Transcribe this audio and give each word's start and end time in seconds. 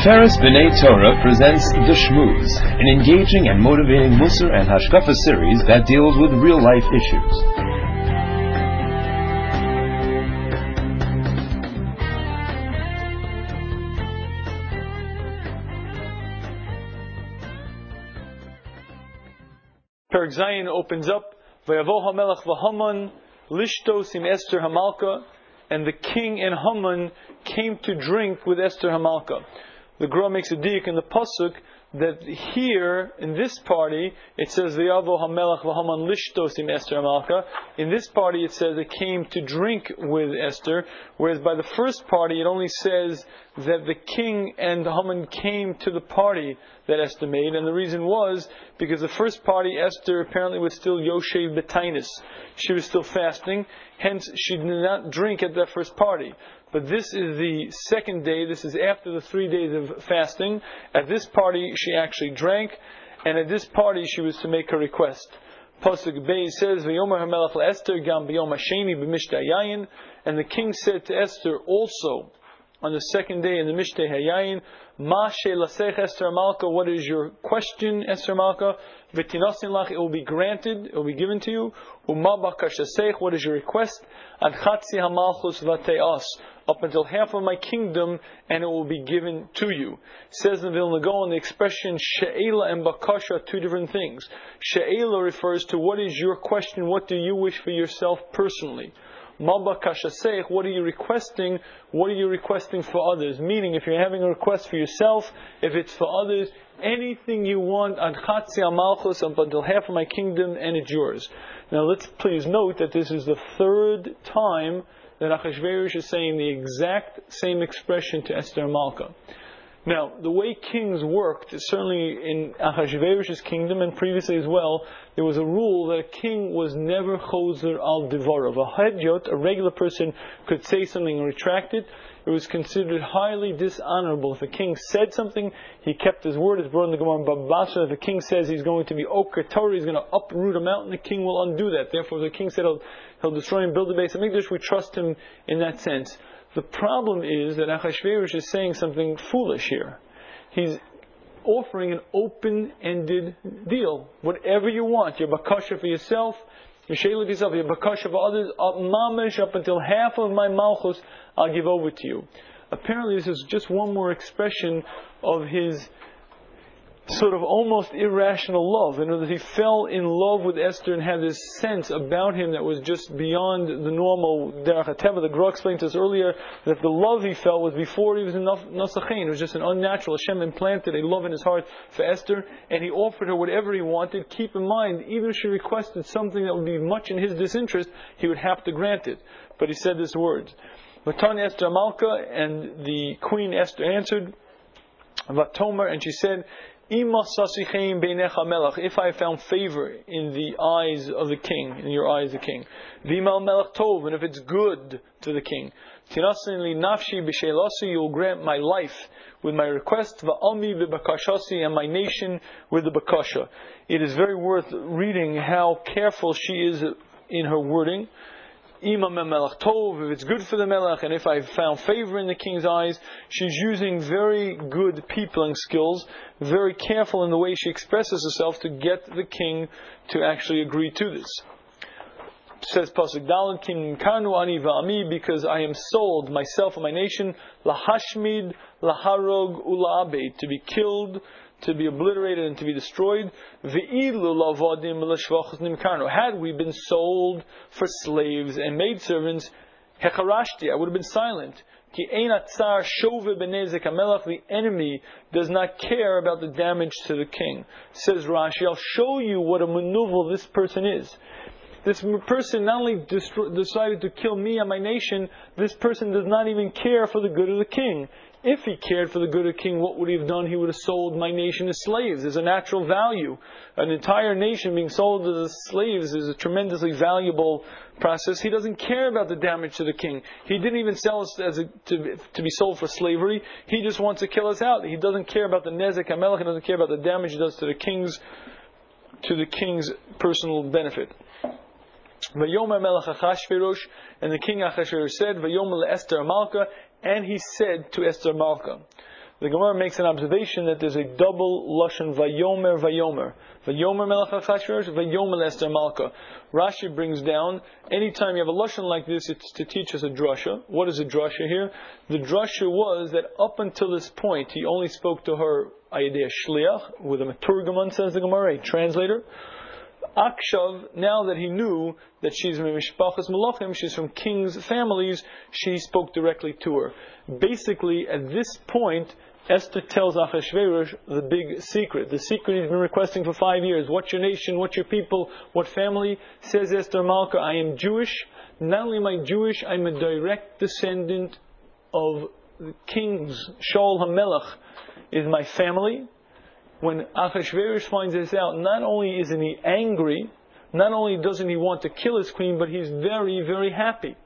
Tiferes 0.00 0.38
B'nai 0.38 0.80
Torah 0.80 1.20
presents 1.20 1.68
The 1.72 1.92
Shmuz, 1.92 2.48
an 2.62 2.88
engaging 2.88 3.48
and 3.48 3.60
motivating 3.60 4.12
Musar 4.12 4.50
and 4.50 4.66
Hashkafa 4.66 5.14
series 5.14 5.62
that 5.66 5.84
deals 5.86 6.16
with 6.16 6.32
real 6.40 6.56
life 6.56 6.84
issues. 6.88 7.34
Perek 20.10 20.32
Zayin 20.34 20.66
opens 20.66 21.10
up, 21.10 21.34
Vayavo 21.66 22.08
HaMelech 22.08 22.42
v'Haman, 22.44 23.12
Lishtos 23.50 24.14
im 24.14 24.24
Esther 24.24 24.60
Hamalka, 24.60 25.24
and 25.68 25.86
the 25.86 25.92
king 25.92 26.40
and 26.40 26.54
Haman 26.54 27.10
came 27.44 27.76
to 27.82 27.94
drink 27.96 28.46
with 28.46 28.58
Esther 28.58 28.88
Hamalka. 28.88 29.44
The 30.00 30.06
Gra 30.06 30.30
makes 30.30 30.50
a 30.50 30.56
diak 30.56 30.88
in 30.88 30.94
the 30.94 31.02
pasuk 31.02 31.52
that 31.92 32.22
here 32.22 33.10
in 33.18 33.34
this 33.34 33.58
party 33.58 34.14
it 34.38 34.50
says 34.50 34.74
V'yavo 34.74 35.20
Hamelach 35.20 35.60
v'Haman 35.60 36.08
Lishtos 36.08 36.58
im 36.58 36.70
Esther 36.70 36.96
Hamalka. 36.96 37.42
In 37.76 37.90
this 37.90 38.08
party 38.08 38.42
it 38.44 38.52
says 38.52 38.78
it 38.78 38.88
came 38.88 39.26
to 39.26 39.42
drink 39.42 39.92
with 39.98 40.30
Esther, 40.34 40.86
whereas 41.18 41.40
by 41.40 41.54
the 41.54 41.68
first 41.76 42.06
party 42.06 42.40
it 42.40 42.46
only 42.46 42.68
says 42.68 43.22
that 43.58 43.84
the 43.84 43.94
king 44.16 44.54
and 44.56 44.86
Haman 44.86 45.26
came 45.26 45.74
to 45.80 45.90
the 45.90 46.00
party 46.00 46.56
that 46.86 46.98
Esther 46.98 47.26
made, 47.26 47.54
and 47.54 47.66
the 47.66 47.72
reason 47.72 48.04
was 48.06 48.48
because 48.78 49.02
the 49.02 49.08
first 49.08 49.44
party 49.44 49.76
Esther 49.78 50.22
apparently 50.22 50.58
was 50.58 50.74
still 50.74 50.96
Yoshev 50.96 51.54
Betainis. 51.54 52.08
She 52.56 52.72
was 52.72 52.86
still 52.86 53.02
fasting, 53.02 53.66
hence 53.98 54.30
she 54.34 54.56
did 54.56 54.64
not 54.64 55.10
drink 55.10 55.42
at 55.42 55.54
that 55.56 55.68
first 55.70 55.94
party. 55.96 56.32
But 56.72 56.88
this 56.88 57.12
is 57.12 57.36
the 57.36 57.70
second 57.88 58.24
day, 58.24 58.46
this 58.46 58.64
is 58.64 58.76
after 58.76 59.12
the 59.12 59.20
three 59.20 59.48
days 59.48 59.72
of 59.72 60.04
fasting. 60.04 60.60
At 60.94 61.08
this 61.08 61.26
party 61.26 61.72
she 61.74 61.94
actually 61.94 62.30
drank, 62.30 62.70
and 63.24 63.36
at 63.38 63.48
this 63.48 63.64
party 63.64 64.04
she 64.06 64.20
was 64.20 64.36
to 64.38 64.48
make 64.48 64.70
her 64.70 64.78
request. 64.78 65.28
Pasuk 65.82 66.26
Bey 66.26 66.46
says, 66.46 66.84
"V'yomer 66.84 67.18
gam 68.04 68.28
and 70.26 70.38
the 70.38 70.44
king 70.44 70.72
said 70.72 71.04
to 71.06 71.16
Esther 71.16 71.58
also 71.58 72.32
on 72.82 72.92
the 72.92 73.00
second 73.12 73.42
day 73.42 73.58
in 73.58 73.66
the 73.66 73.72
Mishteh 73.72 74.08
Hayayin, 74.08 74.60
Ma 74.98 75.30
she'lasech 75.30 75.98
Esther 75.98 76.30
Malka, 76.30 76.68
what 76.68 76.88
is 76.88 77.06
your 77.06 77.30
question, 77.42 78.04
Esther 78.08 78.34
Malka? 78.34 78.74
Lach, 79.14 79.90
it 79.90 79.98
will 79.98 80.10
be 80.10 80.24
granted, 80.24 80.86
it 80.86 80.94
will 80.94 81.04
be 81.04 81.14
given 81.14 81.40
to 81.40 81.50
you. 81.50 81.72
Uma 82.08 82.36
bakashasech, 82.36 83.14
what 83.18 83.32
is 83.32 83.42
your 83.42 83.54
request? 83.54 84.04
Ad 84.42 84.52
chatzi 84.52 84.96
hamalchus 84.96 85.62
vateas, 85.62 86.22
up 86.68 86.82
until 86.82 87.04
half 87.04 87.34
of 87.34 87.42
my 87.42 87.56
kingdom, 87.56 88.18
and 88.48 88.62
it 88.62 88.66
will 88.66 88.84
be 88.84 89.02
given 89.04 89.48
to 89.54 89.74
you. 89.74 89.98
Says 90.30 90.62
in 90.64 90.72
Vilna 90.72 91.00
Gaon, 91.00 91.30
the 91.30 91.36
expression 91.36 91.98
she'ela 91.98 92.72
and 92.72 92.84
bakasha, 92.84 93.32
are 93.32 93.40
two 93.40 93.60
different 93.60 93.90
things. 93.90 94.28
She'ela 94.60 95.22
refers 95.22 95.64
to 95.66 95.78
what 95.78 95.98
is 95.98 96.16
your 96.16 96.36
question, 96.36 96.86
what 96.86 97.08
do 97.08 97.16
you 97.16 97.34
wish 97.34 97.58
for 97.58 97.70
yourself 97.70 98.20
personally? 98.32 98.92
what 99.40 100.66
are 100.66 100.70
you 100.70 100.82
requesting? 100.82 101.58
What 101.92 102.10
are 102.10 102.14
you 102.14 102.28
requesting 102.28 102.82
for 102.82 103.12
others? 103.14 103.40
Meaning, 103.40 103.74
if 103.74 103.86
you're 103.86 104.02
having 104.02 104.22
a 104.22 104.28
request 104.28 104.68
for 104.68 104.76
yourself, 104.76 105.32
if 105.62 105.74
it's 105.74 105.94
for 105.94 106.06
others, 106.22 106.50
anything 106.82 107.46
you 107.46 107.58
want, 107.58 107.98
ad 107.98 108.16
malchus, 108.72 109.22
up 109.22 109.38
until 109.38 109.62
half 109.62 109.88
of 109.88 109.94
my 109.94 110.04
kingdom, 110.04 110.56
and 110.60 110.76
it's 110.76 110.90
yours. 110.90 111.28
Now 111.72 111.84
let's 111.84 112.06
please 112.18 112.46
note 112.46 112.78
that 112.78 112.92
this 112.92 113.10
is 113.10 113.24
the 113.24 113.38
third 113.56 114.14
time 114.24 114.82
that 115.20 115.30
Achashverosh 115.30 115.94
is 115.94 116.06
saying 116.06 116.38
the 116.38 116.48
exact 116.48 117.32
same 117.32 117.62
expression 117.62 118.22
to 118.22 118.36
Esther 118.36 118.66
Malka. 118.66 119.14
Now, 119.86 120.12
the 120.20 120.30
way 120.30 120.54
kings 120.54 121.02
worked, 121.02 121.54
certainly 121.56 122.10
in 122.10 122.54
Ahasuerus' 122.60 123.40
kingdom 123.40 123.80
and 123.80 123.96
previously 123.96 124.36
as 124.36 124.46
well, 124.46 124.86
there 125.14 125.24
was 125.24 125.38
a 125.38 125.44
rule 125.44 125.86
that 125.88 126.00
a 126.00 126.02
king 126.02 126.52
was 126.52 126.74
never 126.74 127.16
choser 127.16 127.78
al 127.78 128.10
devorav. 128.10 128.56
A 128.56 128.80
hedyot, 128.80 129.30
a 129.32 129.36
regular 129.36 129.70
person, 129.70 130.12
could 130.46 130.66
say 130.66 130.84
something 130.84 131.16
and 131.16 131.26
retract 131.26 131.72
it. 131.72 131.86
It 132.26 132.30
was 132.30 132.46
considered 132.46 133.00
highly 133.00 133.52
dishonorable. 133.52 134.34
If 134.34 134.42
a 134.42 134.46
king 134.46 134.76
said 134.76 135.14
something, 135.14 135.50
he 135.82 135.94
kept 135.94 136.22
his 136.22 136.36
word. 136.36 136.60
It's 136.60 136.68
brought 136.68 136.84
in 136.84 136.90
the 136.90 136.98
Gemara 136.98 137.24
Babasha. 137.24 137.84
If 137.84 137.90
the 137.90 137.96
king 137.96 138.20
says 138.20 138.48
he's 138.48 138.62
going 138.62 138.86
to 138.86 138.94
be 138.94 139.06
Oker 139.06 139.42
he's 139.42 139.84
going 139.84 139.96
to 139.96 140.04
uproot 140.12 140.56
a 140.56 140.60
mountain, 140.60 140.90
the 140.90 140.98
king 140.98 141.24
will 141.24 141.42
undo 141.42 141.70
that. 141.70 141.88
Therefore, 141.92 142.20
the 142.20 142.30
king 142.30 142.50
said 142.50 142.64
he'll, 142.64 142.80
he'll 143.22 143.30
destroy 143.30 143.64
and 143.64 143.72
build 143.72 143.90
a 143.90 143.94
base 143.94 144.14
of 144.14 144.20
Mikdash, 144.20 144.50
we 144.50 144.58
trust 144.58 144.94
him 144.94 145.16
in 145.48 145.60
that 145.60 145.80
sense. 145.80 146.16
The 146.54 146.62
problem 146.62 147.22
is 147.22 147.56
that 147.56 147.68
Achashverosh 147.68 148.34
is 148.34 148.50
saying 148.50 148.74
something 148.74 149.16
foolish 149.30 149.68
here. 149.68 149.98
He's 150.50 150.78
offering 151.44 151.92
an 151.92 152.00
open-ended 152.12 153.36
deal. 153.68 154.08
Whatever 154.20 154.68
you 154.68 154.84
want, 154.84 155.20
your 155.20 155.28
bakasha 155.28 155.80
for 155.80 155.86
yourself, 155.86 156.36
mamish 158.80 159.38
up 159.38 159.54
until 159.54 159.78
half 159.78 160.18
of 160.18 160.30
my 160.32 160.48
malchus, 160.48 161.00
I'll 161.36 161.52
give 161.52 161.66
over 161.66 161.90
to 161.90 162.06
you. 162.06 162.26
Apparently, 162.72 163.16
this 163.16 163.28
is 163.28 163.44
just 163.48 163.68
one 163.70 163.92
more 163.94 164.12
expression 164.12 164.82
of 165.22 165.46
his 165.46 165.88
sort 167.12 167.34
of 167.34 167.42
almost 167.42 167.92
irrational 167.92 168.72
love. 168.72 169.00
In 169.00 169.10
other 169.10 169.20
words, 169.20 169.30
he 169.30 169.38
fell 169.38 169.86
in 169.86 170.04
love 170.04 170.42
with 170.42 170.56
Esther 170.56 170.94
and 170.94 171.02
had 171.02 171.20
this 171.20 171.38
sense 171.58 171.90
about 171.90 172.34
him 172.34 172.52
that 172.52 172.62
was 172.62 172.80
just 172.80 173.14
beyond 173.16 173.68
the 173.68 173.90
normal 173.90 174.52
derech. 174.64 174.86
The 174.96 175.28
Gra 175.28 175.48
explained 175.48 175.80
to 175.80 175.86
us 175.86 175.96
earlier 175.96 176.34
that 176.64 176.80
the 176.80 176.88
love 176.88 177.22
he 177.22 177.34
felt 177.34 177.62
was 177.62 177.74
before 177.74 178.16
he 178.16 178.24
was 178.24 178.34
in 178.34 178.42
Nasachin. 178.42 179.26
It 179.26 179.30
was 179.30 179.38
just 179.38 179.54
an 179.54 179.62
unnatural. 179.62 180.16
Hashem 180.16 180.42
implanted 180.42 180.94
a 180.94 181.06
love 181.06 181.24
in 181.24 181.32
his 181.32 181.42
heart 181.42 181.64
for 181.90 182.04
Esther, 182.04 182.44
and 182.70 182.82
he 182.82 182.90
offered 182.90 183.28
her 183.28 183.36
whatever 183.36 183.72
he 183.72 183.82
wanted. 183.82 184.28
Keep 184.30 184.56
in 184.56 184.66
mind, 184.66 185.04
even 185.08 185.30
if 185.30 185.36
she 185.36 185.48
requested 185.48 186.06
something 186.06 186.44
that 186.44 186.54
would 186.54 186.64
be 186.64 186.78
much 186.78 187.10
in 187.10 187.18
his 187.18 187.34
disinterest, 187.34 187.90
he 188.18 188.28
would 188.28 188.38
have 188.38 188.62
to 188.64 188.72
grant 188.72 189.06
it. 189.06 189.20
But 189.58 189.68
he 189.68 189.74
said 189.74 189.98
these 189.98 190.14
words. 190.16 190.54
Vatan 191.06 191.44
Esther 191.44 191.70
Malka, 191.70 192.24
and 192.30 192.84
the 192.84 193.16
queen 193.20 193.54
Esther 193.54 193.84
answered, 193.84 194.34
Vatomer, 195.28 195.90
and 195.90 196.02
she 196.02 196.12
said, 196.12 196.44
if 196.92 198.98
I 198.98 199.12
found 199.12 199.40
favor 199.42 199.92
in 200.08 200.32
the 200.32 200.56
eyes 200.60 201.08
of 201.08 201.28
the 201.28 201.36
king, 201.36 201.78
in 201.78 201.90
your 201.90 202.08
eyes, 202.08 202.32
the 202.32 202.38
king. 202.38 202.64
Vimal 203.04 203.44
melech 203.44 203.74
tov, 203.74 204.06
and 204.06 204.14
if 204.16 204.24
it's 204.24 204.40
good 204.40 205.00
to 205.20 205.32
the 205.32 205.40
king. 205.40 205.70
Tinasin 206.10 206.76
nafshi 206.76 207.22
b'sheilasi, 207.22 207.92
you'll 207.92 208.08
grant 208.08 208.44
my 208.44 208.56
life 208.56 209.08
with 209.40 209.54
my 209.54 209.66
request. 209.66 210.24
Va'ami 210.24 210.74
b'bakashasi, 210.74 211.64
and 211.64 211.72
my 211.72 211.86
nation 211.86 212.40
with 212.70 212.82
the 212.82 212.90
bakasha. 212.90 213.48
It 213.88 214.02
is 214.02 214.12
very 214.14 214.34
worth 214.34 214.72
reading 214.72 215.36
how 215.36 215.78
careful 215.94 216.34
she 216.34 216.54
is 216.54 216.82
in 217.28 217.46
her 217.46 217.60
wording. 217.60 218.08
Imam 218.82 219.14
Melech 219.28 219.58
Tov, 219.60 220.06
if 220.06 220.12
it's 220.12 220.24
good 220.24 220.42
for 220.46 220.56
the 220.56 220.66
Melech, 220.66 221.02
and 221.02 221.12
if 221.12 221.26
I've 221.26 221.48
found 221.50 221.80
favor 221.80 222.18
in 222.18 222.26
the 222.26 222.34
king's 222.34 222.64
eyes, 222.64 222.98
she's 223.28 223.54
using 223.56 224.00
very 224.00 224.56
good 224.56 225.06
peopling 225.06 225.54
skills, 225.54 226.06
very 226.40 226.72
careful 226.72 227.24
in 227.24 227.30
the 227.30 227.36
way 227.36 227.54
she 227.54 227.68
expresses 227.68 228.24
herself 228.24 228.58
to 228.60 228.70
get 228.70 229.04
the 229.04 229.24
king 229.24 229.68
to 230.10 230.24
actually 230.24 230.62
agree 230.62 230.90
to 230.92 231.10
this. 231.10 231.28
Says 232.62 232.90
Pasuk 232.90 233.26
Dalan, 233.26 233.62
Kim 233.62 233.96
Kanu 233.96 234.40
Ani 234.40 234.58
Va'ami, 234.58 235.10
because 235.10 235.44
I 235.44 235.60
am 235.60 235.74
sold, 235.74 236.30
myself 236.30 236.76
and 236.76 236.82
my 236.82 236.90
nation, 236.90 237.34
Lahashmid, 237.66 238.54
Laharog, 238.82 239.62
Ula'abed, 239.66 240.38
to 240.38 240.46
be 240.46 240.62
killed, 240.66 241.20
to 241.62 241.74
be 241.74 241.86
obliterated 241.86 242.46
and 242.46 242.58
to 242.58 242.64
be 242.64 242.72
destroyed. 242.74 243.30
Had 243.62 244.24
we 246.38 246.52
been 246.52 246.72
sold 246.72 247.44
for 247.70 247.86
slaves 248.02 248.56
and 248.56 248.76
maidservants, 248.76 249.50
Hecharashti, 250.02 250.70
I 250.72 250.74
would 250.74 250.88
have 250.88 250.94
been 250.94 251.02
silent. 251.02 251.62
The 251.96 252.06
enemy 254.48 255.02
does 255.32 255.50
not 255.50 255.78
care 255.78 256.18
about 256.18 256.40
the 256.40 256.48
damage 256.56 256.92
to 257.06 257.16
the 257.16 257.24
king. 257.24 257.64
Says 257.92 258.24
Rashi, 258.26 258.64
I'll 258.66 258.78
show 258.94 259.18
you 259.18 259.40
what 259.40 259.60
a 259.60 259.66
maneuver 259.66 260.30
this 260.30 260.46
person 260.46 260.86
is. 260.86 261.18
This 261.84 262.04
person 262.26 262.64
not 262.66 262.82
only 262.82 263.04
decided 263.54 264.02
to 264.02 264.10
kill 264.10 264.36
me 264.36 264.58
and 264.58 264.68
my 264.68 264.78
nation, 264.78 265.28
this 265.56 265.74
person 265.74 266.12
does 266.12 266.26
not 266.26 266.46
even 266.46 266.70
care 266.70 267.06
for 267.06 267.20
the 267.22 267.28
good 267.28 267.48
of 267.48 267.58
the 267.58 267.64
king. 267.64 268.06
If 268.42 268.64
he 268.64 268.76
cared 268.76 269.10
for 269.10 269.18
the 269.18 269.26
good 269.26 269.44
of 269.44 269.54
the 269.54 269.62
king, 269.62 269.80
what 269.80 269.98
would 269.98 270.08
he 270.08 270.16
have 270.16 270.26
done? 270.26 270.46
He 270.46 270.56
would 270.56 270.70
have 270.70 270.76
sold 270.76 271.14
my 271.14 271.30
nation 271.30 271.68
as 271.68 271.82
slaves. 271.82 272.22
There's 272.22 272.38
a 272.38 272.42
natural 272.42 272.86
value. 272.86 273.36
An 273.76 273.90
entire 273.90 274.34
nation 274.34 274.74
being 274.74 274.88
sold 274.88 275.28
as 275.28 275.54
slaves 275.66 276.14
is 276.14 276.26
a 276.26 276.32
tremendously 276.32 276.92
valuable 276.92 277.64
process. 278.00 278.40
He 278.40 278.48
doesn't 278.48 278.76
care 278.76 279.08
about 279.10 279.28
the 279.28 279.36
damage 279.36 279.76
to 279.76 279.84
the 279.84 279.92
king. 279.92 280.22
He 280.46 280.56
didn't 280.56 280.78
even 280.78 280.96
sell 280.96 281.20
us 281.20 281.38
a, 281.38 281.64
to, 281.64 282.16
to 282.16 282.42
be 282.42 282.48
sold 282.48 282.78
for 282.78 282.86
slavery. 282.86 283.42
He 283.66 283.82
just 283.82 284.00
wants 284.00 284.20
to 284.20 284.26
kill 284.26 284.46
us 284.46 284.62
out. 284.62 284.86
He 284.86 284.96
doesn't 284.96 285.28
care 285.28 285.44
about 285.44 285.64
the 285.64 285.70
nezek 285.70 286.08
hamelech. 286.08 286.38
He 286.38 286.44
doesn't 286.44 286.64
care 286.64 286.76
about 286.76 286.88
the 286.88 286.96
damage 286.96 287.34
it 287.34 287.38
does 287.38 287.56
to 287.56 287.66
the 287.66 287.74
king's 287.74 288.18
to 289.24 289.36
the 289.36 289.44
king's 289.44 289.90
personal 290.18 290.62
benefit. 290.62 291.12
And 292.34 292.42
the 292.42 294.38
king 294.38 294.58
Achashverosh 294.58 295.10
said, 295.10 295.36
Vayomer 295.36 295.90
Esther 295.90 296.22
Malka, 296.22 296.66
and 297.02 297.24
he 297.24 297.38
said 297.56 297.92
to 297.92 298.04
Esther 298.04 298.34
Malka, 298.34 298.80
the 299.40 299.48
Gemara 299.48 299.74
makes 299.74 299.98
an 299.98 300.04
observation 300.04 300.66
that 300.66 300.80
there's 300.80 300.96
a 300.96 301.04
double 301.04 301.80
lashon 301.80 302.14
vayomer 302.14 302.78
vayomer. 302.78 303.32
Vayomer 303.66 304.06
melech 304.06 304.28
Achashverosh, 304.30 304.90
vayomer 304.90 305.46
Esther 305.46 305.70
Malka. 305.70 306.12
Rashi 306.52 306.94
brings 306.94 307.22
down, 307.22 307.62
anytime 307.90 308.36
you 308.36 308.44
have 308.44 308.48
a 308.48 308.52
lashon 308.52 308.84
like 308.84 309.06
this, 309.06 309.30
it's 309.30 309.50
to 309.52 309.64
teach 309.64 309.94
us 309.94 310.02
a 310.02 310.10
drasha. 310.10 310.60
What 310.66 310.90
is 310.90 310.98
a 310.98 311.06
drasha 311.06 311.48
here? 311.48 311.70
The 312.10 312.18
drasha 312.18 312.70
was 312.70 313.12
that 313.12 313.30
up 313.42 313.60
until 313.60 313.92
this 313.92 314.10
point, 314.10 314.52
he 314.52 314.66
only 314.66 314.88
spoke 314.88 315.24
to 315.24 315.36
her 315.36 315.68
ayadeh 315.90 316.28
shliach, 316.46 317.00
with 317.00 317.22
a 317.22 317.24
maturgaman, 317.24 317.94
says 317.94 318.12
the 318.12 318.20
Gemara, 318.20 318.56
a 318.56 318.58
translator. 318.58 319.22
Akshav, 320.16 320.96
now 320.96 321.24
that 321.24 321.36
he 321.36 321.48
knew 321.48 321.94
that 322.22 322.32
she's 322.34 322.56
from 322.56 322.66
Mishpachas 322.66 323.28
Malachim, 323.30 323.74
she's 323.74 323.94
from 323.94 324.08
kings' 324.08 324.62
families, 324.64 325.22
she 325.50 325.78
spoke 325.78 326.12
directly 326.14 326.54
to 326.64 326.78
her. 326.78 326.92
Basically, 327.38 328.06
at 328.08 328.28
this 328.30 328.56
point, 328.66 329.14
Esther 329.48 329.80
tells 329.80 330.16
Achashverosh 330.16 330.94
the 331.08 331.22
big 331.22 331.60
secret. 331.62 332.10
The 332.10 332.18
secret 332.18 332.60
he's 332.60 332.70
been 332.70 332.78
requesting 332.78 333.24
for 333.24 333.32
five 333.32 333.64
years. 333.64 333.88
What's 333.88 334.12
your 334.12 334.22
nation? 334.22 334.58
What's 334.58 334.76
your 334.76 334.84
people? 334.84 335.30
What 335.52 335.66
family? 335.66 336.18
Says 336.42 336.72
Esther 336.72 337.02
Malka, 337.02 337.38
I 337.38 337.54
am 337.54 337.76
Jewish. 337.76 338.26
Not 338.60 338.82
only 338.82 338.98
am 338.98 339.06
I 339.06 339.24
Jewish, 339.24 339.64
I'm 339.66 339.86
a 339.86 339.98
direct 339.98 340.60
descendant 340.60 341.38
of 341.94 342.28
the 342.58 342.74
kings. 342.86 343.36
Shaul 343.74 344.00
HaMelech 344.00 344.54
is 345.12 345.26
my 345.26 345.42
family. 345.42 346.06
When 346.80 347.06
Achashverosh 347.16 347.82
finds 347.82 348.14
this 348.14 348.32
out, 348.32 348.56
not 348.58 348.82
only 348.82 349.20
isn't 349.20 349.40
he 349.40 349.56
angry, 349.64 350.30
not 350.72 350.92
only 350.92 351.22
doesn't 351.22 351.48
he 351.48 351.56
want 351.56 351.82
to 351.82 351.90
kill 351.90 352.16
his 352.16 352.30
queen, 352.30 352.58
but 352.58 352.68
he's 352.68 352.88
very, 352.88 353.42
very 353.46 353.70
happy. 353.70 354.16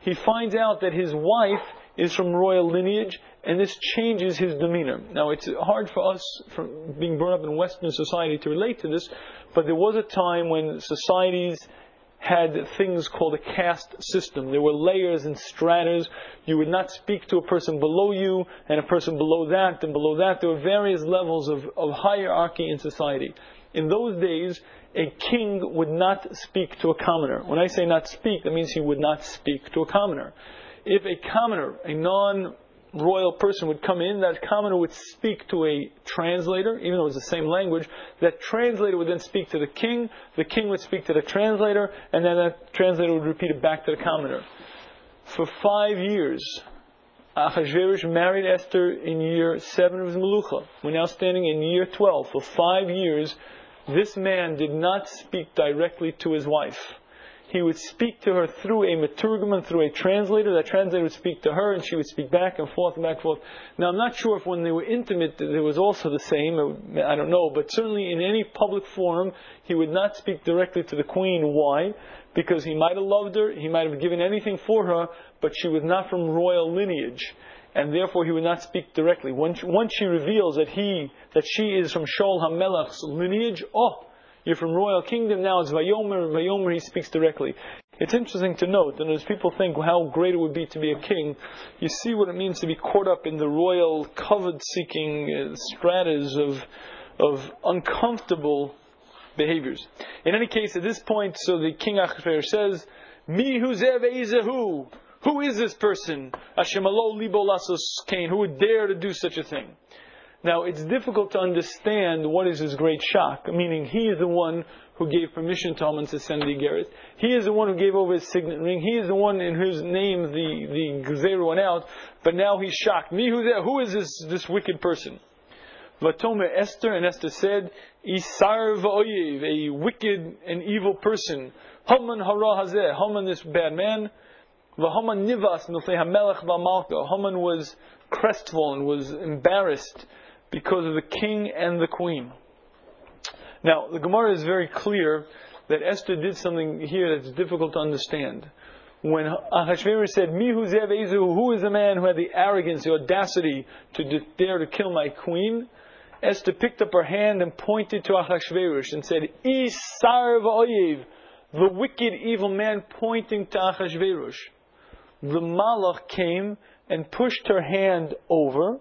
He 0.00 0.14
finds 0.14 0.54
out 0.54 0.80
that 0.80 0.92
his 0.92 1.12
wife 1.14 1.62
is 1.96 2.14
from 2.14 2.32
royal 2.32 2.70
lineage, 2.70 3.20
and 3.44 3.60
this 3.60 3.76
changes 3.76 4.38
his 4.38 4.54
demeanor. 4.54 5.00
Now, 5.12 5.30
it's 5.30 5.48
hard 5.60 5.90
for 5.90 6.14
us, 6.14 6.22
from 6.54 6.94
being 6.98 7.18
brought 7.18 7.34
up 7.34 7.44
in 7.44 7.56
Western 7.56 7.90
society, 7.90 8.38
to 8.38 8.50
relate 8.50 8.80
to 8.80 8.88
this, 8.88 9.08
but 9.54 9.66
there 9.66 9.74
was 9.74 9.96
a 9.96 10.02
time 10.02 10.48
when 10.48 10.80
societies 10.80 11.58
had 12.22 12.68
things 12.78 13.08
called 13.08 13.34
a 13.34 13.54
caste 13.56 13.94
system. 14.00 14.50
There 14.50 14.62
were 14.62 14.72
layers 14.72 15.24
and 15.24 15.36
stratas. 15.36 16.08
You 16.46 16.56
would 16.58 16.68
not 16.68 16.90
speak 16.90 17.26
to 17.28 17.38
a 17.38 17.42
person 17.42 17.80
below 17.80 18.12
you, 18.12 18.44
and 18.68 18.78
a 18.78 18.84
person 18.84 19.18
below 19.18 19.48
that, 19.48 19.82
and 19.82 19.92
below 19.92 20.16
that. 20.18 20.40
There 20.40 20.50
were 20.50 20.60
various 20.60 21.02
levels 21.02 21.48
of, 21.48 21.68
of 21.76 21.90
hierarchy 21.92 22.70
in 22.70 22.78
society. 22.78 23.34
In 23.74 23.88
those 23.88 24.20
days, 24.20 24.60
a 24.94 25.10
king 25.30 25.60
would 25.74 25.88
not 25.88 26.36
speak 26.36 26.78
to 26.80 26.90
a 26.90 26.94
commoner. 26.94 27.42
When 27.44 27.58
I 27.58 27.66
say 27.66 27.86
not 27.86 28.06
speak, 28.06 28.44
that 28.44 28.52
means 28.52 28.70
he 28.70 28.80
would 28.80 29.00
not 29.00 29.24
speak 29.24 29.72
to 29.72 29.80
a 29.82 29.86
commoner 29.86 30.32
if 30.84 31.02
a 31.04 31.28
commoner, 31.32 31.74
a 31.84 31.94
non 31.94 32.54
royal 32.94 33.32
person 33.32 33.68
would 33.68 33.82
come 33.82 34.00
in, 34.00 34.20
that 34.20 34.42
commoner 34.42 34.76
would 34.76 34.92
speak 34.92 35.48
to 35.48 35.64
a 35.64 35.92
translator, 36.04 36.78
even 36.78 36.92
though 36.92 37.02
it 37.02 37.04
was 37.04 37.14
the 37.14 37.20
same 37.22 37.46
language. 37.46 37.88
That 38.20 38.40
translator 38.40 38.96
would 38.96 39.08
then 39.08 39.18
speak 39.18 39.50
to 39.50 39.58
the 39.58 39.66
king, 39.66 40.10
the 40.36 40.44
king 40.44 40.68
would 40.68 40.80
speak 40.80 41.06
to 41.06 41.12
the 41.12 41.22
translator, 41.22 41.90
and 42.12 42.24
then 42.24 42.36
that 42.36 42.72
translator 42.72 43.14
would 43.14 43.24
repeat 43.24 43.50
it 43.50 43.62
back 43.62 43.84
to 43.86 43.96
the 43.96 44.02
commoner. 44.02 44.42
For 45.24 45.46
five 45.62 45.98
years, 45.98 46.42
Achashverosh 47.36 48.10
married 48.10 48.44
Esther 48.44 48.92
in 48.92 49.20
year 49.20 49.58
7 49.58 50.00
of 50.00 50.06
his 50.08 50.16
Melucha. 50.16 50.66
We're 50.84 50.90
now 50.90 51.06
standing 51.06 51.46
in 51.46 51.62
year 51.62 51.86
12. 51.86 52.30
For 52.30 52.42
five 52.42 52.90
years, 52.90 53.34
this 53.88 54.16
man 54.16 54.56
did 54.56 54.70
not 54.70 55.08
speak 55.08 55.54
directly 55.54 56.12
to 56.18 56.32
his 56.32 56.46
wife 56.46 56.78
he 57.52 57.60
would 57.60 57.78
speak 57.78 58.22
to 58.22 58.32
her 58.32 58.46
through 58.46 58.84
a 58.84 58.96
maturgaman, 58.96 59.64
through 59.66 59.86
a 59.86 59.90
translator. 59.90 60.54
That 60.54 60.64
translator 60.64 61.02
would 61.02 61.12
speak 61.12 61.42
to 61.42 61.52
her, 61.52 61.74
and 61.74 61.84
she 61.84 61.96
would 61.96 62.06
speak 62.06 62.30
back 62.30 62.58
and 62.58 62.68
forth 62.70 62.96
and 62.96 63.02
back 63.02 63.16
and 63.16 63.22
forth. 63.22 63.40
Now, 63.76 63.90
I'm 63.90 63.96
not 63.98 64.16
sure 64.16 64.38
if 64.38 64.46
when 64.46 64.62
they 64.64 64.70
were 64.70 64.84
intimate 64.84 65.38
it 65.38 65.60
was 65.60 65.76
also 65.76 66.08
the 66.08 66.18
same. 66.18 66.54
I 66.96 67.14
don't 67.14 67.28
know, 67.28 67.50
but 67.54 67.70
certainly 67.70 68.10
in 68.10 68.22
any 68.22 68.42
public 68.42 68.86
forum, 68.86 69.32
he 69.64 69.74
would 69.74 69.90
not 69.90 70.16
speak 70.16 70.44
directly 70.44 70.82
to 70.82 70.96
the 70.96 71.02
queen. 71.02 71.42
Why? 71.44 71.92
Because 72.34 72.64
he 72.64 72.74
might 72.74 72.96
have 72.96 73.04
loved 73.04 73.36
her, 73.36 73.52
he 73.52 73.68
might 73.68 73.90
have 73.90 74.00
given 74.00 74.22
anything 74.22 74.56
for 74.56 74.86
her, 74.86 75.06
but 75.42 75.52
she 75.54 75.68
was 75.68 75.82
not 75.84 76.08
from 76.08 76.30
royal 76.30 76.74
lineage 76.74 77.34
and 77.74 77.92
therefore 77.92 78.24
he 78.24 78.30
would 78.30 78.44
not 78.44 78.62
speak 78.62 78.92
directly. 78.94 79.32
Once, 79.32 79.62
once 79.62 79.92
she 79.94 80.04
reveals 80.04 80.56
that 80.56 80.68
he, 80.68 81.10
that 81.34 81.44
she 81.46 81.68
is 81.68 81.90
from 81.90 82.04
Shaul 82.04 82.38
HaMelech's 82.42 83.02
lineage, 83.02 83.64
oh, 83.74 84.04
you're 84.44 84.56
from 84.56 84.72
royal 84.72 85.02
kingdom 85.02 85.42
now. 85.42 85.60
It's 85.60 85.70
Vayomer. 85.70 86.32
Vayomer. 86.32 86.72
He 86.72 86.80
speaks 86.80 87.08
directly. 87.10 87.54
It's 88.00 88.14
interesting 88.14 88.56
to 88.56 88.66
note 88.66 88.98
that 88.98 89.08
as 89.08 89.22
people 89.22 89.52
think 89.56 89.76
how 89.76 90.10
great 90.12 90.34
it 90.34 90.38
would 90.38 90.54
be 90.54 90.66
to 90.66 90.80
be 90.80 90.92
a 90.92 90.98
king, 90.98 91.36
you 91.78 91.88
see 91.88 92.14
what 92.14 92.28
it 92.28 92.34
means 92.34 92.58
to 92.60 92.66
be 92.66 92.74
caught 92.74 93.06
up 93.06 93.26
in 93.26 93.36
the 93.36 93.48
royal 93.48 94.06
covet-seeking 94.06 95.52
uh, 95.52 95.54
stratas 95.54 96.36
of 96.36 96.64
of 97.20 97.52
uncomfortable 97.64 98.74
behaviors. 99.36 99.86
In 100.24 100.34
any 100.34 100.46
case, 100.46 100.74
at 100.74 100.82
this 100.82 100.98
point, 101.00 101.36
so 101.38 101.58
the 101.58 101.72
king 101.78 101.96
Achashverosh 101.96 102.46
says, 102.46 102.86
"Mi 103.28 103.60
who? 103.60 104.88
Who 105.24 105.40
is 105.40 105.56
this 105.56 105.74
person? 105.74 106.32
Hashemalo 106.58 107.16
libo 107.16 107.44
lasos 107.44 107.78
kain. 108.08 108.28
Who 108.28 108.38
would 108.38 108.58
dare 108.58 108.88
to 108.88 108.94
do 108.94 109.12
such 109.12 109.36
a 109.36 109.44
thing?" 109.44 109.76
Now, 110.44 110.64
it's 110.64 110.82
difficult 110.82 111.30
to 111.32 111.38
understand 111.38 112.26
what 112.28 112.48
is 112.48 112.58
his 112.58 112.74
great 112.74 113.00
shock, 113.00 113.46
meaning 113.46 113.84
he 113.84 114.08
is 114.08 114.18
the 114.18 114.26
one 114.26 114.64
who 114.96 115.08
gave 115.08 115.32
permission 115.34 115.76
to 115.76 115.84
Haman 115.84 116.06
to 116.06 116.18
send 116.18 116.42
the 116.42 116.46
Igeris. 116.46 116.86
He 117.18 117.28
is 117.28 117.44
the 117.44 117.52
one 117.52 117.68
who 117.68 117.76
gave 117.76 117.94
over 117.94 118.14
his 118.14 118.26
signet 118.26 118.58
ring. 118.58 118.80
He 118.80 118.98
is 118.98 119.06
the 119.06 119.14
one 119.14 119.40
in 119.40 119.54
whose 119.54 119.80
name 119.82 120.24
the, 120.24 120.66
the 120.68 121.08
Gezer 121.08 121.46
went 121.46 121.60
out, 121.60 121.86
but 122.24 122.34
now 122.34 122.58
he's 122.58 122.74
shocked. 122.74 123.12
Me, 123.12 123.30
who's? 123.30 123.46
Who 123.64 123.80
is 123.80 123.92
this, 123.92 124.24
this 124.28 124.48
wicked 124.48 124.80
person? 124.80 125.20
Vatomer 126.00 126.48
Esther, 126.56 126.92
and 126.92 127.06
Esther 127.06 127.30
said, 127.30 127.70
Isar 128.04 128.74
v'oyev, 128.78 129.44
a 129.44 129.72
wicked 129.72 130.36
and 130.44 130.62
evil 130.64 130.94
person. 130.94 131.52
Haman 131.86 132.18
hara 132.18 132.66
hazeh, 132.66 132.98
Haman 132.98 133.26
this 133.26 133.42
bad 133.42 133.74
man. 133.74 134.10
V'Haman 134.76 135.24
nivas 135.24 135.68
milfei 135.70 135.96
hamelech 135.96 136.44
v'amalka. 136.44 137.08
Haman 137.08 137.38
was 137.38 137.76
crestfallen, 138.10 138.84
was 138.84 139.12
embarrassed 139.12 140.06
because 140.52 140.86
of 140.86 140.94
the 140.94 141.02
king 141.02 141.50
and 141.50 141.80
the 141.80 141.88
queen. 141.88 142.30
Now, 143.64 143.88
the 143.92 143.98
Gemara 143.98 144.34
is 144.34 144.44
very 144.44 144.68
clear 144.68 145.24
that 145.68 145.80
Esther 145.82 146.16
did 146.16 146.36
something 146.36 146.80
here 146.80 147.18
that's 147.18 147.34
difficult 147.34 147.72
to 147.72 147.78
understand. 147.78 148.48
When 149.02 149.26
Ahasuerus 149.26 150.12
said, 150.14 150.28
Mihu 150.32 150.66
Zev 150.66 151.10
who 151.10 151.52
is 151.52 151.62
the 151.62 151.70
man 151.70 151.96
who 151.96 152.06
had 152.06 152.16
the 152.16 152.30
arrogance, 152.34 152.84
the 152.84 152.92
audacity 152.92 153.66
to 153.94 154.20
dare 154.38 154.58
to 154.58 154.66
kill 154.66 154.92
my 154.92 155.08
queen? 155.08 155.68
Esther 156.22 156.52
picked 156.52 156.82
up 156.82 156.92
her 156.92 157.02
hand 157.02 157.42
and 157.42 157.56
pointed 157.56 158.04
to 158.04 158.14
Ahasuerus 158.14 158.92
and 158.92 159.04
said, 159.04 159.22
Isar 159.44 160.38
v'oyev, 160.40 161.04
the 161.52 161.68
wicked 161.72 162.14
evil 162.14 162.48
man 162.48 162.84
pointing 163.00 163.46
to 163.48 163.58
Ahasuerus. 163.58 164.36
The 165.20 165.40
Malach 165.40 166.08
came 166.08 166.56
and 166.88 167.10
pushed 167.10 167.48
her 167.48 167.62
hand 167.62 168.14
over, 168.28 168.78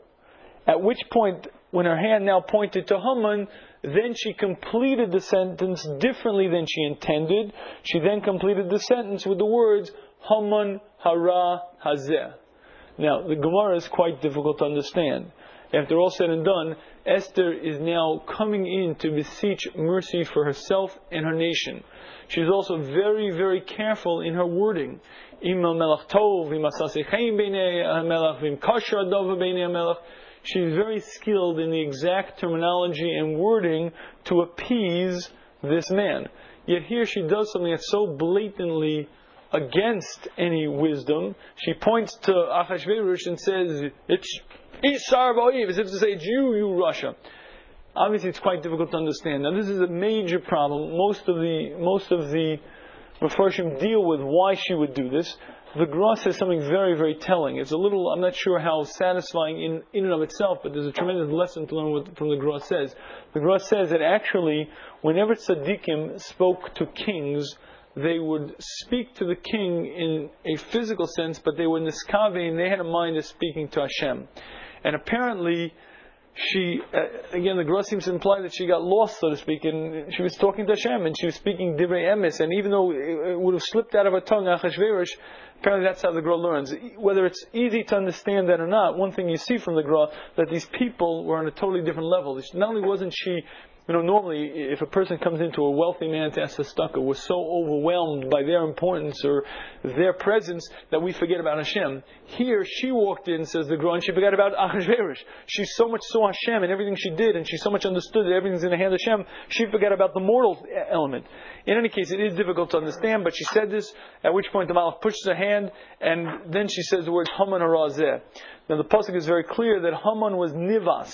at 0.68 0.82
which 0.82 1.00
point 1.12 1.48
when 1.72 1.86
her 1.86 1.98
hand 1.98 2.26
now 2.26 2.42
pointed 2.42 2.88
to 2.88 3.00
Haman, 3.00 3.48
then 3.84 4.14
she 4.16 4.34
completed 4.34 5.12
the 5.12 5.22
sentence 5.22 5.88
differently 6.00 6.48
than 6.48 6.66
she 6.68 6.84
intended. 6.84 7.54
She 7.84 8.00
then 8.00 8.22
completed 8.22 8.70
the 8.70 8.80
sentence 8.80 9.26
with 9.26 9.40
the 9.40 9.46
words, 9.46 9.92
Haman 10.30 10.80
hara 11.04 11.62
hazeh. 11.84 12.34
Now, 12.98 13.28
the 13.28 13.36
Gemara 13.36 13.78
is 13.78 13.88
quite 13.88 14.22
difficult 14.22 14.60
to 14.60 14.66
understand. 14.66 15.32
After 15.74 15.98
all 15.98 16.10
said 16.10 16.30
and 16.30 16.44
done, 16.44 16.76
Esther 17.06 17.54
is 17.54 17.80
now 17.80 18.22
coming 18.28 18.68
in 18.68 18.96
to 18.96 19.12
beseech 19.12 19.68
mercy 19.76 20.26
for 20.26 20.44
herself 20.44 20.98
and 21.12 21.26
her 21.26 21.34
nation. 21.34 21.84
She's 22.28 22.50
also 22.50 22.78
very, 22.78 23.32
very 23.32 23.62
careful 23.62 24.22
in 24.22 24.34
her 24.34 24.46
wording. 24.46 25.00
Ima 25.42 25.74
melech 25.74 26.10
tov, 26.10 26.54
ima 26.54 26.70
melech, 28.04 28.42
vim 28.42 28.58
kasher 28.58 28.98
adova 28.98 29.38
melech. 29.72 29.98
She's 30.44 30.74
very 30.74 31.00
skilled 31.00 31.60
in 31.60 31.70
the 31.70 31.82
exact 31.82 32.40
terminology 32.40 33.12
and 33.12 33.38
wording 33.38 33.92
to 34.26 34.42
appease 34.42 35.30
this 35.62 35.90
man. 35.92 36.28
Yet 36.66 36.84
here 36.84 37.06
she 37.06 37.22
does 37.22 37.52
something 37.52 37.72
that's 37.72 37.90
so 37.92 38.08
blatantly 38.08 39.08
against 39.54 40.28
any 40.38 40.68
wisdom. 40.68 41.36
She 41.58 41.74
points 41.74 42.16
to 42.24 42.32
Achashverosh 42.32 43.28
and 43.28 43.40
says, 43.40 43.92
It's 44.08 44.40
Isar 44.84 45.34
Ba'oiv, 45.36 45.70
as 45.70 45.78
if 45.78 45.88
to 45.88 46.00
say, 46.00 46.14
It's 46.14 46.26
you, 46.26 46.56
you 46.56 46.74
Russia. 46.74 47.16
Obviously, 47.96 48.30
it's 48.30 48.40
quite 48.40 48.64
difficult 48.64 48.92
to 48.92 48.98
understand. 48.98 49.44
Now, 49.44 49.54
this 49.54 49.68
is 49.68 49.80
a 49.80 49.88
major 49.88 50.40
problem. 50.40 50.98
Most 50.98 51.28
of 51.28 51.36
the, 51.36 51.76
most 51.78 52.12
of 52.12 52.30
the 52.30 52.58
Mepharshim 53.22 53.80
deal 53.80 54.04
with 54.04 54.22
why 54.22 54.56
she 54.56 54.74
would 54.74 54.94
do 54.94 55.10
this 55.10 55.36
the 55.78 55.86
Gra 55.86 56.18
says 56.18 56.38
something 56.38 56.60
very, 56.60 56.98
very 56.98 57.16
telling. 57.16 57.58
It's 57.58 57.72
a 57.72 57.78
little, 57.78 58.10
I'm 58.10 58.20
not 58.20 58.36
sure 58.36 58.60
how 58.60 58.84
satisfying 58.84 59.62
in, 59.64 59.82
in 59.94 60.04
and 60.04 60.14
of 60.14 60.22
itself, 60.22 60.60
but 60.64 60.74
there's 60.74 60.86
a 60.86 60.92
tremendous 60.92 61.32
lesson 61.32 61.68
to 61.68 61.76
learn 61.76 61.92
what, 61.92 62.18
from 62.18 62.30
the 62.30 62.36
Gra 62.36 62.60
says. 62.60 62.94
The 63.34 63.40
Gra 63.40 63.60
says 63.60 63.90
that 63.92 64.02
actually, 64.02 64.70
whenever 65.02 65.36
tzaddikim 65.36 66.22
spoke 66.22 66.76
to 66.76 66.86
kings, 66.88 67.56
they 67.96 68.20
would 68.20 68.56
speak 68.60 69.16
to 69.16 69.26
the 69.26 69.36
king 69.36 69.86
in 69.86 70.30
a 70.46 70.58
physical 70.58 71.08
sense, 71.08 71.40
but 71.40 71.56
they 71.58 71.68
were 71.68 71.80
niskave 71.80 72.38
and 72.38 72.60
they 72.60 72.70
had 72.70 72.80
a 72.80 72.86
mind 72.86 73.18
of 73.18 73.26
speaking 73.26 73.70
to 73.70 73.82
Hashem. 73.82 74.28
And 74.84 74.96
apparently, 74.96 75.74
she, 76.34 76.80
uh, 76.94 77.38
again, 77.38 77.58
the 77.58 77.64
Gra 77.64 77.84
seems 77.84 78.06
to 78.06 78.14
imply 78.14 78.42
that 78.42 78.54
she 78.54 78.66
got 78.66 78.82
lost, 78.82 79.20
so 79.20 79.30
to 79.30 79.38
speak, 79.38 79.66
and 79.66 80.14
she 80.14 80.24
was 80.24 80.36
talking 80.36 80.66
to 80.66 80.74
Hashem, 80.74 81.06
and 81.06 81.16
she 81.20 81.26
was 81.26 81.36
speaking 81.36 81.78
divrei 81.78 82.06
emes, 82.06 82.40
and 82.40 82.54
even 82.54 82.72
though 82.72 82.92
it, 82.92 83.32
it 83.32 83.40
would 83.40 83.54
have 83.54 83.64
slipped 83.64 83.96
out 83.96 84.08
of 84.08 84.14
her 84.14 84.22
tongue, 84.22 84.46
Achashverosh, 84.46 85.12
apparently 85.60 85.88
that's 85.88 86.02
how 86.02 86.12
the 86.12 86.22
Gra 86.22 86.38
learns. 86.38 86.74
Whether 86.98 87.26
it's 87.26 87.46
easy 87.54 87.84
to 87.84 87.98
understand 87.98 88.50
that 88.50 88.62
or 88.62 88.68
not, 88.68 88.98
one 88.98 89.12
thing 89.12 89.30
you 89.30 89.38
see 89.38 89.58
from 89.58 89.76
the 89.76 89.84
Gra, 89.84 90.08
that 90.38 90.50
these 90.50 90.66
people 90.66 91.26
were 91.26 91.38
on 91.38 91.48
a 91.48 91.52
totally 91.52 91.84
different 91.84 92.08
level. 92.08 92.42
Not 92.54 92.70
only 92.70 92.88
wasn't 92.88 93.14
she 93.14 93.42
you 93.92 93.98
know, 93.98 94.04
normally, 94.04 94.50
if 94.56 94.82
a 94.82 94.86
person 94.86 95.18
comes 95.18 95.42
into 95.42 95.64
a 95.64 95.70
wealthy 95.70 96.08
man's 96.08 96.36
tzedakah, 96.36 97.04
we're 97.04 97.14
so 97.14 97.36
overwhelmed 97.36 98.30
by 98.30 98.42
their 98.42 98.64
importance 98.64 99.22
or 99.26 99.44
their 99.84 100.14
presence 100.14 100.66
that 100.92 101.02
we 101.02 101.12
forget 101.12 101.42
about 101.42 101.58
Hashem. 101.58 102.02
Here, 102.24 102.64
she 102.66 102.90
walked 102.94 103.28
in, 103.28 103.46
says 103.46 103.68
the 103.68 103.76
Gra, 103.76 103.96
and 103.96 104.02
she 104.02 104.14
forgot 104.14 104.34
about 104.34 104.54
Achashverosh. 104.56 105.18
She 105.48 105.66
so 105.66 105.90
much 105.90 106.00
saw 106.04 106.28
Hashem 106.28 106.64
and 106.64 106.72
everything 106.72 106.96
she 106.96 107.10
did, 107.10 107.36
and 107.36 107.46
she 107.46 107.58
so 107.58 107.70
much 107.70 107.86
understood 107.86 108.28
that 108.28 108.32
everything's 108.32 108.64
in 108.64 108.70
the 108.70 108.78
hand 108.78 108.94
of 108.94 109.00
Hashem, 109.04 109.26
she 109.50 109.66
forgot 109.70 109.92
about 109.92 110.14
the 110.14 110.22
mortal 110.22 110.66
element. 110.90 111.26
In 111.66 111.78
any 111.78 111.90
case, 111.90 112.12
it 112.12 112.20
is 112.20 112.34
difficult 112.34 112.72
to 112.72 112.78
understand, 112.78 113.24
but 113.24 113.36
she 113.36 113.44
said 113.46 113.70
this, 113.70 113.92
at 114.24 114.34
which 114.34 114.48
point 114.52 114.68
the 114.68 114.74
Malach 114.74 115.02
pushes 115.02 115.26
her 115.26 115.36
hand, 115.36 115.72
and 116.00 116.52
then 116.52 116.68
she 116.68 116.82
says 116.82 117.06
the 117.06 117.12
words 117.12 117.30
Haman 117.38 117.62
Arazeh. 117.62 118.22
Now 118.70 118.78
the 118.78 118.84
Pasuk 118.84 119.16
is 119.16 119.26
very 119.26 119.44
clear 119.44 119.82
that 119.82 119.94
Haman 119.94 120.38
was 120.38 120.54
Nivas 120.54 121.12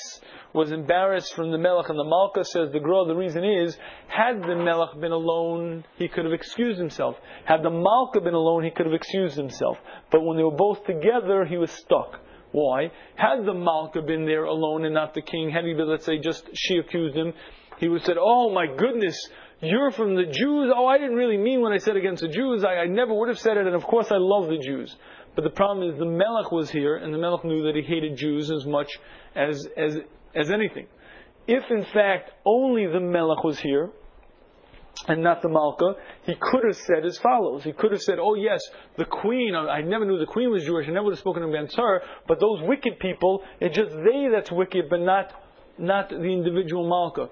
was 0.54 0.72
embarrassed 0.72 1.34
from 1.34 1.52
the 1.52 1.58
Melech 1.58 1.90
and 1.90 2.00
the 2.00 2.04
Malka, 2.04 2.44
says 2.46 2.72
the 2.72 2.80
Gra, 2.80 3.06
The 3.06 3.16
reason 3.16 3.44
is, 3.44 3.78
had 4.08 4.42
the 4.42 4.56
Melech 4.56 5.00
been 5.00 5.12
alone, 5.12 5.84
he 5.98 6.08
could 6.08 6.26
have 6.26 6.34
excused 6.34 6.80
himself. 6.80 7.16
Had 7.46 7.64
the 7.64 7.70
Malka 7.70 8.22
been 8.22 8.34
alone, 8.34 8.64
he 8.64 8.72
could 8.72 8.86
have 8.86 8.96
excused 8.96 9.36
himself. 9.36 9.78
But 10.12 10.22
when 10.22 10.38
they 10.38 10.44
were 10.44 10.52
both 10.52 10.86
together, 10.86 11.46
he 11.46 11.58
was 11.58 11.72
stuck. 11.72 12.20
Why? 12.52 12.92
Had 13.16 13.46
the 13.46 13.54
Malka 13.54 14.02
been 14.02 14.26
there 14.26 14.46
alone 14.46 14.86
and 14.86 14.94
not 14.94 15.14
the 15.14 15.22
king, 15.22 15.50
had 15.50 15.66
he 15.66 15.74
been, 15.74 15.90
let's 15.90 16.06
say, 16.06 16.18
just 16.18 16.50
she 16.54 16.78
accused 16.78 17.16
him, 17.16 17.34
he 17.78 17.88
would 17.88 18.00
have 18.02 18.06
said, 18.08 18.18
Oh 18.20 18.50
my 18.50 18.66
goodness, 18.66 19.16
you're 19.62 19.92
from 19.92 20.16
the 20.16 20.24
Jews. 20.24 20.72
Oh, 20.76 20.86
I 20.86 20.98
didn't 20.98 21.16
really 21.16 21.38
mean 21.38 21.62
when 21.62 21.74
I 21.74 21.78
said 21.78 21.98
against 21.98 22.22
the 22.22 22.30
Jews. 22.30 22.64
I, 22.64 22.76
I 22.76 22.86
never 22.86 23.14
would 23.14 23.30
have 23.30 23.40
said 23.40 23.58
it, 23.58 23.66
and 23.66 23.76
of 23.76 23.84
course 23.84 24.08
I 24.12 24.18
love 24.18 24.50
the 24.50 24.60
Jews. 24.60 24.96
But 25.36 25.44
the 25.44 25.50
problem 25.52 25.90
is 25.90 25.98
the 25.98 26.06
Melech 26.06 26.52
was 26.52 26.70
here, 26.70 26.96
and 26.96 27.14
the 27.14 27.18
Melech 27.18 27.44
knew 27.44 27.64
that 27.64 27.76
he 27.76 27.82
hated 27.82 28.18
Jews 28.18 28.52
as 28.52 28.66
much 28.66 28.90
as, 29.36 29.68
as 29.78 29.98
as 30.36 30.52
anything. 30.52 30.88
If 31.48 31.64
in 31.70 31.86
fact 31.94 32.32
only 32.46 32.88
the 32.88 33.00
Melech 33.00 33.44
was 33.44 33.60
here, 33.60 33.92
and 35.08 35.24
not 35.24 35.42
the 35.42 35.50
Malka, 35.50 35.94
he 36.24 36.36
could 36.40 36.64
have 36.66 36.76
said 36.76 37.06
as 37.06 37.18
follows. 37.20 37.64
He 37.64 37.72
could 37.72 37.92
have 37.92 38.02
said, 38.02 38.18
oh 38.20 38.36
yes, 38.36 38.62
the 38.98 39.06
queen, 39.06 39.54
uh, 39.56 39.66
I 39.66 39.82
never 39.82 40.06
knew 40.06 40.18
the 40.18 40.26
queen 40.26 40.52
was 40.52 40.64
Jewish, 40.64 40.88
I 40.88 40.92
never 40.92 41.06
would 41.06 41.14
have 41.14 41.20
spoken 41.20 41.44
against 41.44 41.78
her, 41.78 42.02
but 42.28 42.40
those 42.40 42.62
wicked 42.64 43.00
people, 43.00 43.44
it's 43.60 43.76
just 43.76 43.92
they 43.92 44.28
that's 44.32 44.52
wicked, 44.52 44.86
but 44.90 45.02
not, 45.02 45.32
not 45.78 46.10
the 46.10 46.24
individual 46.24 46.88
Malka. 46.90 47.30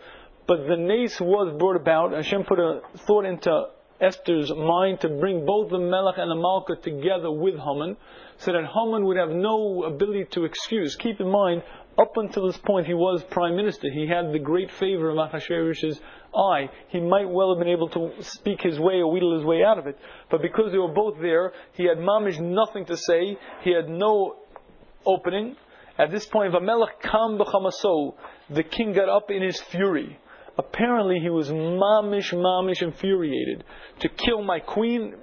But 0.48 0.68
the 0.68 0.78
nace 0.78 1.20
was 1.20 1.56
brought 1.58 1.75
about, 1.75 2.12
Hashem 2.12 2.44
put 2.44 2.60
a 2.60 2.82
thought 3.08 3.25
into 3.25 3.66
Esther's 4.00 4.54
mind 4.54 5.00
to 5.02 5.10
bring 5.10 5.46
both 5.46 5.72
the 5.72 5.80
Melech 5.80 6.18
and 6.18 6.30
the 6.30 6.36
Malka 6.36 6.75
together 6.75 7.32
with 7.32 7.56
Haman, 7.58 7.98
so 8.38 8.52
that 8.52 8.66
Haman 8.66 9.06
would 9.06 9.18
have 9.18 9.30
no 9.30 9.84
ability 9.86 10.25
to 10.32 10.44
excuse. 10.44 10.96
Keep 10.98 11.22
in 11.22 11.32
mind, 11.32 11.64
up 11.98 12.12
until 12.18 12.46
this 12.46 12.58
point, 12.58 12.86
he 12.86 12.94
was 12.94 13.24
prime 13.32 13.56
minister. 13.56 13.88
He 13.90 14.06
had 14.06 14.34
the 14.34 14.40
great 14.40 14.70
favor 14.74 15.10
of 15.10 15.18
Achashverosh's 15.18 16.00
eye. 16.36 16.70
He 16.90 17.00
might 17.00 17.30
well 17.30 17.56
have 17.56 17.60
been 17.60 17.72
able 17.72 17.88
to 17.90 18.12
speak 18.22 18.62
his 18.62 18.78
way 18.78 18.96
or 18.96 19.10
wheedle 19.10 19.38
his 19.38 19.46
way 19.46 19.64
out 19.64 19.80
of 19.80 19.88
it. 19.88 19.98
But 20.30 20.42
because 20.42 20.74
they 20.74 20.78
were 20.78 20.94
both 20.94 21.16
there, 21.22 21.54
he 21.74 21.86
had 21.86 21.98
mamish 21.98 22.38
nothing 22.40 22.86
to 22.88 22.98
say. 22.98 23.38
He 23.62 23.72
had 23.72 23.88
no 23.88 24.36
opening. 25.06 25.56
At 25.98 26.12
this 26.12 26.25
point, 26.25 26.54
Vamelech 26.54 27.00
kam 27.02 27.38
b'chamaso, 27.38 28.16
the 28.50 28.64
king 28.64 28.92
got 28.92 29.08
up 29.08 29.32
in 29.32 29.42
his 29.42 29.60
fury. 29.62 30.20
Apparently, 30.58 31.20
he 31.20 31.30
was 31.30 31.50
mamish, 31.50 32.34
mamish 32.34 32.82
infuriated 32.82 33.64
to 34.00 34.10
kill 34.10 34.42
my 34.42 34.60
queen. 34.60 35.16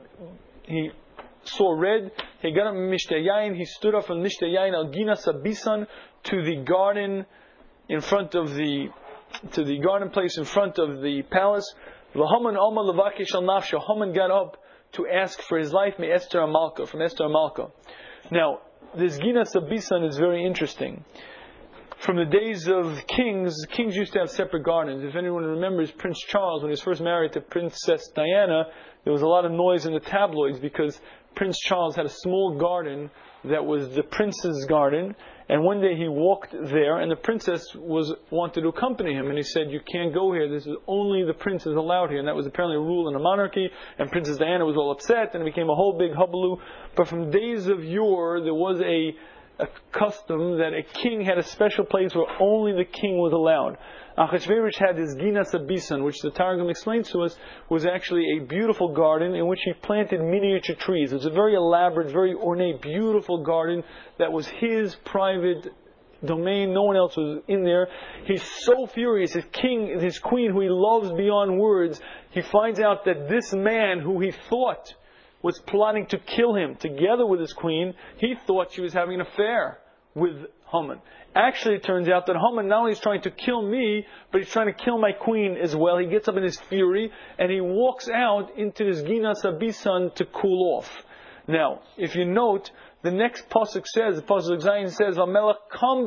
He 0.65 0.91
saw 1.45 1.73
red. 1.73 2.11
He 2.41 2.53
got 2.53 2.67
up 2.67 2.75
in 2.75 2.91
Mishtayayin. 2.91 3.57
He 3.57 3.65
stood 3.65 3.95
up 3.95 4.07
from 4.07 4.23
Mishtayayin 4.23 4.75
al 4.75 4.91
Gina 4.91 5.17
Sabisan 5.17 5.87
to 6.25 6.43
the 6.43 6.57
garden 6.57 7.27
in 7.89 8.01
front 8.01 8.35
of 8.35 8.55
the 8.55 8.89
to 9.53 9.65
the 9.65 9.79
garden 9.79 10.11
place 10.11 10.37
in 10.37 10.45
front 10.45 10.79
of 10.79 11.01
the 11.01 11.23
palace. 11.31 11.75
Haman 12.15 12.55
Haman 12.55 14.13
got 14.13 14.31
up 14.31 14.63
to 14.93 15.07
ask 15.09 15.41
for 15.43 15.59
his 15.59 15.73
life. 15.73 15.95
Esther 15.99 16.41
Amalka 16.41 16.87
from 16.87 17.01
Esther 17.01 17.25
Amalka. 17.25 17.71
Now, 18.31 18.61
this 18.97 19.19
Gina 19.19 19.45
Sabisan 19.45 20.07
is 20.07 20.19
very 20.19 20.45
interesting. 20.45 21.05
From 22.03 22.17
the 22.17 22.25
days 22.25 22.67
of 22.67 23.07
kings, 23.07 23.55
kings 23.71 23.95
used 23.95 24.13
to 24.15 24.19
have 24.19 24.31
separate 24.31 24.65
gardens. 24.65 25.05
If 25.05 25.15
anyone 25.15 25.45
remembers 25.45 25.93
Prince 25.93 26.19
Charles, 26.19 26.61
when 26.61 26.71
he 26.71 26.73
was 26.73 26.81
first 26.81 27.01
married 27.01 27.33
to 27.35 27.41
Princess 27.41 28.09
Diana, 28.09 28.65
there 29.05 29.13
was 29.13 29.23
a 29.23 29.27
lot 29.29 29.45
of 29.45 29.53
noise 29.53 29.87
in 29.87 29.93
the 29.93 30.01
tabloids 30.01 30.59
because 30.59 31.01
Prince 31.37 31.61
Charles 31.61 31.95
had 31.95 32.05
a 32.05 32.09
small 32.09 32.57
garden 32.59 33.09
that 33.45 33.65
was 33.65 33.95
the 33.95 34.03
prince's 34.03 34.65
garden, 34.67 35.15
and 35.49 35.63
one 35.63 35.81
day 35.81 35.95
he 35.95 36.09
walked 36.09 36.53
there, 36.53 36.99
and 36.99 37.11
the 37.11 37.17
princess 37.17 37.65
was 37.77 38.13
wanted 38.31 38.63
to 38.63 38.69
accompany 38.69 39.13
him, 39.13 39.29
and 39.29 39.37
he 39.37 39.45
said, 39.45 39.71
"You 39.71 39.81
can't 39.81 40.13
go 40.13 40.33
here. 40.33 40.49
This 40.49 40.67
is 40.67 40.77
only 40.89 41.23
the 41.23 41.35
prince 41.35 41.67
is 41.67 41.77
allowed 41.77 42.11
here." 42.11 42.19
And 42.19 42.27
that 42.27 42.35
was 42.35 42.47
apparently 42.47 42.79
a 42.79 42.81
rule 42.81 43.09
in 43.09 43.15
a 43.15 43.21
monarchy. 43.21 43.71
And 43.99 44.11
Princess 44.11 44.39
Diana 44.39 44.65
was 44.65 44.77
all 44.77 44.91
upset, 44.91 45.35
and 45.35 45.43
it 45.43 45.47
became 45.47 45.71
a 45.71 45.75
whole 45.75 45.97
big 45.97 46.15
hubbub. 46.15 46.59
But 46.97 47.07
from 47.07 47.31
days 47.31 47.69
of 47.69 47.85
yore, 47.85 48.41
there 48.41 48.55
was 48.55 48.81
a 48.81 49.17
a 49.59 49.69
custom 49.93 50.59
that 50.59 50.73
a 50.73 50.83
king 50.83 51.25
had 51.25 51.39
a 51.39 51.43
special 51.43 51.85
place 51.85 52.15
where 52.15 52.27
only 52.41 52.73
the 52.73 52.85
king 52.85 53.19
was 53.19 53.33
allowed. 53.33 53.77
Achashverosh 54.19 54.77
had 54.77 54.99
his 54.99 55.15
Gina 55.15 55.45
Sabisan, 55.45 56.05
which 56.05 56.21
the 56.21 56.31
Targum 56.31 56.69
explains 56.69 57.11
to 57.11 57.23
us 57.23 57.37
was 57.71 57.87
actually 57.87 58.25
a 58.37 58.45
beautiful 58.45 58.93
garden 58.93 59.35
in 59.35 59.47
which 59.47 59.61
he 59.65 59.73
planted 59.73 60.21
miniature 60.21 60.77
trees. 60.77 61.13
It 61.13 61.17
was 61.17 61.27
a 61.27 61.31
very 61.31 61.55
elaborate, 61.55 62.13
very 62.13 62.35
ornate, 62.35 62.83
beautiful 62.83 63.43
garden 63.43 63.83
that 64.19 64.33
was 64.33 64.47
his 64.49 64.95
private 65.05 65.69
domain. 66.25 66.73
No 66.73 66.83
one 66.83 66.97
else 66.97 67.17
was 67.17 67.43
in 67.49 67.65
there. 67.65 67.89
He's 68.25 68.43
so 68.65 68.87
furious. 68.87 69.33
His 69.33 69.45
king, 69.53 69.99
his 70.01 70.19
queen, 70.19 70.53
who 70.53 70.61
he 70.61 70.69
loves 70.71 71.11
beyond 71.13 71.59
words, 71.59 72.01
he 72.31 72.43
finds 72.43 72.81
out 72.81 73.05
that 73.07 73.29
this 73.29 73.53
man 73.53 74.01
who 74.01 74.21
he 74.21 74.31
thought 74.31 74.95
was 75.43 75.59
plotting 75.61 76.07
to 76.07 76.19
kill 76.19 76.55
him 76.55 76.77
together 76.77 77.27
with 77.27 77.41
his 77.41 77.53
queen, 77.53 77.95
he 78.19 78.35
thought 78.47 78.73
she 78.73 78.81
was 78.81 78.93
having 78.93 79.17
an 79.17 79.23
affair 79.23 79.79
with 80.15 80.37
Haman. 80.73 81.01
Actually, 81.35 81.77
it 81.77 81.83
turns 81.83 82.09
out 82.09 82.27
that 82.27 82.37
Haman 82.37 82.69
not 82.69 82.81
only 82.81 82.93
is 82.93 83.01
trying 83.01 83.23
to 83.23 83.31
kill 83.31 83.63
me, 83.63 84.07
but 84.31 84.43
he's 84.43 84.51
trying 84.51 84.67
to 84.67 84.73
kill 84.85 84.99
my 84.99 85.13
queen 85.13 85.57
as 85.57 85.75
well. 85.75 85.99
He 85.99 86.07
gets 86.07 86.29
up 86.29 86.37
in 86.37 86.43
his 86.43 86.61
fury 86.69 87.11
and 87.39 87.51
he 87.51 87.61
walks 87.61 88.09
out 88.09 88.57
into 88.59 88.85
his 88.85 89.03
Gina 89.03 89.35
Sabisan 89.43 90.15
to 90.17 90.27
cool 90.27 90.77
off. 90.77 90.91
Now, 91.49 91.81
if 91.97 92.15
you 92.15 92.25
note, 92.25 92.71
the 93.03 93.11
next 93.11 93.49
pasuk 93.49 93.85
says, 93.87 94.17
the 94.17 94.23
pasuk 94.23 94.63
Zayin 94.63 94.91
says, 94.91 95.17
kam 95.17 96.07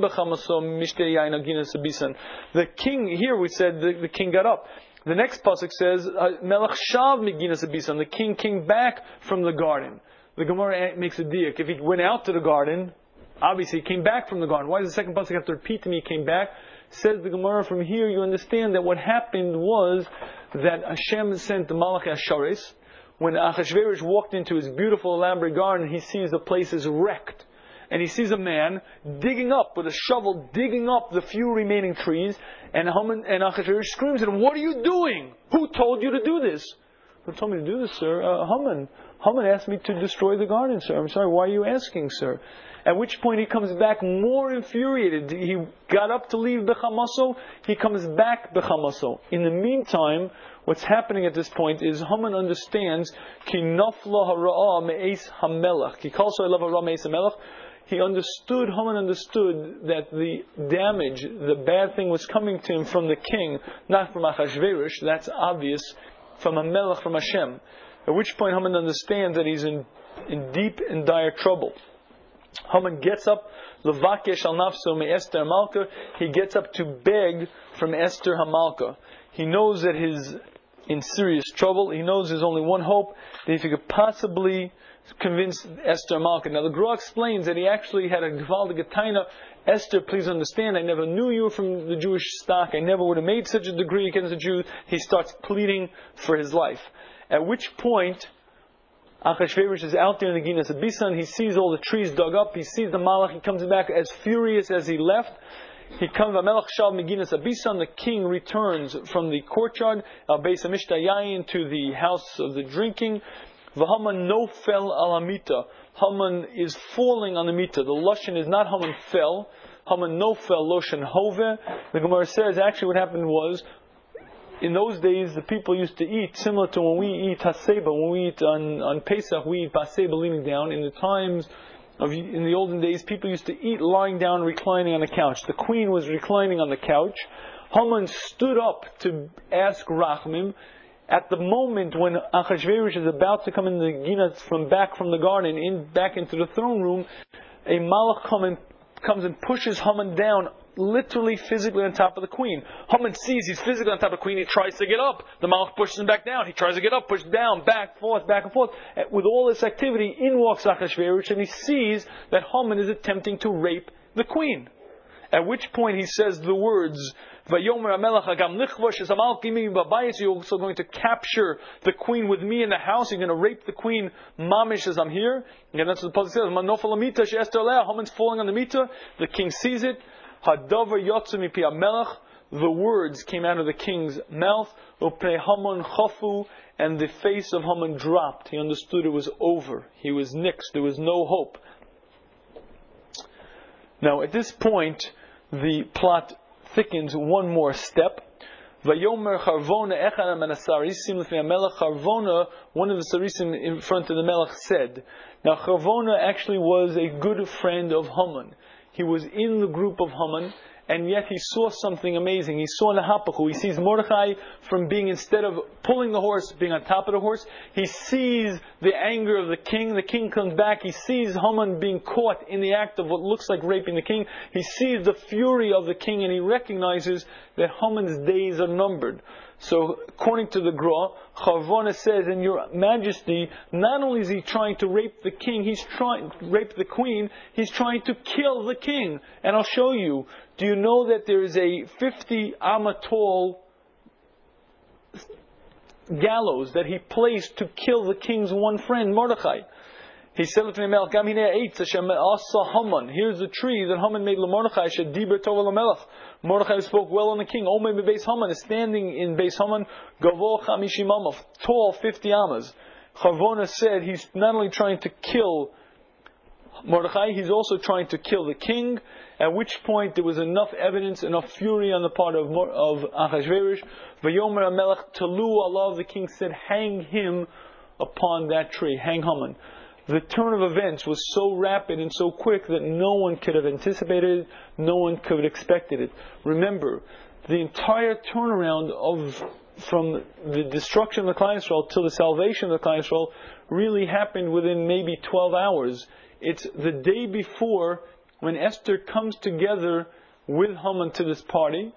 sabisan." 1.66 2.16
The 2.54 2.66
king 2.68 3.08
here 3.08 3.36
we 3.36 3.50
said 3.50 3.82
the, 3.82 3.94
the 4.00 4.08
king 4.08 4.32
got 4.32 4.46
up. 4.46 4.66
The 5.06 5.16
next 5.16 5.44
pasuk 5.44 5.72
says, 5.72 6.08
uh, 6.08 6.32
"Melech 6.44 6.72
shav 6.72 7.20
migina 7.20 7.52
sabisan." 7.52 7.98
The 7.98 8.06
king 8.06 8.36
came 8.36 8.66
back 8.66 9.02
from 9.22 9.44
the 9.44 9.52
garden. 9.52 10.00
The 10.36 10.46
Gemara 10.46 10.98
makes 10.98 11.20
a 11.20 11.24
diak. 11.24 11.60
If 11.60 11.68
he 11.68 11.80
went 11.80 12.02
out 12.02 12.26
to 12.26 12.34
the 12.34 12.40
garden, 12.40 12.92
Obviously, 13.42 13.80
he 13.80 13.86
came 13.86 14.04
back 14.04 14.30
from 14.30 14.40
the 14.40 14.46
garden. 14.46 14.70
Why 14.70 14.80
does 14.80 14.90
the 14.90 14.94
second 14.94 15.16
pasuk 15.16 15.34
have 15.34 15.46
to 15.46 15.54
repeat 15.54 15.84
to 15.84 15.90
me 15.90 16.02
he 16.02 16.16
came 16.16 16.26
back? 16.26 16.50
Says 16.90 17.22
the 17.22 17.30
Gemara 17.30 17.66
from 17.66 17.82
here, 17.82 18.10
you 18.10 18.22
understand 18.22 18.76
that 18.76 18.84
what 18.84 18.98
happened 18.98 19.58
was 19.58 20.06
that 20.54 20.84
Hashem 20.88 21.38
sent 21.38 21.68
the 21.68 21.74
Malach 21.74 22.08
Asharis. 22.08 22.74
When 23.18 23.34
Achashverosh 23.34 24.02
walked 24.02 24.34
into 24.34 24.56
his 24.56 24.70
beautiful 24.70 25.16
elaborate 25.16 25.56
garden, 25.56 25.90
he 25.90 26.00
sees 26.00 26.32
the 26.32 26.40
place 26.40 26.72
is 26.72 26.88
wrecked. 26.88 27.46
And 27.92 28.02
he 28.02 28.08
sees 28.08 28.32
a 28.32 28.38
man 28.38 28.82
digging 29.20 29.52
up 29.52 29.74
with 29.78 29.88
a 29.88 29.92
shovel, 29.92 30.50
digging 30.54 30.90
up 30.90 31.12
the 31.12 31.22
few 31.22 31.52
remaining 31.52 31.96
trees. 31.96 32.38
And, 32.74 32.90
Haman, 32.90 33.24
and 33.28 33.44
Achashverosh 33.44 33.86
screams 33.86 34.22
at 34.22 34.28
him, 34.28 34.40
What 34.40 34.54
are 34.54 34.60
you 34.60 34.84
doing? 34.84 35.34
Who 35.52 35.70
told 35.76 36.02
you 36.02 36.12
to 36.12 36.24
do 36.24 36.42
this? 36.42 36.66
Who 37.26 37.32
told 37.32 37.52
me 37.52 37.58
to 37.60 37.66
do 37.66 37.82
this, 37.82 37.92
sir? 37.98 38.22
Uh, 38.22 38.46
Haman. 38.46 38.88
Haman 39.24 39.46
asked 39.48 39.68
me 39.68 39.78
to 39.84 40.00
destroy 40.00 40.38
the 40.38 40.46
garden, 40.46 40.80
sir. 40.82 40.98
I'm 40.98 41.10
sorry, 41.10 41.28
why 41.28 41.46
are 41.46 41.48
you 41.48 41.66
asking, 41.66 42.10
sir? 42.12 42.40
At 42.86 42.98
which 42.98 43.20
point 43.20 43.40
he 43.40 43.48
comes 43.48 43.72
back 43.74 44.04
more 44.04 44.54
infuriated. 44.54 45.32
He 45.32 45.58
got 45.92 46.12
up 46.12 46.30
to 46.30 46.38
leave 46.38 46.60
Bechamaso, 46.60 47.36
he 47.66 47.76
comes 47.76 48.06
back 48.16 48.54
Bechamaso. 48.54 49.20
In 49.32 49.44
the 49.44 49.50
meantime, 49.50 50.30
what's 50.66 50.84
happening 50.84 51.26
at 51.26 51.34
this 51.34 51.50
point 51.50 51.82
is 51.82 52.04
Haman 52.08 52.36
understands 52.36 53.12
Ki 53.48 53.58
nafla 53.58 54.86
me'es 54.86 55.32
me'es. 57.08 57.34
He 57.88 58.02
understood, 58.02 58.70
Haman 58.70 58.96
understood 58.96 59.82
that 59.84 60.10
the 60.12 60.44
damage, 60.70 61.22
the 61.22 61.64
bad 61.66 61.96
thing 61.96 62.10
was 62.10 62.26
coming 62.26 62.60
to 62.60 62.74
him 62.74 62.86
from 62.86 63.08
the 63.08 63.16
king, 63.16 63.60
not 63.88 64.12
from 64.12 64.24
Achashverosh. 64.24 65.02
That's 65.04 65.30
obvious 65.30 65.82
from 66.40 66.58
a 66.58 66.64
melech, 66.64 67.04
from 67.04 67.14
Hashem. 67.14 67.60
At 68.08 68.14
which 68.16 68.38
point 68.38 68.56
Haman 68.56 68.76
understands 68.76 69.38
that 69.38 69.46
he's 69.46 69.64
in, 69.64 69.86
in 70.30 70.52
deep 70.52 70.80
and 70.90 71.06
dire 71.06 71.32
trouble. 71.32 71.74
Haman 72.72 73.02
gets 73.02 73.28
up, 73.28 73.50
Levakesh 73.84 74.46
al 74.46 74.56
nafso 74.56 74.98
me 74.98 75.12
Esther 75.12 75.44
Hamalka. 75.44 75.86
He 76.18 76.30
gets 76.30 76.56
up 76.56 76.74
to 76.74 76.86
beg 76.86 77.48
from 77.78 77.94
Esther 77.94 78.36
Hamalka. 78.36 78.96
He 79.32 79.46
knows 79.46 79.84
that 79.84 79.96
he's 79.96 80.36
in 80.88 81.02
serious 81.02 81.46
trouble. 81.56 81.92
He 81.92 82.02
knows 82.02 82.30
there's 82.30 82.44
only 82.44 82.62
one 82.62 82.82
hope, 82.82 83.16
that 83.46 83.54
if 83.54 83.62
he 83.62 83.70
could 83.70 83.88
possibly 83.88 84.72
convince 85.20 85.66
Esther 85.84 86.20
Malka. 86.20 86.50
Now 86.50 86.64
the 86.64 86.70
Gra 86.70 86.94
explains 86.94 87.46
that 87.46 87.58
he 87.58 87.68
actually 87.68 88.08
had 88.08 88.24
a 88.24 88.32
Gvaldige 88.32 88.90
Taina. 88.92 89.24
Esther, 89.68 90.02
please 90.02 90.28
understand, 90.28 90.78
I 90.78 90.82
never 90.82 91.06
knew 91.06 91.32
you 91.32 91.50
from 91.50 91.88
the 91.88 91.96
Jewish 91.96 92.24
stock. 92.42 92.72
I 92.74 92.80
never 92.80 93.04
would 93.04 93.18
have 93.18 93.26
made 93.26 93.48
such 93.48 93.68
a 93.68 93.76
degree 93.76 94.08
against 94.08 94.30
the 94.30 94.36
Jews. 94.36 94.66
He 94.88 95.00
starts 95.00 95.36
pleading 95.44 95.90
for 96.16 96.38
his 96.38 96.54
life. 96.54 96.82
At 97.30 97.46
which 97.46 97.76
point, 97.78 98.28
Achashverosh 99.26 99.84
is 99.84 99.96
out 99.96 100.20
there 100.20 100.36
in 100.36 100.44
the 100.44 100.48
Ginas 100.48 100.70
Abisan. 100.70 101.16
He 101.16 101.26
sees 101.26 101.58
all 101.58 101.72
the 101.72 101.80
trees 101.80 102.12
dug 102.12 102.36
up. 102.36 102.56
He 102.56 102.64
sees 102.64 102.92
the 102.92 103.00
Malach. 103.00 103.32
He 103.34 103.40
comes 103.40 103.64
back 103.66 103.90
as 103.90 104.12
furious 104.24 104.70
as 104.70 104.86
he 104.86 105.00
left. 105.00 105.32
He 106.00 106.08
comes, 106.08 106.36
Melech 106.44 106.66
Shal 106.76 106.92
Meginas 106.92 107.32
Abisan, 107.32 107.80
the 107.80 107.88
king 107.96 108.26
returns 108.26 108.96
from 109.12 109.30
the 109.30 109.42
courtyard, 109.42 110.04
Al 110.30 110.42
Beis 110.42 110.66
Yayin, 110.66 111.48
to 111.48 111.70
the 111.70 111.94
house 111.94 112.40
of 112.40 112.54
the 112.54 112.64
drinking. 112.64 113.22
V'Haman 113.76 114.28
no 114.28 114.48
fell 114.48 114.90
alamita. 114.92 115.64
Haman 115.96 116.48
is 116.56 116.76
falling 116.96 117.36
on 117.36 117.46
the 117.46 117.54
mita. 117.54 117.84
The 117.84 117.92
Lashon 117.92 118.38
is 118.38 118.48
not 118.48 118.68
Haman 118.68 118.96
fell. 119.12 119.50
Haman 119.88 120.18
no 120.18 120.34
fell 120.34 120.66
Loshan 120.66 121.04
hove. 121.04 121.60
The 121.94 122.00
Gemara 122.00 122.26
says 122.26 122.58
actually 122.58 122.88
what 122.88 122.98
happened 122.98 123.26
was 123.26 123.64
in 124.62 124.74
those 124.74 125.00
days, 125.00 125.36
the 125.36 125.42
people 125.42 125.78
used 125.78 125.98
to 125.98 126.06
eat 126.06 126.38
similar 126.38 126.68
to 126.68 126.82
when 126.82 126.98
we 126.98 127.32
eat 127.32 127.40
haseba. 127.40 127.86
When 127.86 128.10
we 128.10 128.28
eat 128.30 128.42
on, 128.42 128.82
on 128.82 129.02
Pesach, 129.02 129.46
we 129.46 129.66
eat 129.66 129.74
baseba 129.74 130.14
leaning 130.14 130.44
down. 130.44 130.72
In 130.72 130.82
the 130.82 130.92
times 130.92 131.48
of, 132.00 132.12
in 132.12 132.44
the 132.46 132.54
olden 132.54 132.80
days, 132.80 133.04
people 133.04 133.30
used 133.30 133.46
to 133.48 133.54
eat 133.54 133.82
lying 133.82 134.18
down, 134.18 134.44
reclining 134.44 134.94
on 134.94 135.02
the 135.02 135.08
couch. 135.08 135.42
The 135.46 135.54
queen 135.54 135.92
was 135.92 136.08
reclining 136.08 136.62
on 136.62 136.70
the 136.70 136.78
couch. 136.78 137.18
Haman 137.74 138.08
stood 138.08 138.58
up 138.58 138.86
to 139.00 139.30
ask 139.52 139.86
Rachmim. 139.88 140.54
At 141.08 141.30
the 141.30 141.38
moment 141.38 141.96
when 141.98 142.16
Achashverosh 142.34 142.98
is 142.98 143.06
about 143.06 143.46
to 143.46 143.52
come 143.52 143.68
in 143.68 143.78
the 143.78 144.04
Gina 144.06 144.34
from 144.50 144.70
back 144.70 144.98
from 144.98 145.12
the 145.12 145.18
garden, 145.18 145.58
in 145.58 145.86
back 145.94 146.18
into 146.18 146.36
the 146.36 146.48
throne 146.56 146.82
room, 146.82 147.06
a 147.68 147.78
malach 147.80 148.24
come 148.24 148.58
comes 149.04 149.24
and 149.24 149.40
pushes 149.40 149.78
Haman 149.78 150.16
down 150.16 150.48
literally 150.78 151.36
physically 151.36 151.84
on 151.84 151.94
top 151.94 152.18
of 152.18 152.22
the 152.22 152.28
queen. 152.28 152.64
Haman 152.90 153.14
sees 153.14 153.46
he's 153.46 153.60
physically 153.60 153.92
on 153.92 154.00
top 154.00 154.12
of 154.12 154.20
the 154.20 154.24
queen. 154.24 154.38
He 154.40 154.46
tries 154.46 154.76
to 154.78 154.86
get 154.86 155.00
up. 155.00 155.24
The 155.42 155.48
Malach 155.48 155.76
pushes 155.76 156.00
him 156.00 156.06
back 156.06 156.26
down. 156.26 156.48
He 156.48 156.54
tries 156.54 156.76
to 156.76 156.82
get 156.82 156.92
up, 156.92 157.08
pushes 157.08 157.28
down, 157.32 157.64
back, 157.66 158.00
forth, 158.00 158.28
back 158.28 158.44
and 158.44 158.52
forth. 158.52 158.72
Uh, 158.98 159.02
with 159.12 159.26
all 159.26 159.48
this 159.48 159.64
activity, 159.64 160.16
in 160.20 160.38
walks 160.38 160.64
Achashverosh 160.64 161.30
and 161.30 161.40
he 161.40 161.46
sees 161.46 162.06
that 162.32 162.44
Haman 162.52 162.80
is 162.80 162.90
attempting 162.90 163.38
to 163.40 163.52
rape 163.52 163.90
the 164.16 164.24
queen. 164.24 164.70
At 165.32 165.46
which 165.46 165.72
point 165.74 165.98
he 165.98 166.06
says 166.06 166.40
the 166.40 166.56
words, 166.56 167.14
You're 167.48 167.74
also 170.30 170.58
going 170.58 170.76
to 170.76 170.84
capture 170.84 171.60
the 171.84 171.94
queen 171.94 172.28
with 172.28 172.42
me 172.42 172.64
in 172.64 172.70
the 172.70 172.78
house. 172.78 173.12
You're 173.12 173.20
going 173.20 173.30
to 173.30 173.36
rape 173.36 173.68
the 173.68 173.72
queen 173.72 174.10
mamish 174.40 174.88
as 174.88 174.98
I'm 174.98 175.12
here. 175.12 175.46
And 175.74 175.88
that's 175.88 176.02
what 176.02 176.14
the 176.14 176.20
Pasuk 176.20 176.32
says. 176.32 176.42
Haman's 177.88 178.10
falling 178.12 178.40
on 178.40 178.48
the 178.48 178.52
mita. 178.52 178.90
The 179.20 179.28
king 179.28 179.52
sees 179.52 179.84
it. 179.84 180.00
Hadavar 180.46 181.00
yotzim 181.00 181.48
melech. 181.78 182.08
The 182.52 182.72
words 182.72 183.24
came 183.24 183.46
out 183.46 183.60
of 183.60 183.66
the 183.68 183.74
king's 183.74 184.20
mouth. 184.32 184.74
Upnei 185.02 185.38
Haman 185.40 185.84
chafu, 185.84 186.48
and 186.80 187.00
the 187.00 187.08
face 187.08 187.54
of 187.54 187.64
Haman 187.64 187.98
dropped. 187.98 188.50
He 188.50 188.58
understood 188.58 189.06
it 189.06 189.10
was 189.10 189.30
over. 189.40 189.86
He 189.98 190.12
was 190.12 190.34
nixed. 190.34 190.72
There 190.74 190.82
was 190.82 190.98
no 190.98 191.26
hope. 191.26 191.58
Now, 194.02 194.22
at 194.22 194.32
this 194.32 194.52
point, 194.52 195.12
the 195.52 195.84
plot 195.94 196.40
thickens 196.76 197.16
one 197.16 197.52
more 197.52 197.74
step. 197.74 198.22
Vayomer 198.84 199.40
Charvona 199.40 199.96
Echana 199.96 200.38
Menasarisim 200.38 201.46
Melech 201.46 201.74
Charvona, 201.80 202.46
one 202.74 202.92
of 202.92 202.98
the 202.98 203.06
Sarisim 203.12 203.56
in 203.60 203.82
front 203.82 204.10
of 204.12 204.16
the 204.18 204.22
Melech 204.22 204.54
said. 204.54 205.04
Now 205.44 205.56
Charvona 205.56 206.20
actually 206.22 206.60
was 206.60 206.96
a 206.96 207.08
good 207.20 207.50
friend 207.50 207.94
of 207.94 208.08
Haman. 208.10 208.54
He 208.92 209.04
was 209.04 209.24
in 209.24 209.60
the 209.60 209.68
group 209.68 210.00
of 210.00 210.12
Haman, 210.12 210.54
and 210.88 211.10
yet 211.10 211.26
he 211.28 211.38
saw 211.38 211.70
something 211.70 212.16
amazing. 212.16 212.60
He 212.60 212.68
saw 212.68 212.94
Nahapachu. 212.94 213.48
He 213.48 213.54
sees 213.54 213.80
Mordechai 213.80 214.34
from 214.70 214.88
being, 214.88 215.08
instead 215.08 215.44
of 215.44 215.60
pulling 215.84 216.12
the 216.12 216.22
horse, 216.22 216.52
being 216.60 216.72
on 216.72 216.84
top 216.84 217.08
of 217.08 217.14
the 217.14 217.20
horse. 217.20 217.46
He 217.74 217.86
sees 217.86 218.60
the 218.82 218.96
anger 218.96 219.38
of 219.38 219.48
the 219.48 219.58
king. 219.58 219.96
The 219.96 220.04
king 220.04 220.30
comes 220.30 220.54
back. 220.54 220.84
He 220.84 220.92
sees 220.92 221.34
Haman 221.36 221.80
being 221.80 222.00
caught 222.00 222.48
in 222.50 222.62
the 222.62 222.74
act 222.74 223.00
of 223.00 223.08
what 223.08 223.22
looks 223.22 223.50
like 223.50 223.64
raping 223.64 223.96
the 223.96 224.02
king. 224.02 224.26
He 224.54 224.62
sees 224.62 225.06
the 225.06 225.14
fury 225.14 225.74
of 225.74 225.86
the 225.86 225.96
king, 225.96 226.24
and 226.24 226.32
he 226.32 226.40
recognizes 226.40 227.26
that 227.58 227.70
Haman's 227.82 228.20
days 228.28 228.60
are 228.60 228.68
numbered. 228.68 229.22
So, 229.58 230.00
according 230.10 230.50
to 230.50 230.60
the 230.60 230.72
Gra, 230.72 231.08
Charvona 231.38 231.96
says, 231.96 232.28
"In 232.28 232.42
Your 232.42 232.68
Majesty, 232.74 233.50
not 233.72 234.04
only 234.04 234.20
is 234.20 234.28
he 234.28 234.42
trying 234.42 234.76
to 234.78 234.88
rape 234.88 235.24
the 235.24 235.32
king, 235.32 235.64
he's 235.64 235.82
trying 235.98 236.30
rape 236.42 236.76
the 236.76 236.84
queen. 236.84 237.30
He's 237.54 237.72
trying 237.72 238.02
to 238.02 238.16
kill 238.16 238.64
the 238.64 238.76
king." 238.76 239.22
And 239.44 239.56
I'll 239.56 239.64
show 239.64 239.94
you. 239.94 240.28
Do 240.58 240.66
you 240.66 240.76
know 240.76 241.08
that 241.08 241.26
there 241.26 241.44
is 241.44 241.58
a 241.58 241.86
50 242.00 242.54
amma 242.62 242.96
tall 243.10 243.62
gallows 246.10 246.72
that 246.74 246.86
he 246.86 247.00
placed 247.00 247.58
to 247.58 247.68
kill 247.68 248.06
the 248.06 248.16
king's 248.16 248.54
one 248.54 248.78
friend, 248.78 249.14
Mordechai? 249.14 249.60
He 250.36 250.44
said 250.44 250.64
to 250.74 250.88
Melech, 250.88 251.14
Haman. 251.14 251.38
Here's 253.10 253.40
the 253.40 253.48
tree 253.48 253.86
that 253.86 253.98
Haman 253.98 254.26
made 254.26 254.38
Mordechai. 254.38 254.88
LaMordechai, 254.88 255.14
Shadiber 255.14 255.40
Tova 255.40 255.64
LaMelech. 255.72 256.00
Mordechai 256.44 256.80
spoke 256.80 257.10
well 257.10 257.30
on 257.30 257.38
the 257.38 257.46
king. 257.46 257.66
Omei 257.66 257.94
Beis 258.02 258.26
Haman 258.26 258.50
is 258.52 258.60
standing 258.60 259.18
in 259.18 259.38
Beis 259.38 259.58
Haman, 259.58 259.86
Gavo 260.22 260.62
Chamishim 260.64 261.08
Amav, 261.08 261.36
tall 261.64 261.94
50 262.02 262.34
amas. 262.34 262.74
Charvona 263.16 263.68
said 263.68 264.04
he's 264.04 264.28
not 264.34 264.56
only 264.56 264.70
trying 264.70 265.00
to 265.00 265.10
kill 265.10 265.72
Mordechai, 266.84 267.32
he's 267.32 267.50
also 267.50 267.78
trying 267.78 268.08
to 268.08 268.18
kill 268.18 268.46
the 268.46 268.54
king, 268.54 269.00
at 269.40 269.54
which 269.54 269.84
point 269.84 270.16
there 270.16 270.24
was 270.24 270.38
enough 270.38 270.74
evidence, 270.74 271.24
enough 271.24 271.52
fury 271.52 271.92
on 271.92 272.02
the 272.02 272.10
part 272.10 272.36
of, 272.36 272.48
of 272.48 273.12
Achashverosh. 273.12 273.84
Vayomer 274.24 274.64
Amelech 274.64 275.14
Talu 275.14 275.60
Allah, 275.60 275.96
the 275.96 276.04
king 276.04 276.28
said, 276.28 276.52
hang 276.52 277.04
him 277.04 277.48
upon 278.00 278.48
that 278.50 278.72
tree, 278.72 279.00
hang 279.02 279.22
Haman 279.22 279.56
the 280.08 280.20
turn 280.20 280.54
of 280.54 280.72
events 280.72 281.08
was 281.08 281.20
so 281.34 281.56
rapid 281.56 282.00
and 282.00 282.12
so 282.14 282.30
quick 282.30 282.68
that 282.68 282.82
no 282.82 283.14
one 283.14 283.38
could 283.38 283.56
have 283.56 283.66
anticipated 283.66 284.42
it, 284.42 284.48
no 284.78 284.98
one 284.98 285.18
could 285.18 285.38
have 285.38 285.46
expected 285.46 286.00
it. 286.00 286.12
Remember, 286.44 287.02
the 287.48 287.60
entire 287.60 288.16
turnaround 288.34 288.92
of 288.92 289.44
from 289.90 290.24
the 290.46 290.64
destruction 290.72 291.28
of 291.28 291.36
the 291.36 291.40
Klal 291.40 291.90
till 291.90 292.04
the 292.04 292.12
salvation 292.12 292.72
of 292.72 292.80
the 292.80 292.88
Klal 292.88 293.28
really 293.70 294.06
happened 294.06 294.52
within 294.52 294.88
maybe 294.88 295.18
12 295.24 295.54
hours. 295.54 296.08
It's 296.40 296.64
the 296.64 296.92
day 296.92 297.26
before 297.26 298.02
when 298.40 298.56
Esther 298.58 298.98
comes 298.98 299.36
together 299.38 300.08
with 300.48 300.76
Haman 300.76 301.12
to 301.12 301.24
this 301.24 301.42
party, 301.42 301.94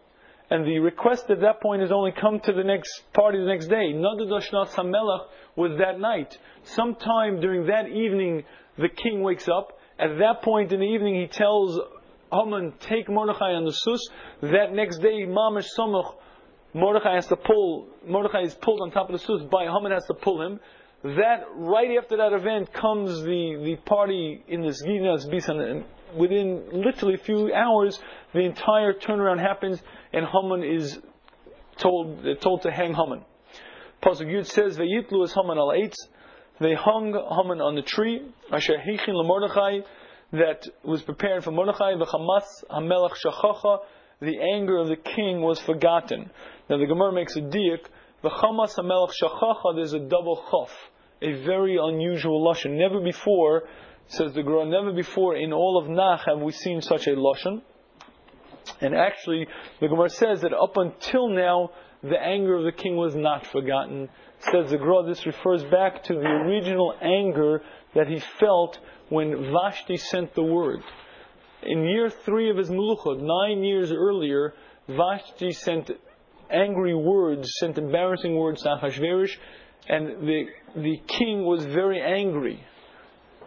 and 0.51 0.65
the 0.65 0.79
request 0.79 1.29
at 1.29 1.41
that 1.41 1.61
point 1.61 1.83
is 1.83 1.93
only 1.93 2.13
come 2.13 2.41
to 2.41 2.53
the 2.53 2.65
next 2.65 3.03
party 3.13 3.39
the 3.39 3.45
next 3.45 3.67
day. 3.67 3.93
Nadadashnat 3.93 4.69
Samelach 4.69 5.27
was 5.57 5.77
that 5.79 6.01
night. 6.01 6.39
Sometime 6.63 7.41
during 7.41 7.67
that 7.67 7.89
evening, 7.89 8.45
the 8.79 8.89
king 8.89 9.23
wakes 9.23 9.47
up. 9.49 9.79
At 9.99 10.17
that 10.19 10.43
point 10.43 10.73
in 10.73 10.81
the 10.81 10.87
evening, 10.87 11.21
he 11.21 11.27
tells 11.27 11.79
Haman, 12.33 12.75
take 12.81 13.11
Mordechai 13.11 13.53
on 13.53 13.65
the 13.65 13.73
sus. 13.73 14.09
That 14.41 14.73
next 14.73 14.99
day, 14.99 15.27
Mamish 15.27 15.67
Samach, 15.79 16.15
Mordechai 16.73 17.17
has 17.17 17.27
to 17.27 17.37
pull, 17.37 17.89
Mordechai 18.07 18.43
is 18.43 18.55
pulled 18.55 18.81
on 18.81 18.91
top 18.91 19.11
of 19.11 19.21
the 19.21 19.25
sus 19.27 19.43
by 19.51 19.65
Haman 19.65 19.93
has 19.93 20.07
to 20.07 20.15
pull 20.15 20.41
him. 20.41 20.61
That, 21.03 21.45
right 21.55 21.97
after 22.01 22.17
that 22.17 22.33
event 22.33 22.73
comes 22.73 23.23
the, 23.23 23.61
the 23.65 23.77
party 23.85 24.43
in 24.49 24.63
the 24.63 24.69
Zginas 24.69 25.31
Bisan, 25.31 25.85
within 26.17 26.69
literally 26.73 27.15
a 27.15 27.19
few 27.19 27.53
hours, 27.53 27.99
the 28.33 28.41
entire 28.41 28.93
turnaround 28.93 29.41
happens, 29.41 29.83
and 30.13 30.27
Haman 30.27 30.63
is 30.63 30.99
told, 31.77 32.25
told 32.41 32.63
to 32.63 32.71
hang 32.71 32.95
Haman. 32.95 33.25
Pasuk 34.03 34.27
Yud 34.27 34.47
says, 34.47 34.79
"Vayitlu 34.79 35.25
es 35.25 35.33
Haman 35.33 35.59
al 35.59 35.69
eitz." 35.69 35.97
They 36.61 36.75
hung 36.75 37.13
Haman 37.13 37.61
on 37.61 37.75
the 37.75 37.83
tree. 37.83 38.23
Asher 38.53 38.79
hichin 38.79 39.15
leMordechai 39.15 39.85
that 40.33 40.69
was 40.85 41.03
prepared 41.03 41.45
for 41.45 41.53
Mordechai. 41.53 41.95
V'chamas 41.95 42.65
hamelach 42.71 43.15
shachacha. 43.25 43.79
The 44.21 44.39
anger 44.55 44.79
of 44.79 44.89
the 44.89 44.97
king 44.97 45.41
was 45.41 45.61
forgotten. 45.61 46.31
Now 46.69 46.79
the 46.79 46.87
Gemara 46.87 47.13
makes 47.13 47.37
a 47.37 47.41
diak. 47.41 47.87
V'chamas 48.25 48.77
hamelach 48.77 49.13
shachacha. 49.23 49.77
There's 49.77 49.93
a 49.93 50.01
double 50.01 50.45
chaf, 50.51 50.71
a 51.23 51.33
very 51.45 51.77
unusual 51.81 52.45
lashon. 52.45 52.73
Never 52.73 53.01
before, 53.01 53.65
says 54.09 54.33
the 54.35 54.43
Gemara, 54.43 54.67
never 54.67 54.93
before 54.93 55.37
in 55.37 55.53
all 55.53 55.79
of 55.79 55.89
Nach 55.89 56.25
have 56.27 56.41
we 56.41 56.53
seen 56.53 56.81
such 56.81 57.07
a 57.07 57.11
lashon. 57.11 57.63
And 58.81 58.95
actually, 58.95 59.47
the 59.81 59.89
Gemara 59.89 60.11
says 60.11 60.43
that 60.43 60.53
up 60.53 60.77
until 60.77 61.29
now, 61.29 61.71
the 62.03 62.21
anger 62.21 62.57
of 62.57 62.65
the 62.65 62.73
king 62.73 62.97
was 62.97 63.15
not 63.15 63.47
forgotten. 63.47 64.09
Says 64.53 64.71
the 64.71 64.79
Gra, 64.79 65.05
this 65.05 65.27
refers 65.27 65.65
back 65.65 66.05
to 66.05 66.15
the 66.15 66.21
original 66.21 66.95
anger 67.01 67.63
that 67.95 68.07
he 68.09 68.21
felt 68.39 68.79
when 69.09 69.53
Vashti 69.53 69.97
sent 69.97 70.35
the 70.35 70.43
word. 70.43 70.81
In 71.63 71.85
year 71.85 72.09
three 72.09 72.51
of 72.51 72.57
his 72.57 72.71
Meluchot, 72.71 73.21
nine 73.21 73.65
years 73.65 73.91
earlier, 73.91 74.55
Vashti 74.89 75.53
sent 75.53 75.91
angry 76.51 76.95
words, 76.95 77.51
sent 77.59 77.79
embarrassing 77.79 78.37
words 78.37 78.63
to 78.63 78.69
Achashverosh, 78.69 79.37
and 79.89 80.29
the, 80.29 80.47
the 80.77 80.99
king 81.07 81.45
was 81.45 81.65
very 81.65 82.01
angry. 82.01 82.65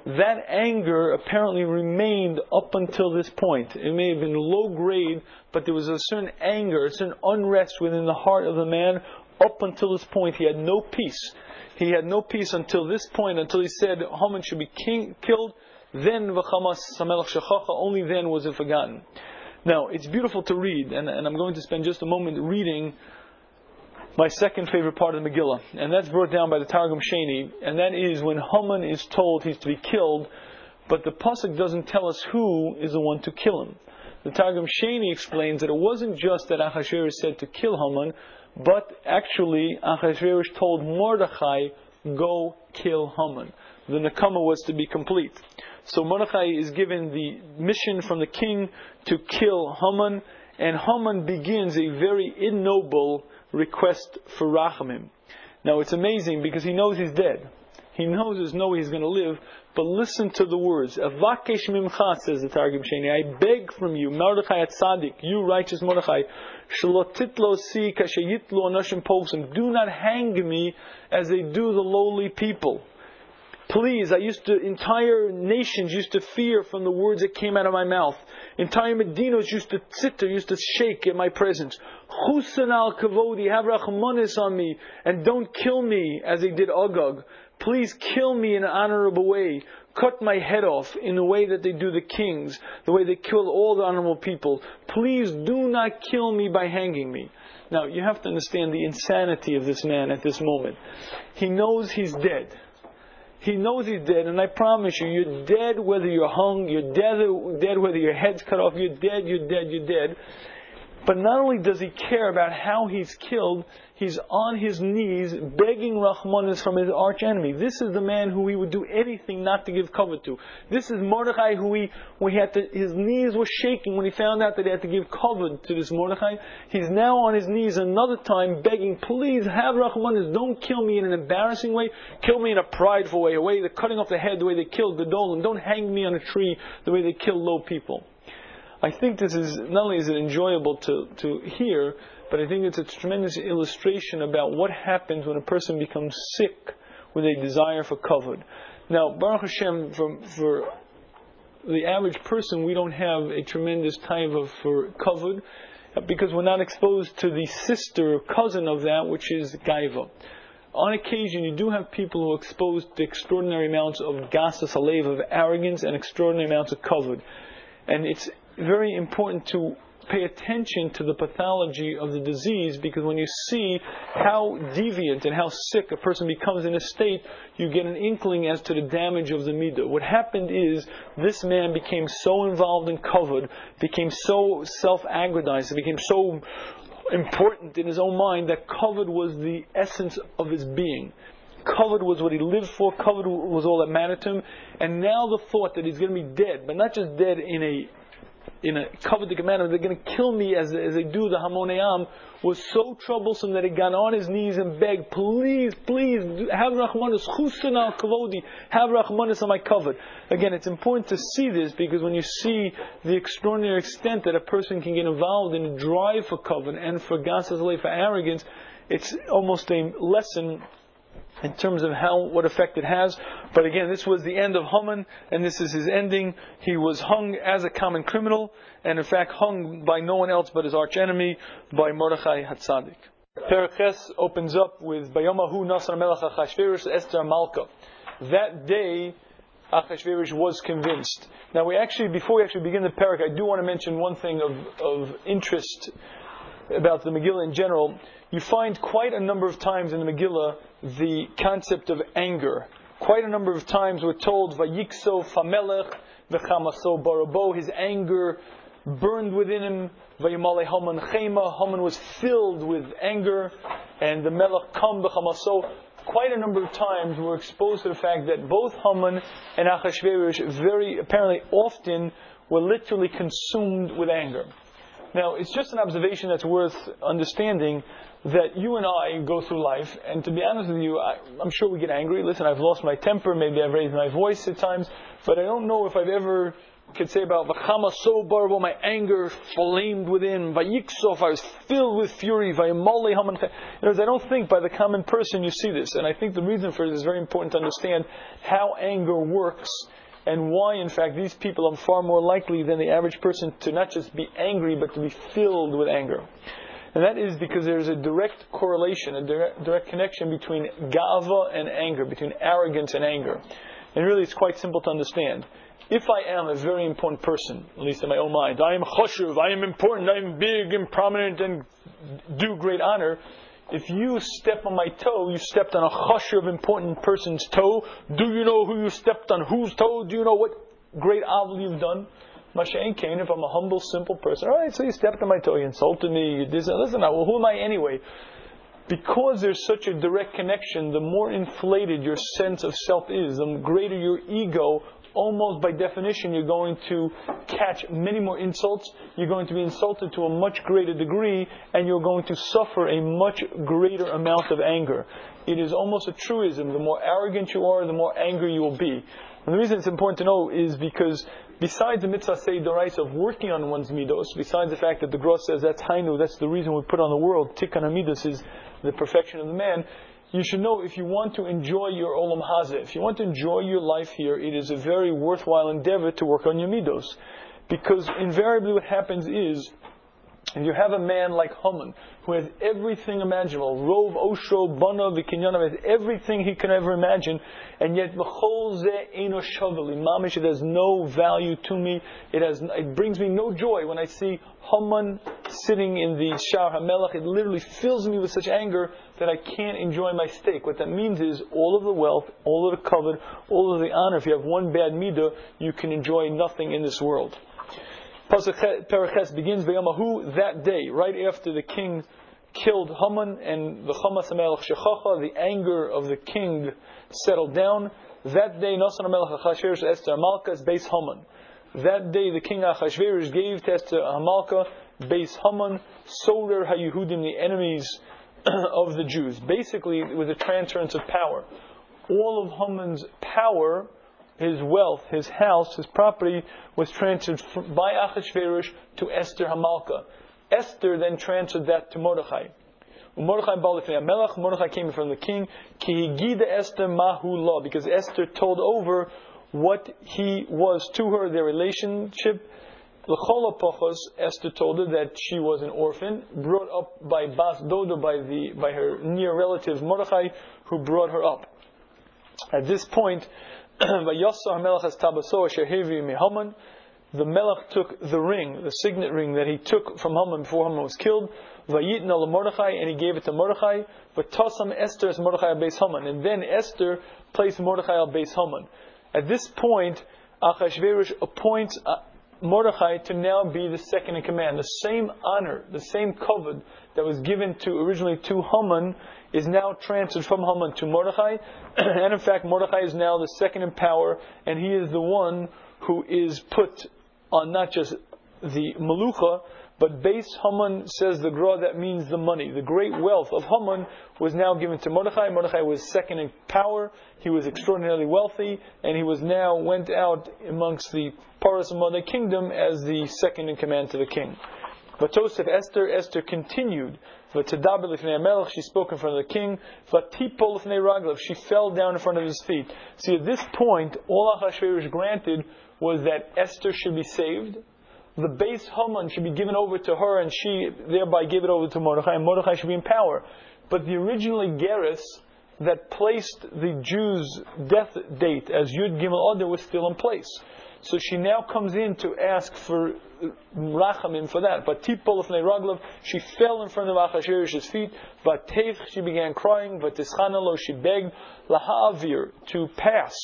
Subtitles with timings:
[0.06, 3.76] That anger apparently remained up until this point.
[3.76, 7.80] It may have been low grade, but there was a certain anger, a certain unrest
[7.80, 9.02] within the heart of the man
[9.40, 10.36] up until this point.
[10.36, 11.34] He had no peace.
[11.76, 15.54] He had no peace until this point, until he said Haman should be king, killed.
[15.94, 17.70] Then v'chamas samelach shechacha.
[17.70, 19.04] Only then was it forgotten.
[19.66, 22.94] Now it's beautiful to read, and, and I'm going to spend just a moment reading
[24.18, 27.50] my second favorite part of the Megillah, and that's brought down by the Targum Sheni,
[27.64, 30.28] and that is when Haman is told he's to be killed,
[30.90, 33.76] but the pasuk doesn't tell us who is the one to kill him.
[34.24, 38.14] The Targum Sheni explains that it wasn't just that Achashverosh said to kill Haman,
[38.58, 41.70] but actually Achashverosh told Mordechai,
[42.04, 43.54] "Go kill Haman."
[43.88, 45.32] The Nakama was to be complete.
[45.86, 48.70] So Mordechai is given the mission from the king
[49.06, 50.22] to kill Haman,
[50.60, 55.10] and Haman begins a very ignoble request for Rachamim.
[55.64, 57.50] Now it's amazing because he knows he's dead.
[57.94, 59.38] He knows there's no way he's going to live,
[59.76, 60.98] but listen to the words.
[60.98, 63.12] Avakesh mimcha, says the Targum Sheni.
[63.12, 66.22] I beg from you, Mordechai Tzaddik, you righteous Mordechai,
[66.82, 69.54] shalotitlo si kashayitlo anashim posim.
[69.54, 70.74] Do not hang me
[71.12, 72.82] as they do the lowly people.
[73.70, 77.66] Please, I used to, entire nations used to fear from the words that came out
[77.66, 78.18] of my mouth.
[78.58, 81.78] Entire Medinos used to sit there, used to shake in my presence.
[82.10, 87.24] Chusan al kavodi, have rachmanis on me, and don't kill me as they did Agag.
[87.60, 89.64] Please kill me in an honorable way.
[89.94, 93.16] Cut my head off in the way that they do the kings, the way they
[93.16, 94.62] kill all the honorable people.
[94.88, 97.30] Please do not kill me by hanging me.
[97.70, 100.78] Now, you have to understand the insanity of this man at this moment.
[101.36, 102.58] He knows he's dead.
[103.42, 107.60] He knows he's dead, and I promise you, you're dead whether you're hung, you're dead,
[107.60, 110.16] dead whether your head's cut off, you're dead, you're dead, you're dead.
[111.08, 113.66] But not only does he care about how he's killed,
[114.02, 117.54] he's on his knees begging Rahmanis from his arch enemy.
[117.54, 120.38] This is the man who he would do anything not to give cover to.
[120.72, 124.42] This is Mordechai who he, he had to, his knees were shaking when he found
[124.42, 126.38] out that he had to give cover to this Mordechai.
[126.70, 131.06] He's now on his knees another time begging, please have Rahmanis, don't kill me in
[131.06, 131.92] an embarrassing way,
[132.24, 134.56] kill me in a prideful way, a way they're cutting off the head the way
[134.56, 138.04] they killed Gedolim, don't hang me on a tree the way they kill low people.
[138.82, 141.94] I think this is not only is it enjoyable to, to hear,
[142.32, 146.74] but I think it's a tremendous illustration about what happens when a person becomes sick
[147.14, 148.42] with a desire for kavod.
[148.90, 150.74] Now, Baruch Hashem, for, for
[151.68, 155.42] the average person, we don't have a tremendous type of for kavod
[156.08, 160.10] because we're not exposed to the sister or cousin of that, which is gaiva.
[160.74, 165.06] On occasion, you do have people who are exposed to extraordinary amounts of gasas alev,
[165.06, 167.22] of arrogance, and extraordinary amounts of kavod.
[167.90, 169.76] And it's very important to
[170.12, 173.80] pay attention to the pathology of the disease because when you see
[174.14, 177.22] how deviant and how sick a person becomes in a state,
[177.56, 179.88] you get an inkling as to the damage of the midah.
[179.88, 180.86] What happened is
[181.18, 183.48] this man became so involved in kavod,
[183.80, 186.42] became so self-aggrandized, became so
[187.12, 191.14] important in his own mind that kavod was the essence of his being.
[191.64, 192.92] Kavod was what he lived for.
[192.94, 194.42] Kavod was all that mattered to him.
[194.80, 197.64] And now the thought that he's going to be dead, but not just dead in
[197.64, 197.90] a
[198.64, 202.08] in a coveted manner, they're going to kill me as, as they do the Hamonayam,
[202.44, 206.22] was so troublesome that he got on his knees and begged, please, please,
[206.52, 209.96] have Rahmanis, Chusan al Kavodi, have Rahmanis on my kavod.
[210.30, 212.72] Again, it's important to see this because when you see
[213.04, 217.02] the extraordinary extent that a person can get involved in a drive for kavod and
[217.02, 218.44] for Gasas for arrogance,
[218.90, 220.62] it's almost a lesson
[221.44, 223.18] in terms of how what effect it has.
[223.54, 226.36] But again, this was the end of Haman, and this is his ending.
[226.62, 230.52] He was hung as a common criminal, and in fact hung by no one else
[230.54, 231.38] but his archenemy,
[231.72, 232.98] by Mordechai Hatzadik.
[233.50, 237.66] Pereches opens up with Bayamahu Nasar Melech Achashverosh Esther Malka.
[238.20, 239.16] That day,
[239.72, 241.28] Achashverosh was convinced.
[241.56, 244.16] Now, we actually, before we actually begin the parak, I do want to mention one
[244.18, 244.52] thing of,
[244.82, 245.92] of interest
[246.76, 247.98] about the Megillah in general.
[248.32, 252.66] You find quite a number of times in the Megillah the concept of anger.
[253.00, 255.94] Quite a number of times we're told, Vayikso Famelech
[256.32, 258.40] V'chamaso Barabo, his anger
[258.86, 259.90] burned within him.
[260.20, 263.52] Vayimale Haman Chema, Haman was filled with anger,
[264.02, 265.70] and the Melech Kam V'chamaso.
[266.06, 269.22] Quite a number of times we're exposed to the fact that both Haman
[269.58, 272.12] and Achashverosh very apparently often
[272.50, 274.46] were literally consumed with anger.
[275.14, 277.84] Now, it's just an observation that's worth understanding
[278.26, 281.50] that you and I go through life, and to be honest with you, I, am
[281.50, 282.24] sure we get angry.
[282.24, 284.88] Listen, I've lost my temper, maybe I've raised my voice at times,
[285.26, 286.54] but I don't know if I've ever
[286.96, 290.54] could say about Vachama so barbo, my anger flamed within.
[290.54, 292.54] Vayiksof, I was filled with fury.
[292.54, 293.38] Vayamole haman.
[293.82, 296.36] In other I don't think by the common person you see this, and I think
[296.36, 298.06] the reason for it is very important to understand
[298.44, 299.70] how anger works
[300.26, 303.72] and why, in fact, these people are far more likely than the average person to
[303.72, 306.24] not just be angry, but to be filled with anger.
[306.94, 311.70] And that is because there's a direct correlation, a direct, direct connection between gava and
[311.70, 313.42] anger, between arrogance and anger.
[313.96, 315.46] And really, it's quite simple to understand.
[315.90, 318.82] If I am a very important person, at least in my own mind, I am
[318.82, 321.64] choshev, I am important, I am big and prominent and
[322.38, 323.20] do great honor.
[323.72, 327.86] If you step on my toe, you stepped on a choshev important person's toe.
[328.14, 330.04] Do you know who you stepped on whose toe?
[330.04, 330.52] Do you know what
[331.00, 332.08] great avil you've done?
[332.56, 335.40] Mashain Kane, if I'm a humble, simple person, all right, so you stepped on my
[335.40, 338.00] toe, you insulted me, you did Listen, now, well, who am I anyway?
[338.90, 343.62] Because there's such a direct connection, the more inflated your sense of self is, the
[343.64, 344.84] greater your ego
[345.14, 347.10] almost by definition, you're going to
[347.48, 348.90] catch many more insults.
[349.18, 352.88] You're going to be insulted to a much greater degree, and you're going to suffer
[352.88, 355.06] a much greater amount of anger.
[355.48, 356.72] It is almost a truism.
[356.72, 359.04] The more arrogant you are, the more angry you will be.
[359.46, 361.26] And the reason it's important to know is because
[361.62, 365.38] besides the mitzvah say of working on one's midos, besides the fact that the Gra
[365.38, 368.44] says that's hainu, that's the reason we put on the world, tikkun midos is
[368.84, 369.86] the perfection of the man,
[370.32, 373.24] you should know if you want to enjoy your olam hazeh, if you want to
[373.24, 377.06] enjoy your life here, it is a very worthwhile endeavor to work on your midos.
[377.70, 379.72] Because invariably what happens is,
[380.54, 381.94] if you have a man like Haman,
[382.26, 387.40] who has everything imaginable, Rov, Oshro, Bana, Vikinyana, has everything he can ever imagine,
[387.80, 388.14] and yet
[389.96, 392.02] Mamish, it has no value to me,
[392.34, 395.20] it, has, it brings me no joy when I see Haman
[395.66, 399.78] sitting in the Shar HaMelech, it literally fills me with such anger that I can't
[399.78, 400.66] enjoy my steak.
[400.66, 403.92] What that means is all of the wealth, all of the kavod, all of the
[403.92, 407.38] honor, if you have one bad midah, you can enjoy nothing in this world.
[408.32, 412.02] Paraches begins V'yamahu that day, right after the king
[412.54, 416.72] killed Haman and the HaMelech Shechacha, the anger of the king
[417.26, 417.92] settled down.
[418.24, 421.26] That day, Nasan HaMelech Achashverosh Esther Hamalka's base Haman.
[421.84, 424.66] That day, the king Achashverosh gave to Esther Hamalka
[425.10, 428.00] base Haman, Solar HaYehudim, the enemies
[428.46, 429.42] of the Jews.
[429.42, 431.44] Basically, it was a transference of power.
[432.10, 433.88] All of Haman's power,
[434.42, 436.44] his wealth, his house, his property,
[436.76, 437.44] was transferred
[437.76, 440.04] by Achashverosh to Esther Hamalka.
[440.52, 442.48] Esther then transferred that to Mordechai.
[443.18, 443.56] Mordechai
[444.00, 445.48] Melech, Mordechai came from the king.
[445.80, 449.12] Kihigida Esther Mahula, because Esther told over
[449.52, 452.50] what he was to her, their relationship,
[454.18, 458.52] Esther told her that she was an orphan, brought up by Bas Dodo, by, the,
[458.60, 460.30] by her near relative Mordechai,
[460.66, 461.48] who brought her up.
[462.54, 463.28] At this point,
[467.14, 470.84] the Melech took the ring, the signet ring that he took from Haman before Haman
[470.84, 471.30] was killed,
[471.68, 473.82] and he gave it to Mordechai.
[474.16, 477.00] But Tasam Esther as Mordechai al Haman, and then Esther
[477.34, 478.68] placed Mordechai al Haman.
[479.16, 480.04] At this point,
[480.44, 481.96] Achashverosh appoints uh,
[482.42, 484.58] Mordechai to now be the second in command.
[484.58, 486.62] The same honor, the same kavod
[486.96, 488.96] that was given to originally to Haman
[489.34, 491.38] is now transferred from Haman to Mordechai.
[491.78, 495.48] and in fact, Mordechai is now the second in power, and he is the one
[495.82, 496.86] who is put
[497.32, 497.96] on not just
[498.42, 499.42] the Malucha,
[499.80, 502.52] but base Haman says the Gra, that means the money.
[502.52, 503.88] The great wealth of Haman
[504.20, 505.30] was now given to Mordechai.
[505.30, 506.92] Mordechai was second in power.
[507.20, 511.10] He was extraordinarily wealthy, and he was now went out amongst the
[511.42, 514.38] Paras of the kingdom as the second in command to the king.
[515.00, 517.00] But Joseph Esther, Esther continued.
[517.34, 519.60] She spoke in front of the king.
[521.18, 522.72] She fell down in front of his feet.
[522.98, 525.46] See, at this point, all Achashverosh granted
[525.80, 527.58] was that Esther should be saved,
[528.18, 531.68] the base Haman should be given over to her, and she thereby gave it over
[531.70, 533.24] to Mordechai, and Mordechai should be in power.
[533.70, 535.02] But the originally Geras
[535.62, 540.28] that placed the Jews' death date as Yud Gimel Adar was still in place.
[540.84, 542.94] So she now comes in to ask for
[543.56, 544.66] rachamim for that.
[544.66, 547.92] But tipol raglav, she fell in front of Achashverosh's feet.
[548.24, 549.80] But teich, she began crying.
[549.80, 551.12] But tischanalo, she begged
[551.50, 553.16] lahavir to pass.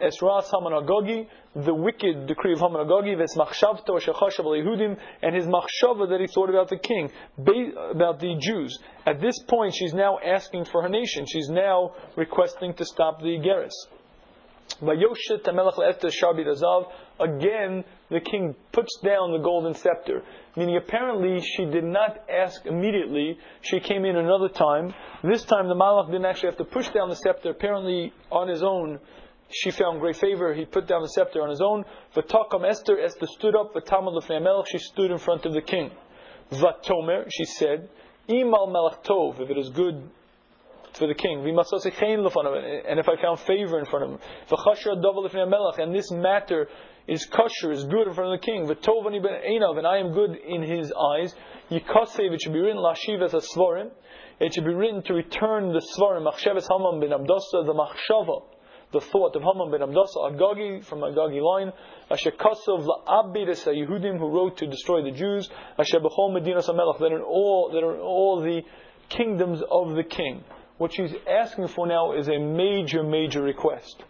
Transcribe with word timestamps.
Esras 0.00 0.50
Haman 0.50 0.72
Agogi, 0.72 1.28
the 1.54 1.72
wicked 1.72 2.26
decree 2.26 2.54
of 2.54 2.60
Haman 2.60 2.86
Agogi, 2.86 3.16
Ves 3.16 3.36
Machshavto 3.36 4.00
Shechashav 4.00 4.44
Yehudim, 4.44 4.98
and 5.22 5.34
his 5.34 5.46
Machshava 5.46 6.08
that 6.08 6.20
he 6.20 6.26
thought 6.26 6.50
about 6.50 6.68
the 6.68 6.78
king, 6.78 7.10
about 7.38 8.18
the 8.18 8.36
Jews. 8.40 8.78
At 9.06 9.20
this 9.20 9.38
point, 9.44 9.74
she's 9.74 9.94
now 9.94 10.18
asking 10.18 10.64
for 10.66 10.82
her 10.82 10.88
nation. 10.88 11.24
She's 11.26 11.48
now 11.48 11.94
requesting 12.16 12.74
to 12.74 12.84
stop 12.84 13.20
the 13.20 13.38
Geras. 13.38 13.70
Again 17.20 17.84
the 18.10 18.20
king 18.20 18.54
puts 18.72 18.98
down 19.02 19.32
the 19.32 19.38
golden 19.38 19.74
scepter. 19.74 20.22
Meaning, 20.56 20.76
apparently, 20.76 21.40
she 21.40 21.64
did 21.64 21.84
not 21.84 22.18
ask 22.28 22.66
immediately. 22.66 23.38
She 23.62 23.80
came 23.80 24.04
in 24.04 24.16
another 24.16 24.48
time. 24.48 24.92
This 25.22 25.44
time, 25.44 25.68
the 25.68 25.74
Malach 25.74 26.06
didn't 26.06 26.26
actually 26.26 26.50
have 26.50 26.58
to 26.58 26.64
push 26.64 26.90
down 26.90 27.08
the 27.08 27.16
scepter. 27.16 27.50
Apparently, 27.50 28.12
on 28.30 28.48
his 28.48 28.62
own, 28.62 28.98
she 29.50 29.70
found 29.70 30.00
great 30.00 30.16
favor. 30.16 30.52
He 30.52 30.66
put 30.66 30.86
down 30.86 31.00
the 31.02 31.08
scepter 31.08 31.42
on 31.42 31.48
his 31.48 31.60
own. 31.62 31.84
Vatakam 32.14 32.68
Esther, 32.68 33.00
Esther 33.00 33.26
stood 33.26 33.56
up. 33.56 33.72
Vatamad 33.74 34.28
Melech, 34.28 34.66
she 34.70 34.78
stood 34.78 35.10
in 35.10 35.18
front 35.18 35.46
of 35.46 35.54
the 35.54 35.62
king. 35.62 35.90
Vatomer, 36.50 37.26
she 37.30 37.44
said, 37.44 37.88
Imal 38.28 38.70
Melech 38.70 39.02
Tov, 39.04 39.40
if 39.40 39.48
it 39.48 39.56
is 39.56 39.70
good 39.70 40.10
for 40.94 41.06
the 41.06 41.14
king. 41.14 41.38
And 41.40 43.00
if 43.00 43.08
I 43.08 43.16
found 43.20 43.40
favor 43.40 43.78
in 43.78 43.86
front 43.86 44.04
of 44.04 44.10
him. 44.10 44.18
And 45.78 45.94
this 45.94 46.10
matter 46.10 46.68
is 47.08 47.26
kosher, 47.26 47.72
is 47.72 47.84
good 47.84 48.08
in 48.08 48.14
front 48.14 48.34
of 48.34 48.40
the 48.40 48.46
king. 48.46 48.70
And 48.70 49.86
I 49.86 49.96
am 49.98 50.12
good 50.12 50.36
in 50.36 50.62
his 50.62 50.92
eyes. 50.92 51.34
Yikasev, 51.70 52.32
it 52.32 52.42
should 52.42 52.52
be 52.52 52.60
written, 52.60 52.78
Lashiv 52.78 53.22
as 53.22 53.34
a 53.34 53.40
svarim. 53.56 53.90
It 54.40 54.54
should 54.54 54.64
be 54.64 54.74
written 54.74 55.02
to 55.04 55.14
return 55.14 55.72
the 55.72 55.82
svarim. 55.96 56.26
Machsheves 56.26 56.66
Haman 56.68 57.00
bin 57.00 57.10
Abdasa, 57.10 57.64
the 57.66 57.74
machshava 57.74 58.42
the 58.92 59.00
thought 59.00 59.34
of 59.34 59.42
Haman 59.42 59.70
ben 59.70 59.80
Abdasa 59.80 60.32
Agagi 60.32 60.84
from 60.84 61.00
Agagi 61.00 61.40
line, 61.42 61.72
Asher 62.10 62.32
Kasov 62.32 62.86
La'abiris 62.86 63.64
Yehudim 63.66 64.18
who 64.18 64.28
wrote 64.28 64.58
to 64.58 64.66
destroy 64.66 65.02
the 65.02 65.10
Jews, 65.10 65.48
Asher 65.78 65.98
Bechol 66.00 66.34
Medina 66.34 66.58
Samelach 66.58 66.98
that 66.98 67.06
in 67.06 67.22
all 67.22 67.70
that 67.72 67.82
are 67.82 67.94
in 67.94 68.00
all 68.00 68.42
the 68.42 68.62
kingdoms 69.08 69.62
of 69.70 69.94
the 69.94 70.04
king. 70.04 70.44
What 70.82 70.92
she's 70.92 71.14
asking 71.30 71.68
for 71.68 71.86
now 71.86 72.10
is 72.14 72.26
a 72.26 72.38
major, 72.40 73.04
major 73.04 73.40
request. 73.40 74.02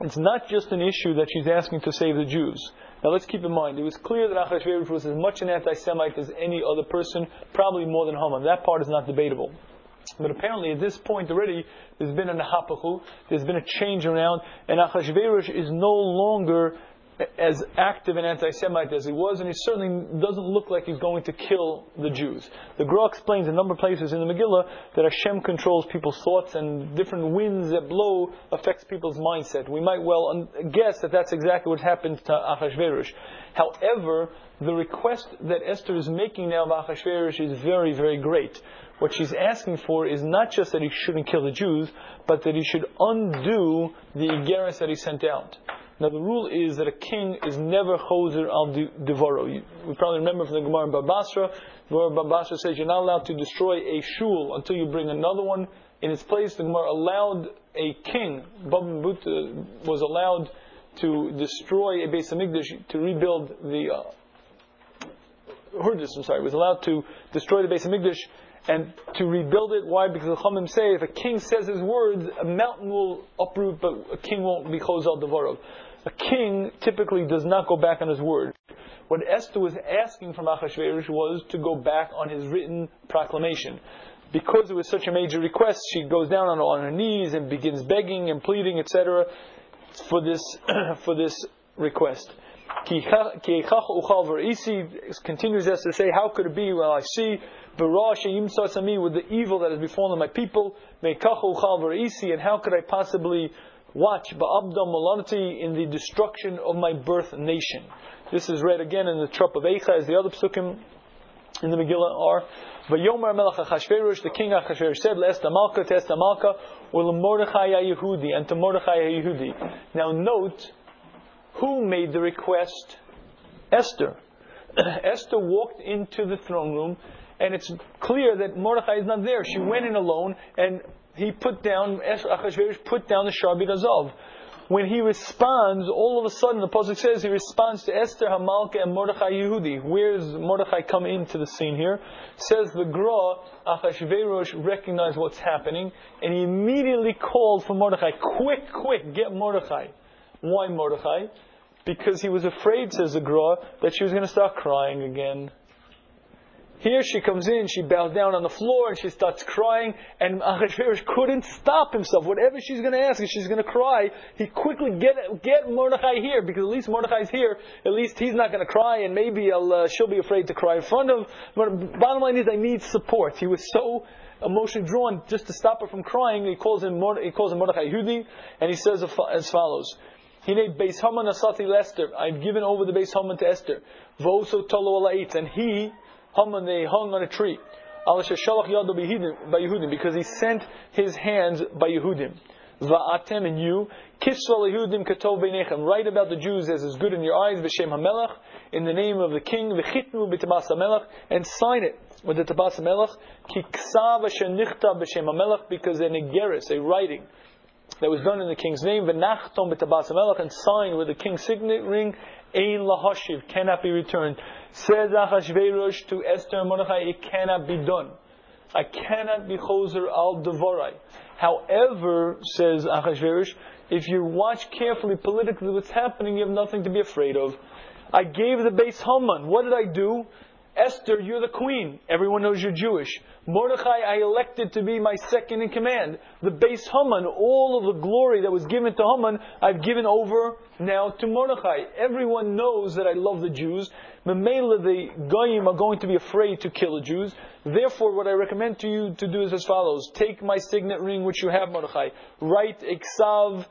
It's 0.00 0.16
not 0.16 0.48
just 0.48 0.72
an 0.72 0.82
issue 0.82 1.14
that 1.14 1.28
she's 1.32 1.46
asking 1.46 1.82
to 1.82 1.92
save 1.92 2.16
the 2.16 2.24
Jews. 2.24 2.72
Now 3.04 3.10
let's 3.10 3.24
keep 3.24 3.44
in 3.44 3.52
mind, 3.52 3.78
it 3.78 3.84
was 3.84 3.96
clear 3.96 4.26
that 4.28 4.36
Achashverosh 4.36 4.90
was 4.90 5.06
as 5.06 5.14
much 5.14 5.42
an 5.42 5.48
anti-Semite 5.48 6.18
as 6.18 6.32
any 6.36 6.60
other 6.60 6.82
person, 6.82 7.28
probably 7.52 7.84
more 7.84 8.06
than 8.06 8.16
Haman. 8.16 8.42
That 8.42 8.64
part 8.64 8.82
is 8.82 8.88
not 8.88 9.06
debatable. 9.06 9.52
But 10.18 10.32
apparently 10.32 10.72
at 10.72 10.80
this 10.80 10.98
point 10.98 11.30
already, 11.30 11.64
there's 12.00 12.16
been 12.16 12.28
an 12.28 12.40
hapachu, 12.40 13.00
there's 13.30 13.44
been 13.44 13.54
a 13.54 13.64
change 13.64 14.06
around, 14.06 14.40
and 14.66 14.80
Achashverosh 14.80 15.48
is 15.48 15.70
no 15.70 15.92
longer 15.92 16.78
as 17.38 17.62
active 17.78 18.16
and 18.16 18.26
anti-Semite 18.26 18.92
as 18.92 19.06
he 19.06 19.12
was, 19.12 19.40
and 19.40 19.48
he 19.48 19.54
certainly 19.56 20.04
doesn't 20.20 20.44
look 20.44 20.68
like 20.68 20.84
he's 20.84 20.98
going 20.98 21.22
to 21.24 21.32
kill 21.32 21.86
the 21.98 22.10
Jews. 22.10 22.48
The 22.76 22.84
Gra 22.84 23.06
explains 23.06 23.48
a 23.48 23.52
number 23.52 23.72
of 23.72 23.80
places 23.80 24.12
in 24.12 24.20
the 24.20 24.26
Megillah 24.26 24.68
that 24.96 25.04
Hashem 25.04 25.40
controls 25.40 25.86
people's 25.86 26.20
thoughts, 26.22 26.54
and 26.54 26.94
different 26.94 27.28
winds 27.28 27.70
that 27.70 27.88
blow 27.88 28.32
affects 28.52 28.84
people's 28.84 29.18
mindset. 29.18 29.68
We 29.68 29.80
might 29.80 30.02
well 30.02 30.46
guess 30.72 31.00
that 31.00 31.10
that's 31.10 31.32
exactly 31.32 31.70
what 31.70 31.80
happened 31.80 32.22
to 32.24 32.32
Achashverosh. 32.32 33.10
However, 33.54 34.30
the 34.60 34.74
request 34.74 35.28
that 35.42 35.60
Esther 35.66 35.96
is 35.96 36.08
making 36.08 36.50
now 36.50 36.66
of 36.66 36.70
Achashverosh 36.70 37.40
is 37.40 37.58
very, 37.60 37.94
very 37.94 38.18
great. 38.18 38.60
What 38.98 39.14
she's 39.14 39.32
asking 39.32 39.78
for 39.78 40.06
is 40.06 40.22
not 40.22 40.50
just 40.50 40.72
that 40.72 40.82
he 40.82 40.90
shouldn't 40.90 41.26
kill 41.26 41.44
the 41.44 41.50
Jews, 41.50 41.90
but 42.26 42.42
that 42.42 42.54
he 42.54 42.64
should 42.64 42.84
undo 42.98 43.94
the 44.14 44.28
Igeris 44.28 44.78
that 44.78 44.88
he 44.88 44.94
sent 44.94 45.24
out. 45.24 45.56
Now 45.98 46.10
the 46.10 46.20
rule 46.20 46.48
is 46.52 46.76
that 46.76 46.86
a 46.86 46.92
king 46.92 47.38
is 47.46 47.56
never 47.56 47.96
choser 47.96 48.48
al 48.48 48.66
devoro. 48.66 49.46
We 49.86 49.94
probably 49.94 50.18
remember 50.18 50.44
from 50.44 50.54
the 50.54 50.60
Gemara 50.60 50.86
in 50.86 50.92
Baba 50.92 51.06
Basra, 51.06 51.50
where 51.88 52.10
Baba 52.10 52.28
Basra 52.28 52.58
says 52.58 52.76
you're 52.76 52.86
not 52.86 53.00
allowed 53.00 53.24
to 53.26 53.34
destroy 53.34 53.78
a 53.78 54.02
shul 54.02 54.56
until 54.56 54.76
you 54.76 54.86
bring 54.86 55.08
another 55.08 55.42
one 55.42 55.66
in 56.02 56.10
its 56.10 56.22
place. 56.22 56.54
The 56.54 56.64
Gemara 56.64 56.90
allowed 56.90 57.48
a 57.74 57.94
king, 58.04 58.44
Baba 58.64 58.86
Buta, 58.86 59.86
was 59.86 60.02
allowed 60.02 60.50
to 60.96 61.32
destroy 61.38 62.04
a 62.04 62.08
Beis 62.08 62.30
Hamikdash 62.32 62.88
to 62.88 62.98
rebuild 62.98 63.48
the 63.62 63.88
uh, 63.94 64.10
I'm 65.78 66.22
sorry, 66.24 66.42
was 66.42 66.54
allowed 66.54 66.82
to 66.84 67.04
destroy 67.32 67.62
the 67.62 67.68
Beis 67.68 67.86
Hamikdash 67.86 68.18
and 68.68 68.92
to 69.14 69.24
rebuild 69.24 69.72
it. 69.72 69.86
Why? 69.86 70.08
Because 70.08 70.28
the 70.28 70.36
Chachamim 70.36 70.68
say 70.68 70.94
if 70.94 71.02
a 71.02 71.06
king 71.06 71.38
says 71.38 71.66
his 71.66 71.80
words, 71.80 72.26
a 72.40 72.44
mountain 72.44 72.88
will 72.88 73.24
uproot, 73.38 73.80
but 73.80 73.92
a 74.12 74.16
king 74.16 74.42
won't 74.42 74.70
be 74.70 74.78
chozal 74.78 75.22
devorov. 75.22 75.58
A 76.06 76.10
king 76.10 76.70
typically 76.80 77.26
does 77.26 77.44
not 77.44 77.66
go 77.66 77.76
back 77.76 78.00
on 78.00 78.08
his 78.08 78.20
word. 78.20 78.54
What 79.08 79.20
Esther 79.28 79.58
was 79.60 79.74
asking 79.76 80.34
from 80.34 80.46
Achashverosh 80.46 81.08
was 81.08 81.42
to 81.50 81.58
go 81.58 81.74
back 81.74 82.10
on 82.16 82.28
his 82.28 82.46
written 82.46 82.88
proclamation. 83.08 83.80
Because 84.32 84.70
it 84.70 84.74
was 84.74 84.88
such 84.88 85.06
a 85.06 85.12
major 85.12 85.40
request, 85.40 85.80
she 85.92 86.04
goes 86.04 86.28
down 86.28 86.48
on, 86.48 86.58
on 86.58 86.82
her 86.82 86.90
knees 86.90 87.34
and 87.34 87.50
begins 87.50 87.82
begging 87.82 88.30
and 88.30 88.42
pleading, 88.42 88.78
etc., 88.78 89.26
for 90.08 90.22
this 90.22 90.40
for 91.04 91.14
this 91.14 91.44
request. 91.76 92.32
Continues 95.24 95.66
as 95.66 95.82
to 95.82 95.92
say, 95.92 96.10
how 96.12 96.28
could 96.28 96.46
it 96.46 96.54
be? 96.54 96.72
Well, 96.72 96.92
I 96.92 97.00
see 97.00 97.38
with 97.78 99.12
the 99.14 99.26
evil 99.30 99.58
that 99.60 99.70
has 99.70 99.80
befallen 99.80 100.18
my 100.18 100.28
people, 100.28 100.76
and 101.02 102.40
how 102.40 102.58
could 102.58 102.74
I 102.74 102.80
possibly 102.86 103.50
watch 103.94 104.34
Ba'abdam 104.36 104.88
Malanati 104.88 105.62
in 105.62 105.74
the 105.74 105.86
destruction 105.86 106.58
of 106.64 106.76
my 106.76 106.92
birth 106.92 107.32
nation. 107.32 107.84
This 108.32 108.48
is 108.48 108.62
read 108.62 108.80
again 108.80 109.06
in 109.06 109.20
the 109.20 109.28
Trop 109.28 109.54
of 109.56 109.62
Eicha 109.62 109.98
as 109.98 110.06
the 110.06 110.16
other 110.16 110.30
psukim 110.30 110.78
in 111.62 111.70
the 111.70 111.76
Megillah 111.76 112.20
are. 112.20 112.44
Vayomar 112.88 113.34
Melech 113.34 113.56
Achashverosh, 113.56 114.22
the 114.22 114.30
king 114.30 114.50
Achashverosh 114.50 114.96
said, 114.96 115.16
Le'esta 115.16 115.50
Malka, 115.50 115.84
Testa 115.84 116.14
Malka, 116.16 116.52
or 116.92 117.12
Mordechai 117.12 117.68
Yehudi, 117.68 118.34
and 118.34 118.46
to 118.48 118.54
Mordechai 118.54 118.96
Yehudi. 118.96 119.80
Now 119.94 120.12
note, 120.12 120.70
who 121.54 121.84
made 121.84 122.12
the 122.12 122.20
request? 122.20 122.98
Esther. 123.72 124.16
Esther 124.76 125.38
walked 125.38 125.80
into 125.80 126.26
the 126.26 126.36
throne 126.36 126.74
room, 126.74 126.96
and 127.40 127.54
it's 127.54 127.70
clear 128.00 128.36
that 128.36 128.56
Mordechai 128.56 128.98
is 129.00 129.06
not 129.06 129.24
there. 129.24 129.42
She 129.44 129.58
went 129.58 129.86
in 129.86 129.96
alone, 129.96 130.36
and 130.56 130.82
he 131.16 131.32
put 131.32 131.62
down, 131.62 132.00
Achashverosh 132.00 132.84
put 132.84 133.08
down 133.08 133.24
the 133.24 133.32
Sharbit 133.32 133.70
Azov. 133.70 134.12
When 134.68 134.86
he 134.86 135.00
responds, 135.00 135.88
all 135.88 136.18
of 136.18 136.24
a 136.26 136.34
sudden 136.34 136.60
the 136.60 136.68
Pasuk 136.68 136.96
says 136.96 137.22
he 137.22 137.28
responds 137.28 137.84
to 137.84 137.94
Esther, 137.94 138.26
Hamalka, 138.26 138.82
and 138.82 138.92
Mordechai 138.92 139.30
Yehudi. 139.30 139.82
Where 139.84 140.16
does 140.16 140.26
Mordechai 140.32 140.82
come 140.82 141.06
into 141.06 141.38
the 141.38 141.46
scene 141.46 141.76
here? 141.76 142.00
Says 142.36 142.72
the 142.72 142.84
Gra, 142.84 143.36
Achashverosh 143.64 144.64
recognized 144.64 145.16
what's 145.16 145.38
happening, 145.38 145.92
and 146.20 146.34
he 146.34 146.42
immediately 146.42 147.12
called 147.12 147.64
for 147.64 147.74
Mordechai. 147.74 148.10
Quick, 148.20 148.72
quick, 148.72 149.14
get 149.14 149.32
Mordechai. 149.32 149.86
Why 150.40 150.66
Mordechai? 150.66 151.26
Because 151.84 152.20
he 152.20 152.28
was 152.28 152.44
afraid, 152.44 152.92
says 152.92 153.12
the 153.12 153.20
Gra, 153.20 153.56
that 153.82 153.94
she 153.94 154.02
was 154.02 154.12
going 154.12 154.24
to 154.24 154.28
start 154.28 154.56
crying 154.56 155.02
again. 155.04 155.52
Here 156.80 157.02
she 157.02 157.20
comes 157.20 157.48
in, 157.48 157.66
she 157.68 157.82
bows 157.82 158.14
down 158.14 158.34
on 158.34 158.42
the 158.42 158.50
floor 158.50 158.90
and 158.90 158.98
she 158.98 159.08
starts 159.08 159.42
crying, 159.42 159.94
and 160.20 160.40
Achashverosh 160.42 161.04
couldn't 161.06 161.44
stop 161.44 161.92
himself. 161.92 162.24
Whatever 162.26 162.60
she's 162.60 162.80
going 162.80 162.92
to 162.92 163.00
ask, 163.00 163.22
she's 163.26 163.46
going 163.46 163.62
to 163.62 163.68
cry, 163.68 164.10
he 164.36 164.46
quickly 164.46 164.98
get 164.98 165.42
get 165.42 165.70
Mordechai 165.70 166.20
here 166.20 166.42
because 166.42 166.64
at 166.64 166.68
least 166.70 166.88
Mordechai's 166.88 167.30
here. 167.30 167.56
At 167.84 167.92
least 167.92 168.18
he's 168.18 168.34
not 168.34 168.52
going 168.52 168.64
to 168.64 168.70
cry, 168.70 169.04
and 169.04 169.14
maybe 169.14 169.50
uh, 169.52 169.88
she'll 169.88 170.08
be 170.08 170.18
afraid 170.18 170.48
to 170.48 170.54
cry 170.54 170.76
in 170.76 170.82
front 170.82 171.10
of. 171.10 171.20
him. 171.20 171.26
But 171.54 171.98
bottom 171.98 172.22
line 172.22 172.36
is, 172.36 172.46
I 172.50 172.56
need 172.56 172.82
support. 172.82 173.38
He 173.38 173.46
was 173.46 173.64
so 173.72 174.04
emotionally 174.44 174.86
drawn 174.86 175.22
just 175.28 175.46
to 175.46 175.54
stop 175.54 175.80
her 175.80 175.86
from 175.86 176.02
crying. 176.02 176.44
He 176.44 176.56
calls 176.56 176.84
him 176.84 177.00
he 177.22 177.30
calls 177.30 177.52
him 177.52 177.58
Mordechai 177.58 177.86
Yehudi, 177.86 178.24
and 178.60 178.70
he 178.70 178.76
says 178.76 179.02
as 179.02 179.50
follows. 179.50 179.96
He 180.44 180.54
named 180.54 180.78
Beis 180.78 181.00
Haman 181.00 181.26
Asati 181.26 181.66
Lester. 181.66 182.10
I've 182.16 182.40
given 182.40 182.62
over 182.62 182.84
the 182.84 182.92
Beis 182.92 183.12
Haman 183.12 183.36
to 183.38 183.48
Esther. 183.48 183.82
Voso 184.20 184.68
Tolo 184.68 185.34
And 185.34 185.48
he 185.48 185.90
Haman 186.36 186.64
they 186.66 186.84
hung 186.84 187.14
on 187.14 187.22
a 187.22 187.26
tree. 187.26 187.58
Because 189.90 190.14
he 190.14 190.22
sent 190.22 190.62
his 190.92 191.16
hands 191.16 191.62
by 191.74 191.88
Yehudim. 191.88 192.34
Va'atem 192.80 193.46
and 193.46 193.58
you, 193.58 193.88
kisval 194.20 194.70
Yehudim 194.70 195.06
katov 195.08 195.40
beinechem. 195.42 195.84
Write 195.84 196.06
about 196.06 196.28
the 196.28 196.36
Jews 196.36 196.68
as 196.68 196.84
is 196.84 196.94
good 196.96 197.14
in 197.14 197.22
your 197.22 197.34
eyes, 197.34 197.58
v'shem 197.58 197.88
hamelach, 197.88 198.36
in 198.70 198.84
the 198.84 198.92
name 198.92 199.18
of 199.18 199.30
the 199.30 199.40
king, 199.40 199.70
v'chitnu 199.70 200.28
b'tabas 200.30 200.68
hamelach, 200.70 201.06
and 201.30 201.46
sign 201.46 201.84
it 201.84 201.98
with 202.22 202.36
the 202.36 202.44
tabas 202.44 202.78
hamelach, 202.78 203.16
ki 203.48 203.64
ksav 203.72 204.22
nichta 204.22 204.94
b'shem 204.94 205.24
hamelach, 205.24 205.70
because 205.70 206.00
an 206.00 206.12
egeris, 206.12 206.70
a 206.70 206.78
writing, 206.78 207.22
that 208.00 208.10
was 208.10 208.20
done 208.22 208.42
in 208.42 208.48
the 208.48 208.54
king's 208.54 208.82
name, 208.82 209.04
v'nachtom 209.04 209.72
b'tabas 209.72 210.10
hamelach, 210.10 210.38
and 210.38 210.52
signed 210.52 210.98
with 210.98 211.08
the 211.08 211.14
king's 211.14 211.42
signet 211.42 211.82
ring, 211.82 212.14
ein 212.54 212.80
lahashiv, 212.80 213.48
cannot 213.48 213.82
be 213.82 213.90
returned. 213.90 214.36
Says 214.76 215.10
Achashverosh 215.10 216.06
to 216.08 216.22
Esther 216.22 216.58
and 216.60 216.68
Mordechai, 216.68 216.98
it 217.08 217.22
cannot 217.22 217.66
be 217.66 217.78
done. 217.78 218.10
I 218.74 218.82
cannot 218.84 219.48
be 219.48 219.56
choser 219.56 220.06
al 220.06 220.42
devorai. 220.44 220.92
However, 221.38 222.36
says 222.42 222.84
Achashverosh, 222.84 223.54
if 223.88 224.06
you 224.06 224.22
watch 224.22 224.70
carefully 224.70 225.16
politically 225.16 225.70
what's 225.70 225.90
happening, 225.90 226.36
you 226.36 226.44
have 226.44 226.54
nothing 226.54 226.84
to 226.84 226.90
be 226.90 227.00
afraid 227.00 227.38
of. 227.38 227.56
I 228.12 228.24
gave 228.24 228.62
the 228.62 228.70
base 228.70 229.00
Haman. 229.00 229.46
What 229.46 229.64
did 229.64 229.72
I 229.72 229.90
do? 229.90 230.26
Esther, 230.76 231.20
you're 231.20 231.40
the 231.40 231.48
queen. 231.48 231.98
Everyone 232.06 232.42
knows 232.42 232.62
you're 232.62 232.70
Jewish. 232.70 233.08
Mordechai, 233.46 234.00
I 234.06 234.16
elected 234.16 234.74
to 234.74 234.82
be 234.82 235.00
my 235.00 235.14
second 235.30 235.62
in 235.62 235.70
command. 235.70 236.18
The 236.42 236.50
base 236.50 236.86
Haman, 236.86 237.24
all 237.24 237.78
of 237.78 237.94
the 237.94 238.02
glory 238.02 238.42
that 238.42 238.52
was 238.52 238.66
given 238.66 238.94
to 238.94 239.02
Haman, 239.02 239.38
I've 239.62 239.82
given 239.82 240.04
over 240.04 240.56
now 240.78 241.14
to 241.18 241.26
Mordechai. 241.26 241.84
Everyone 241.96 242.56
knows 242.56 242.96
that 242.96 243.06
I 243.06 243.14
love 243.14 243.40
the 243.40 243.48
Jews. 243.48 243.90
Memela, 244.26 244.82
the 244.82 245.28
Goyim 245.28 245.68
are 245.68 245.76
going 245.76 246.00
to 246.00 246.06
be 246.06 246.16
afraid 246.16 246.60
to 246.62 246.70
kill 246.70 246.96
the 246.96 247.02
Jews. 247.02 247.32
Therefore, 247.64 248.14
what 248.14 248.26
I 248.26 248.32
recommend 248.32 248.80
to 248.80 248.88
you 248.88 249.14
to 249.18 249.28
do 249.28 249.42
is 249.42 249.52
as 249.52 249.64
follows. 249.64 250.10
Take 250.14 250.42
my 250.42 250.58
signet 250.58 251.00
ring, 251.00 251.24
which 251.24 251.42
you 251.42 251.48
have, 251.48 251.70
Mordechai. 251.70 252.08
Write 252.40 252.80
Iksav 252.80 253.64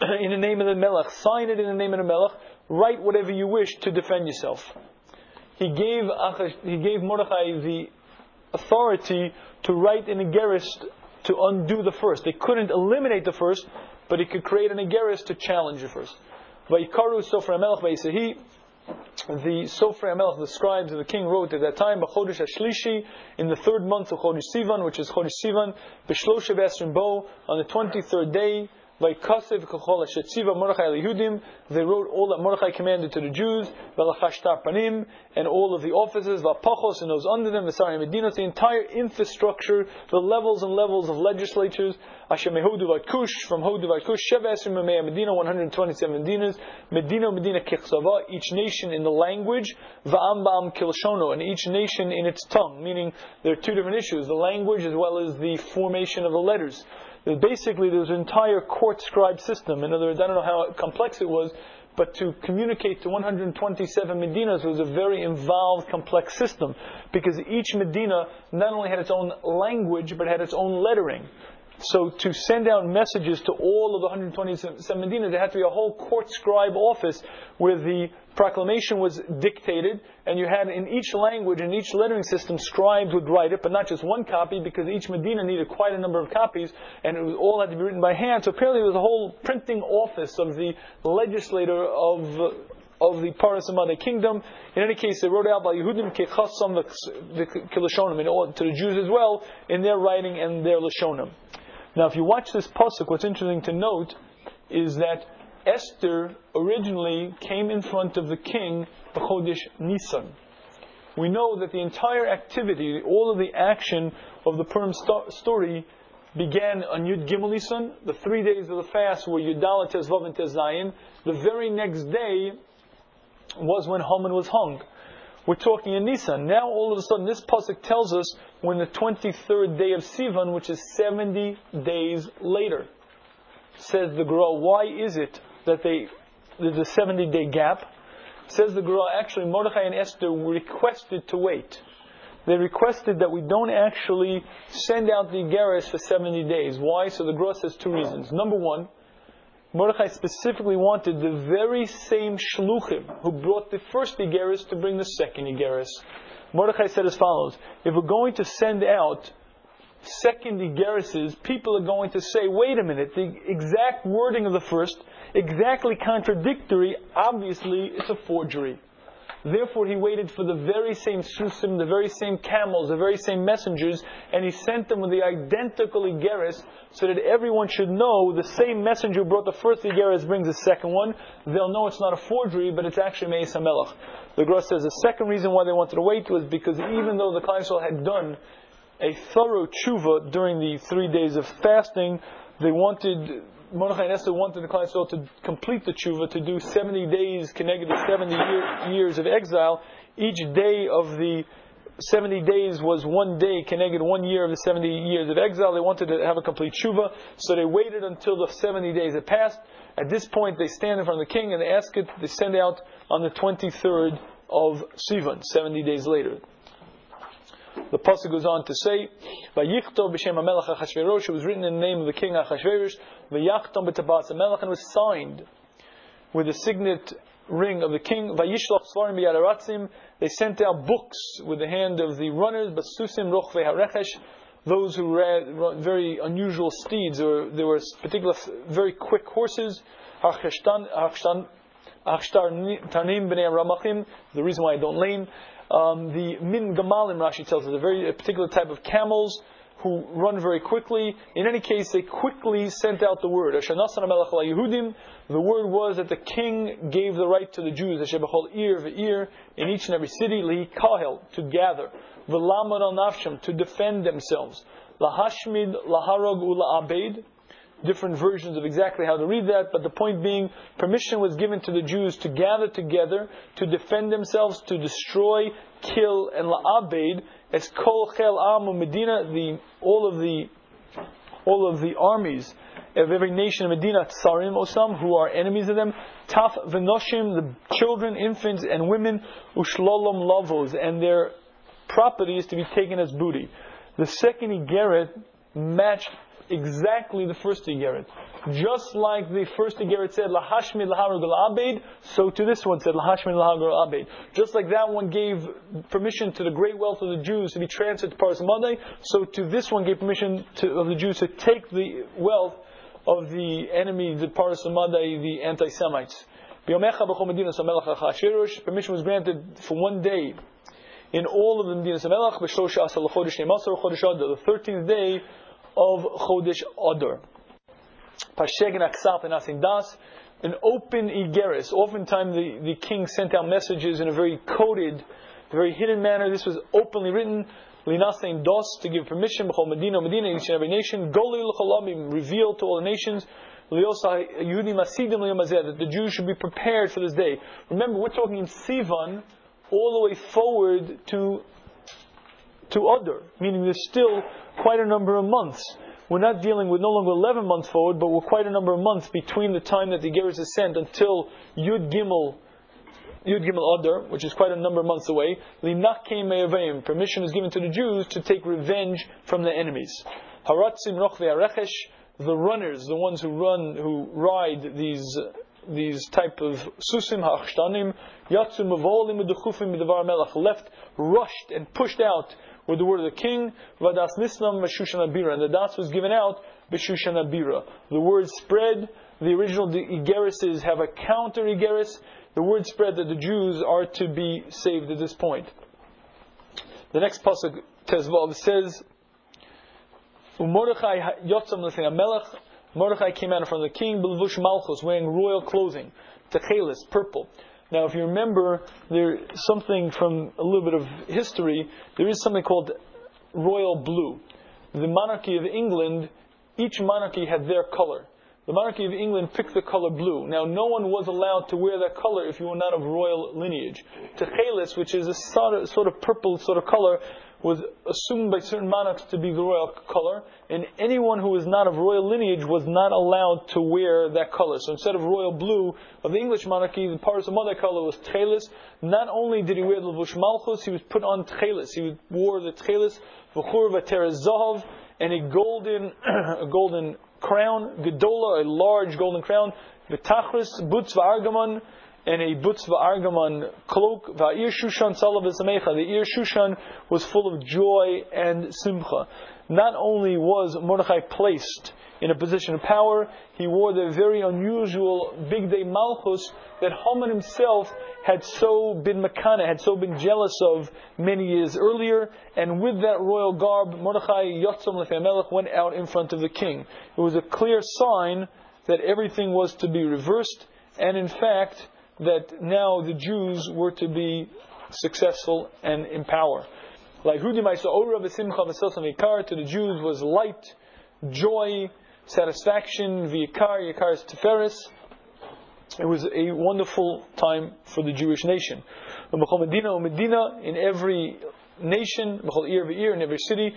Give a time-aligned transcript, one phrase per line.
[0.20, 1.10] in the name of the Melech.
[1.10, 2.32] Sign it in the name of the Melech.
[2.68, 4.62] Write whatever you wish to defend yourself
[5.62, 6.04] he gave,
[6.64, 7.86] he gave Mordechai the
[8.52, 9.32] authority
[9.64, 10.84] to write in a gerist
[11.24, 12.24] to undo the first.
[12.24, 13.66] They couldn't eliminate the first,
[14.08, 16.14] but he could create an ageris to challenge the first.
[19.28, 23.04] The Sofra Melech, the scribes of the king, wrote at that time, B'chodesh Ashlishi,
[23.38, 25.74] in the third month of Chodesh Sivan, which is Chodesh Sivan,
[26.08, 28.68] B'shloshev Bo, on the 23rd day,
[31.70, 33.68] they wrote all that Mordechai commanded to the Jews,
[35.34, 40.62] and all of the offices, v'apachos, and those under them, the entire infrastructure, the levels
[40.62, 41.96] and levels of legislatures,
[42.30, 46.56] Mehudu Kush, from Hodu Kush, Sheva Medina, 127 Medinas,
[46.90, 49.74] Medina Medina Kichsava, each nation in the language,
[50.06, 54.34] Va'ambam Kilshono, and each nation in its tongue, meaning there are two different issues, the
[54.34, 56.84] language as well as the formation of the letters
[57.24, 59.84] basically there's an entire court scribe system.
[59.84, 61.50] In other words, I don't know how complex it was,
[61.96, 66.74] but to communicate to 127 Medinas was a very involved, complex system
[67.12, 71.28] because each Medina not only had its own language but had its own lettering.
[71.80, 75.64] So to send out messages to all of the 127 Medina, there had to be
[75.64, 77.22] a whole court scribe office
[77.58, 82.58] where the proclamation was dictated, and you had in each language, in each lettering system,
[82.58, 85.98] scribes would write it, but not just one copy, because each Medina needed quite a
[85.98, 86.72] number of copies,
[87.04, 88.44] and it was, all had to be written by hand.
[88.44, 90.72] So apparently there was a whole printing office of the
[91.04, 92.54] legislator of
[93.00, 94.42] of the Paras Madai kingdom.
[94.76, 96.84] In any case, they wrote out by Yehudim Kechassam
[97.34, 101.30] the Kilashonim, to the Jews as well, in their writing and their Lashonim.
[101.96, 104.14] Now, if you watch this pasuk, what's interesting to note
[104.70, 105.26] is that
[105.66, 110.32] Esther originally came in front of the king Chodesh Nisan.
[111.16, 114.12] We know that the entire activity, all of the action
[114.46, 115.86] of the Purim st- story
[116.36, 117.92] began on Yud Gimel Nisan.
[118.06, 120.92] The three days of the fast were Yudala Tezvav and Tezayin.
[121.24, 122.52] The very next day
[123.58, 124.80] was when Haman was hung.
[125.46, 126.46] We're talking in Nisan.
[126.46, 130.54] Now all of a sudden this pasuk tells us when the 23rd day of Sivan,
[130.54, 132.86] which is 70 days later.
[133.76, 136.08] Says the Gra, why is it that they,
[136.58, 137.84] there's a 70 day gap?
[138.48, 141.80] Says the Gra, actually Mordechai and Esther requested to wait.
[142.46, 146.76] They requested that we don't actually send out the Geras for 70 days.
[146.78, 147.08] Why?
[147.08, 148.32] So the Gra says two reasons.
[148.32, 148.88] Number one,
[149.74, 155.04] Mordechai specifically wanted the very same shluchim who brought the first Igeris to bring the
[155.04, 155.88] second Igeris.
[156.52, 159.32] Mordechai said as follows, if we're going to send out
[160.02, 164.60] second Igerises, people are going to say, wait a minute, the exact wording of the
[164.60, 165.02] first,
[165.34, 168.78] exactly contradictory, obviously it's a forgery.
[169.44, 173.44] Therefore, he waited for the very same susim, the very same camels, the very same
[173.44, 174.00] messengers,
[174.32, 176.62] and he sent them with the identical Igeris
[176.92, 180.54] so that everyone should know the same messenger who brought the first Igeris brings the
[180.54, 181.14] second one.
[181.44, 183.92] They'll know it's not a forgery, but it's actually Meis HaMelech.
[184.36, 187.32] The Gra says the second reason why they wanted to wait was because even though
[187.32, 188.36] the Klai had done
[189.00, 192.20] a thorough tshuva during the three days of fasting,
[192.60, 193.42] they wanted
[193.72, 197.88] Mordechai and Esther wanted the Yisrael to complete the tshuva, to do 70 days connected
[197.88, 199.80] to 70 year, years of exile.
[200.16, 201.44] Each day of the
[202.00, 205.72] 70 days was one day connected one year of the 70 years of exile.
[205.72, 209.26] They wanted to have a complete tshuva, so they waited until the 70 days had
[209.26, 209.58] passed.
[209.96, 212.26] At this point, they stand in front of the king and they ask it, they
[212.26, 214.18] send out on the 23rd
[214.50, 216.38] of Sivan, 70 days later.
[217.90, 219.08] The pasuk goes on to say,
[219.56, 222.96] "Vayichtov b'shem Hamelach Achashverosh." It was written in the name of the king Achashverosh.
[223.30, 225.44] Vayachtom b'tabas Hamelach, and was signed
[226.32, 227.12] with the signet
[227.48, 228.36] ring of the king.
[228.36, 229.88] Vayishlach svarim b'yadaratzim.
[230.20, 234.18] They sent out books with the hand of the runners, basusim roch ve'harechesh.
[234.64, 238.34] Those who ran very unusual steeds, or there were particular
[238.68, 239.82] very quick horses.
[240.22, 240.88] Achshtar
[242.04, 244.06] tanim b'nei ramachim.
[244.34, 245.26] The reason why I don't lame
[245.72, 249.42] um, the min gamalim, Rashi tells us, a very a particular type of camels
[249.82, 251.16] who run very quickly.
[251.34, 253.54] In any case, they quickly sent out the word.
[253.54, 258.14] The word was that the king gave the right to the Jews,
[258.54, 260.42] ear of ear, in each and every city,
[260.76, 261.90] kahel, to gather,
[262.28, 264.64] nafsham, to defend themselves,
[265.00, 267.24] lahashmid laharog ula abed,
[267.84, 271.60] different versions of exactly how to read that, but the point being, permission was given
[271.60, 275.46] to the Jews to gather together, to defend themselves, to destroy,
[275.82, 277.22] kill, and la'abed,
[277.52, 280.48] as kol chel amu medina, the, all of the,
[281.44, 282.54] all of the armies
[282.96, 285.92] of every nation of Medina, Tsarim Osam, who are enemies of them,
[286.28, 289.22] Taf Venoshim, the children, infants, and women,
[289.56, 291.30] Ushlolom Lavos, and their
[291.88, 293.48] property is to be taken as booty.
[293.98, 295.08] The second Igeret
[295.54, 296.10] matched
[296.52, 298.06] exactly the first Igeret.
[298.52, 301.82] Just like the first Igeret said, Lahashmi Laharugul Abed,
[302.14, 304.06] so to this one said, Lahashmi Laharugul Abed.
[304.34, 305.48] Just like that one gave
[305.90, 309.24] permission to the great wealth of the Jews to be transferred to Paras Madai, so
[309.24, 312.54] to this one gave permission to, of the Jews to take the wealth
[313.06, 316.24] of the enemy, the Paras Madai, the anti Semites.
[318.64, 320.34] Permission was granted for one day
[321.12, 322.46] in all of the Medinas Melech, the
[324.46, 325.20] 13th day
[325.76, 327.20] of Chodesh Adar.
[328.36, 329.96] Pasheg and Aksap and Asin Das,
[330.42, 331.72] an open Igeris.
[331.72, 335.04] Oftentimes the, the king sent out messages in a very coded,
[335.50, 336.30] very hidden manner.
[336.30, 337.46] This was openly written.
[337.86, 341.12] Linasein dos to give permission, B'chol Medina, Medina, each and every nation.
[341.12, 343.26] Goli l'cholamim, revealed to all the nations.
[343.70, 347.40] That the Jews should be prepared for this day.
[347.70, 349.22] Remember, we're talking in Sivan,
[349.70, 351.42] all the way forward to
[352.72, 354.22] to Adar, meaning there's still
[354.62, 355.62] quite a number of months.
[356.08, 358.80] We're not dealing with no longer 11 months forward, but we're quite a number of
[358.80, 362.36] months between the time that the Geras is sent until Yud Gimel,
[363.26, 365.38] Yud Gimel Adar, which is quite a number of months away.
[365.62, 369.92] Linakim Me'avayim, permission is given to the Jews to take revenge from their enemies.
[370.46, 371.72] Haratzim Rochve Arechesh,
[372.18, 375.18] the runners, the ones who run, who ride these
[375.68, 376.56] these type of
[376.92, 377.94] susim ha'achtanim,
[378.28, 382.34] yatsu mavolim udechufim midavar melech, left, rushed and pushed out
[382.66, 385.34] with the word of the king, Vadas Nislam Meshushan Abira.
[385.34, 386.40] And the das was given out
[386.70, 387.64] Beshushan Abira.
[387.90, 388.88] The word spread,
[389.20, 391.98] the original Igerises have a counter Igeris.
[392.34, 395.48] The word spread that the Jews are to be saved at this point.
[396.92, 398.82] The next pasuk Tezvav says,
[400.38, 402.26] Mordechai Yotzam Melech.
[402.74, 405.92] Mordechai came out of the king, Bilvush Malchus, wearing royal clothing,
[406.30, 407.28] Techelis, purple.
[407.72, 408.60] Now, if you remember,
[408.90, 411.70] there's something from a little bit of history.
[411.96, 412.70] There is something called
[413.32, 414.20] royal blue.
[414.74, 416.10] The monarchy of England,
[416.58, 418.04] each monarchy had their color.
[418.46, 420.28] The monarchy of England picked the color blue.
[420.28, 423.38] Now, no one was allowed to wear that color if you were not of royal
[423.38, 423.82] lineage.
[424.18, 426.98] Techelis, which is a sort of, sort of purple sort of color,
[427.42, 431.66] was assumed by certain monarchs to be the royal color, and anyone who was not
[431.66, 434.58] of royal lineage was not allowed to wear that color.
[434.60, 435.74] So instead of royal blue
[436.04, 438.48] of the English monarchy, the part of mother color was tchelis.
[438.80, 441.70] Not only did he wear the levush malchus, he was put on tchelis.
[441.74, 442.98] He wore the tchelis,
[443.34, 444.64] v'chur v'terezav,
[445.00, 449.52] and a golden, a golden crown, gedola, a large golden crown,
[449.90, 451.60] v'tachris, butz v'argamon,
[452.06, 454.16] and a butz va'argaman cloak.
[454.16, 456.56] Va'ir Shushan The ear Shushan
[456.90, 459.06] was full of joy and simcha.
[459.48, 465.14] Not only was Mordechai placed in a position of power, he wore the very unusual
[465.30, 467.72] big day malchus that Haman himself
[468.04, 472.10] had so been makana, had so been jealous of many years earlier.
[472.36, 476.66] And with that royal garb, Mordechai Yotzam Melech went out in front of the king.
[476.96, 478.26] It was a clear sign
[478.66, 480.46] that everything was to be reversed,
[480.78, 481.68] and in fact,
[482.00, 484.28] that now the Jews were to be
[484.70, 486.46] successful and in power.
[487.04, 487.84] Like oh,
[489.26, 490.54] to the Jews was light,
[491.10, 491.68] joy,
[492.06, 494.56] satisfaction, v'yikar, yikar is tiferes.
[495.78, 498.62] It was a wonderful time for the Jewish nation.
[499.12, 501.18] Medina, in every
[501.60, 503.54] nation, in every city,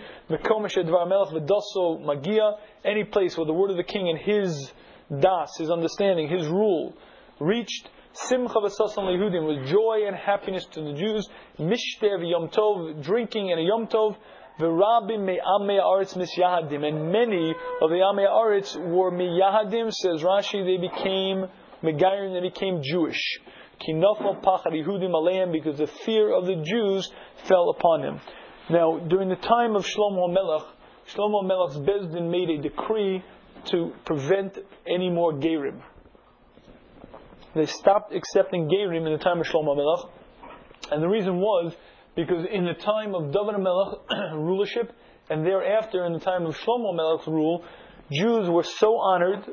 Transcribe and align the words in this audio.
any 2.84 3.04
place 3.04 3.36
where 3.36 3.46
the 3.46 3.52
word 3.52 3.70
of 3.70 3.76
the 3.76 3.84
king 3.84 4.08
and 4.08 4.18
his 4.18 4.72
das, 5.20 5.56
his 5.58 5.70
understanding, 5.70 6.28
his 6.28 6.46
rule 6.46 6.94
reached, 7.38 7.88
Simcha 8.18 8.54
v'sasan 8.54 9.04
lehudim 9.04 9.44
was 9.46 9.70
joy 9.70 10.06
and 10.06 10.16
happiness 10.16 10.64
to 10.72 10.80
the 10.80 10.94
Jews. 10.94 11.28
Mishtev 11.58 12.28
yom 12.28 12.48
tov, 12.48 13.02
drinking 13.02 13.50
in 13.50 13.58
a 13.58 13.62
yom 13.62 13.86
tov. 13.86 14.16
V'rabim 14.58 15.24
me'amei 15.26 15.80
aretz 15.80 16.16
misyahadim. 16.16 16.82
And 16.86 17.12
many 17.12 17.50
of 17.82 17.90
the 17.90 17.96
amei 17.96 18.26
aretz 18.26 18.74
were 18.76 19.12
miyahadim, 19.12 19.92
says 19.92 20.22
Rashi, 20.22 20.64
they 20.64 20.78
became 20.78 21.46
Megayim, 21.82 22.32
they 22.32 22.48
became 22.48 22.80
Jewish. 22.82 23.38
Kinofal 23.86 24.42
pachad 24.42 24.72
Yehudim 24.72 25.10
aleim, 25.10 25.52
because 25.52 25.76
the 25.76 25.86
fear 25.86 26.32
of 26.32 26.46
the 26.46 26.56
Jews 26.56 27.12
fell 27.44 27.68
upon 27.68 28.02
him. 28.02 28.20
Now, 28.70 28.98
during 28.98 29.28
the 29.28 29.36
time 29.36 29.76
of 29.76 29.84
Shlomo 29.84 30.32
Melech, 30.32 30.66
Shlomo 31.14 31.44
Melech's 31.44 31.76
Beis 31.76 32.10
Din 32.12 32.30
made 32.30 32.48
a 32.48 32.62
decree 32.62 33.22
to 33.66 33.92
prevent 34.04 34.58
any 34.88 35.10
more 35.10 35.34
Gerim. 35.34 35.82
They 37.56 37.66
stopped 37.66 38.14
accepting 38.14 38.68
Gerim 38.68 39.06
in 39.06 39.12
the 39.12 39.18
time 39.18 39.40
of 39.40 39.46
Shlomo 39.46 39.74
Melech. 39.74 40.12
And 40.92 41.02
the 41.02 41.08
reason 41.08 41.38
was 41.38 41.74
because 42.14 42.44
in 42.52 42.66
the 42.66 42.74
time 42.74 43.14
of 43.14 43.32
David 43.32 43.58
Melech 43.58 43.98
rulership, 44.34 44.92
and 45.30 45.44
thereafter 45.44 46.04
in 46.04 46.12
the 46.12 46.20
time 46.20 46.44
of 46.44 46.54
Shlomo 46.58 46.94
Melech's 46.94 47.26
rule, 47.26 47.64
Jews 48.12 48.50
were 48.50 48.62
so 48.62 48.98
honored, 48.98 49.44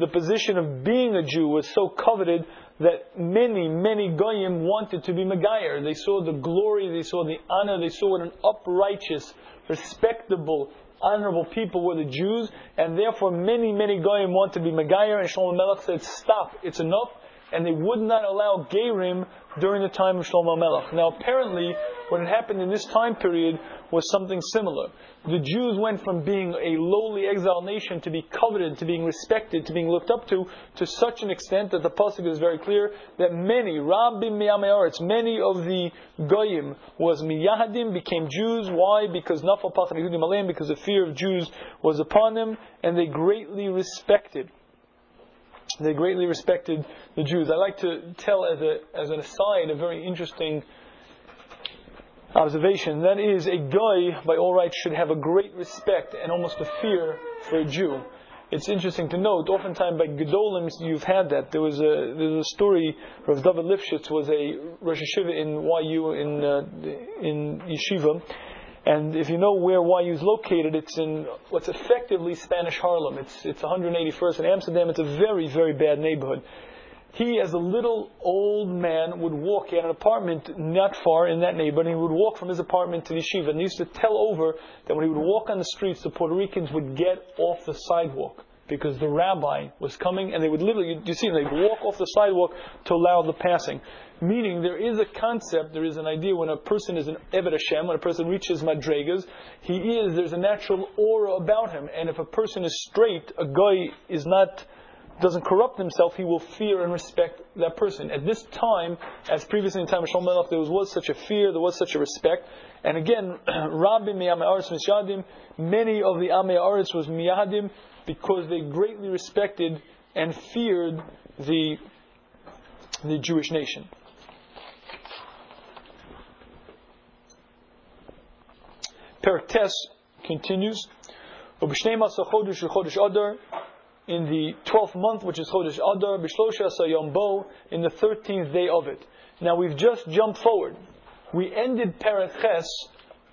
the 0.00 0.08
position 0.08 0.58
of 0.58 0.82
being 0.82 1.14
a 1.14 1.22
Jew 1.22 1.46
was 1.46 1.68
so 1.68 1.88
coveted 1.88 2.44
that 2.80 3.16
many, 3.16 3.68
many 3.68 4.08
Goyim 4.08 4.64
wanted 4.64 5.04
to 5.04 5.12
be 5.12 5.24
Megayer. 5.24 5.84
They 5.84 5.94
saw 5.94 6.24
the 6.24 6.32
glory, 6.32 6.90
they 6.90 7.02
saw 7.04 7.24
the 7.24 7.36
honor, 7.48 7.78
they 7.78 7.90
saw 7.90 8.10
what 8.10 8.22
an 8.22 8.32
uprighteous, 8.42 9.32
respectable, 9.68 10.72
honorable 11.00 11.44
people 11.44 11.84
were 11.84 11.94
the 11.94 12.10
Jews, 12.10 12.50
and 12.76 12.98
therefore 12.98 13.30
many, 13.30 13.72
many 13.72 14.00
goyim 14.00 14.32
wanted 14.32 14.54
to 14.54 14.60
be 14.60 14.72
Megayer, 14.72 15.20
and 15.20 15.28
Shlomo 15.28 15.56
Melech 15.56 15.82
said, 15.84 16.02
stop, 16.02 16.56
it's 16.64 16.80
enough, 16.80 17.10
and 17.52 17.64
they 17.64 17.72
would 17.72 18.00
not 18.00 18.24
allow 18.24 18.66
Gerim 18.70 19.26
during 19.60 19.82
the 19.82 19.88
time 19.88 20.16
of 20.16 20.26
Shlomo 20.26 20.58
Melech. 20.58 20.92
Now 20.92 21.08
apparently, 21.08 21.74
what 22.08 22.20
had 22.20 22.28
happened 22.28 22.60
in 22.60 22.70
this 22.70 22.84
time 22.86 23.16
period 23.16 23.58
was 23.90 24.10
something 24.10 24.40
similar. 24.52 24.88
The 25.26 25.38
Jews 25.38 25.78
went 25.78 26.02
from 26.02 26.24
being 26.24 26.54
a 26.54 26.80
lowly 26.80 27.26
exiled 27.26 27.66
nation 27.66 28.00
to 28.00 28.10
be 28.10 28.22
coveted, 28.22 28.78
to 28.78 28.86
being 28.86 29.04
respected, 29.04 29.66
to 29.66 29.72
being 29.72 29.88
looked 29.88 30.10
up 30.10 30.26
to, 30.28 30.46
to 30.76 30.86
such 30.86 31.22
an 31.22 31.30
extent 31.30 31.70
that 31.72 31.82
the 31.82 31.90
pasuk 31.90 32.26
is 32.26 32.38
very 32.38 32.58
clear 32.58 32.92
that 33.18 33.32
many, 33.34 33.78
Rabbim 33.78 34.32
Miyamearetz, 34.32 35.00
many 35.00 35.40
of 35.40 35.64
the 35.64 35.90
Goyim 36.26 36.74
was 36.98 37.22
Miyahadim, 37.22 37.92
became 37.92 38.28
Jews. 38.30 38.68
Why? 38.70 39.06
Because 39.12 39.42
Nafal 39.42 39.74
Aleim, 39.74 40.46
because 40.46 40.68
the 40.68 40.76
fear 40.76 41.08
of 41.08 41.14
Jews 41.14 41.50
was 41.82 42.00
upon 42.00 42.34
them, 42.34 42.56
and 42.82 42.96
they 42.96 43.06
greatly 43.06 43.68
respected 43.68 44.50
they 45.80 45.92
greatly 45.94 46.26
respected 46.26 46.84
the 47.16 47.24
Jews. 47.24 47.50
I 47.50 47.56
like 47.56 47.78
to 47.78 48.14
tell 48.16 48.44
as, 48.44 48.60
a, 48.60 48.78
as 48.98 49.10
an 49.10 49.20
aside 49.20 49.70
a 49.70 49.76
very 49.76 50.06
interesting 50.06 50.62
observation. 52.34 53.02
That 53.02 53.18
is, 53.18 53.46
a 53.46 53.56
guy, 53.56 54.22
by 54.24 54.36
all 54.36 54.54
rights, 54.54 54.76
should 54.82 54.94
have 54.94 55.10
a 55.10 55.16
great 55.16 55.54
respect 55.54 56.14
and 56.14 56.30
almost 56.32 56.56
a 56.60 56.64
fear 56.80 57.18
for 57.48 57.60
a 57.60 57.64
Jew. 57.64 58.02
It's 58.50 58.68
interesting 58.68 59.08
to 59.08 59.16
note, 59.16 59.48
oftentimes 59.48 59.98
by 59.98 60.08
Gedolim, 60.08 60.68
you've 60.80 61.04
had 61.04 61.30
that. 61.30 61.50
There 61.52 61.62
was 61.62 61.80
a, 61.80 62.40
a 62.40 62.44
story, 62.44 62.94
Rav 63.26 63.42
David 63.42 63.64
Lifshitz 63.64 64.10
was 64.10 64.28
a 64.28 64.58
Rosh 64.82 65.00
Yeshiva 65.00 65.40
in 65.40 65.62
YU, 65.62 66.12
in, 66.12 66.44
uh, 66.44 66.60
in 67.22 67.62
Yeshiva. 67.66 68.20
And 68.84 69.14
if 69.14 69.28
you 69.28 69.38
know 69.38 69.54
where 69.54 69.80
YU 69.80 70.12
is 70.12 70.22
located, 70.22 70.74
it's 70.74 70.98
in 70.98 71.26
what's 71.50 71.68
effectively 71.68 72.34
Spanish 72.34 72.78
Harlem. 72.78 73.18
It's, 73.18 73.44
it's 73.44 73.62
181st 73.62 74.40
in 74.40 74.46
Amsterdam. 74.46 74.90
It's 74.90 74.98
a 74.98 75.04
very, 75.04 75.48
very 75.48 75.72
bad 75.72 75.98
neighborhood 75.98 76.42
he, 77.12 77.38
as 77.40 77.52
a 77.52 77.58
little 77.58 78.10
old 78.20 78.70
man, 78.70 79.20
would 79.20 79.34
walk. 79.34 79.68
He 79.68 79.76
had 79.76 79.84
an 79.84 79.90
apartment 79.90 80.58
not 80.58 80.96
far 80.96 81.28
in 81.28 81.40
that 81.40 81.54
neighborhood, 81.56 81.86
and 81.86 81.94
he 81.94 82.00
would 82.00 82.10
walk 82.10 82.38
from 82.38 82.48
his 82.48 82.58
apartment 82.58 83.04
to 83.06 83.14
the 83.14 83.20
yeshiva. 83.20 83.50
And 83.50 83.58
he 83.58 83.64
used 83.64 83.76
to 83.78 83.84
tell 83.84 84.16
over 84.16 84.54
that 84.88 84.94
when 84.94 85.04
he 85.04 85.10
would 85.10 85.20
walk 85.20 85.50
on 85.50 85.58
the 85.58 85.64
streets, 85.64 86.02
the 86.02 86.10
Puerto 86.10 86.34
Ricans 86.34 86.72
would 86.72 86.96
get 86.96 87.18
off 87.38 87.66
the 87.66 87.74
sidewalk 87.74 88.44
because 88.66 88.98
the 88.98 89.08
rabbi 89.08 89.68
was 89.78 89.96
coming, 89.96 90.32
and 90.32 90.42
they 90.42 90.48
would 90.48 90.62
literally, 90.62 90.98
you 91.04 91.12
see, 91.12 91.28
them 91.28 91.36
they 91.36 91.50
walk 91.50 91.84
off 91.84 91.98
the 91.98 92.06
sidewalk 92.06 92.52
to 92.86 92.94
allow 92.94 93.20
the 93.20 93.34
passing. 93.34 93.82
Meaning, 94.22 94.62
there 94.62 94.78
is 94.78 95.00
a 95.00 95.04
concept, 95.04 95.72
there 95.72 95.84
is 95.84 95.96
an 95.96 96.06
idea 96.06 96.36
when 96.36 96.48
a 96.48 96.56
person 96.56 96.96
is 96.96 97.08
an 97.08 97.16
Eved 97.32 97.50
Hashem, 97.50 97.88
when 97.88 97.96
a 97.96 98.00
person 98.00 98.28
reaches 98.28 98.62
Madregas, 98.62 99.26
he 99.62 99.74
is, 99.74 100.14
there's 100.14 100.32
a 100.32 100.38
natural 100.38 100.88
aura 100.96 101.32
about 101.32 101.72
him. 101.72 101.88
And 101.92 102.08
if 102.08 102.20
a 102.20 102.24
person 102.24 102.64
is 102.64 102.84
straight, 102.88 103.32
a 103.36 103.44
guy 103.44 103.92
is 104.08 104.24
not 104.24 104.64
doesn't 105.20 105.44
corrupt 105.44 105.76
himself, 105.78 106.16
he 106.16 106.24
will 106.24 106.38
fear 106.38 106.82
and 106.82 106.92
respect 106.92 107.40
that 107.56 107.76
person. 107.76 108.10
At 108.10 108.24
this 108.24 108.44
time, 108.44 108.96
as 109.30 109.44
previously 109.44 109.80
in 109.80 109.88
time 109.88 110.04
of 110.04 110.08
Shlomo 110.08 110.26
Melech, 110.26 110.50
there 110.50 110.58
was 110.58 110.92
such 110.92 111.08
a 111.08 111.14
fear, 111.14 111.50
there 111.50 111.60
was 111.60 111.76
such 111.76 111.94
a 111.96 111.98
respect. 111.98 112.48
And 112.84 112.96
again, 112.96 113.38
Rabbi 113.46 114.12
Miyamei 114.12 114.44
Aretz 114.44 114.70
Mishadim, 114.70 115.24
many 115.58 116.02
of 116.02 116.20
the 116.20 116.28
Amei 116.28 116.58
Aretz 116.58 116.94
was 116.94 117.08
Miyadim 117.08 117.70
because 118.06 118.48
they 118.48 118.60
greatly 118.60 119.08
respected 119.08 119.82
and 120.14 120.34
feared 120.34 121.02
the, 121.38 121.76
the 123.04 123.18
Jewish 123.18 123.50
nation. 123.50 123.88
Pertes 129.22 129.72
continues 130.24 130.88
in 134.08 134.24
the 134.24 134.52
12th 134.64 134.96
month, 134.96 135.22
which 135.22 135.38
is 135.38 135.48
Chodesh 135.48 135.78
Adar, 135.78 136.18
Bishlosha 136.18 136.70
Sayom 136.78 137.44
in 137.70 137.82
the 137.82 137.88
13th 137.88 138.52
day 138.52 138.68
of 138.68 138.88
it. 138.88 139.06
Now 139.40 139.54
we've 139.54 139.76
just 139.76 140.08
jumped 140.08 140.38
forward. 140.38 140.76
We 141.32 141.54
ended 141.54 142.00
Pereth 142.00 142.40
Ches 142.40 142.68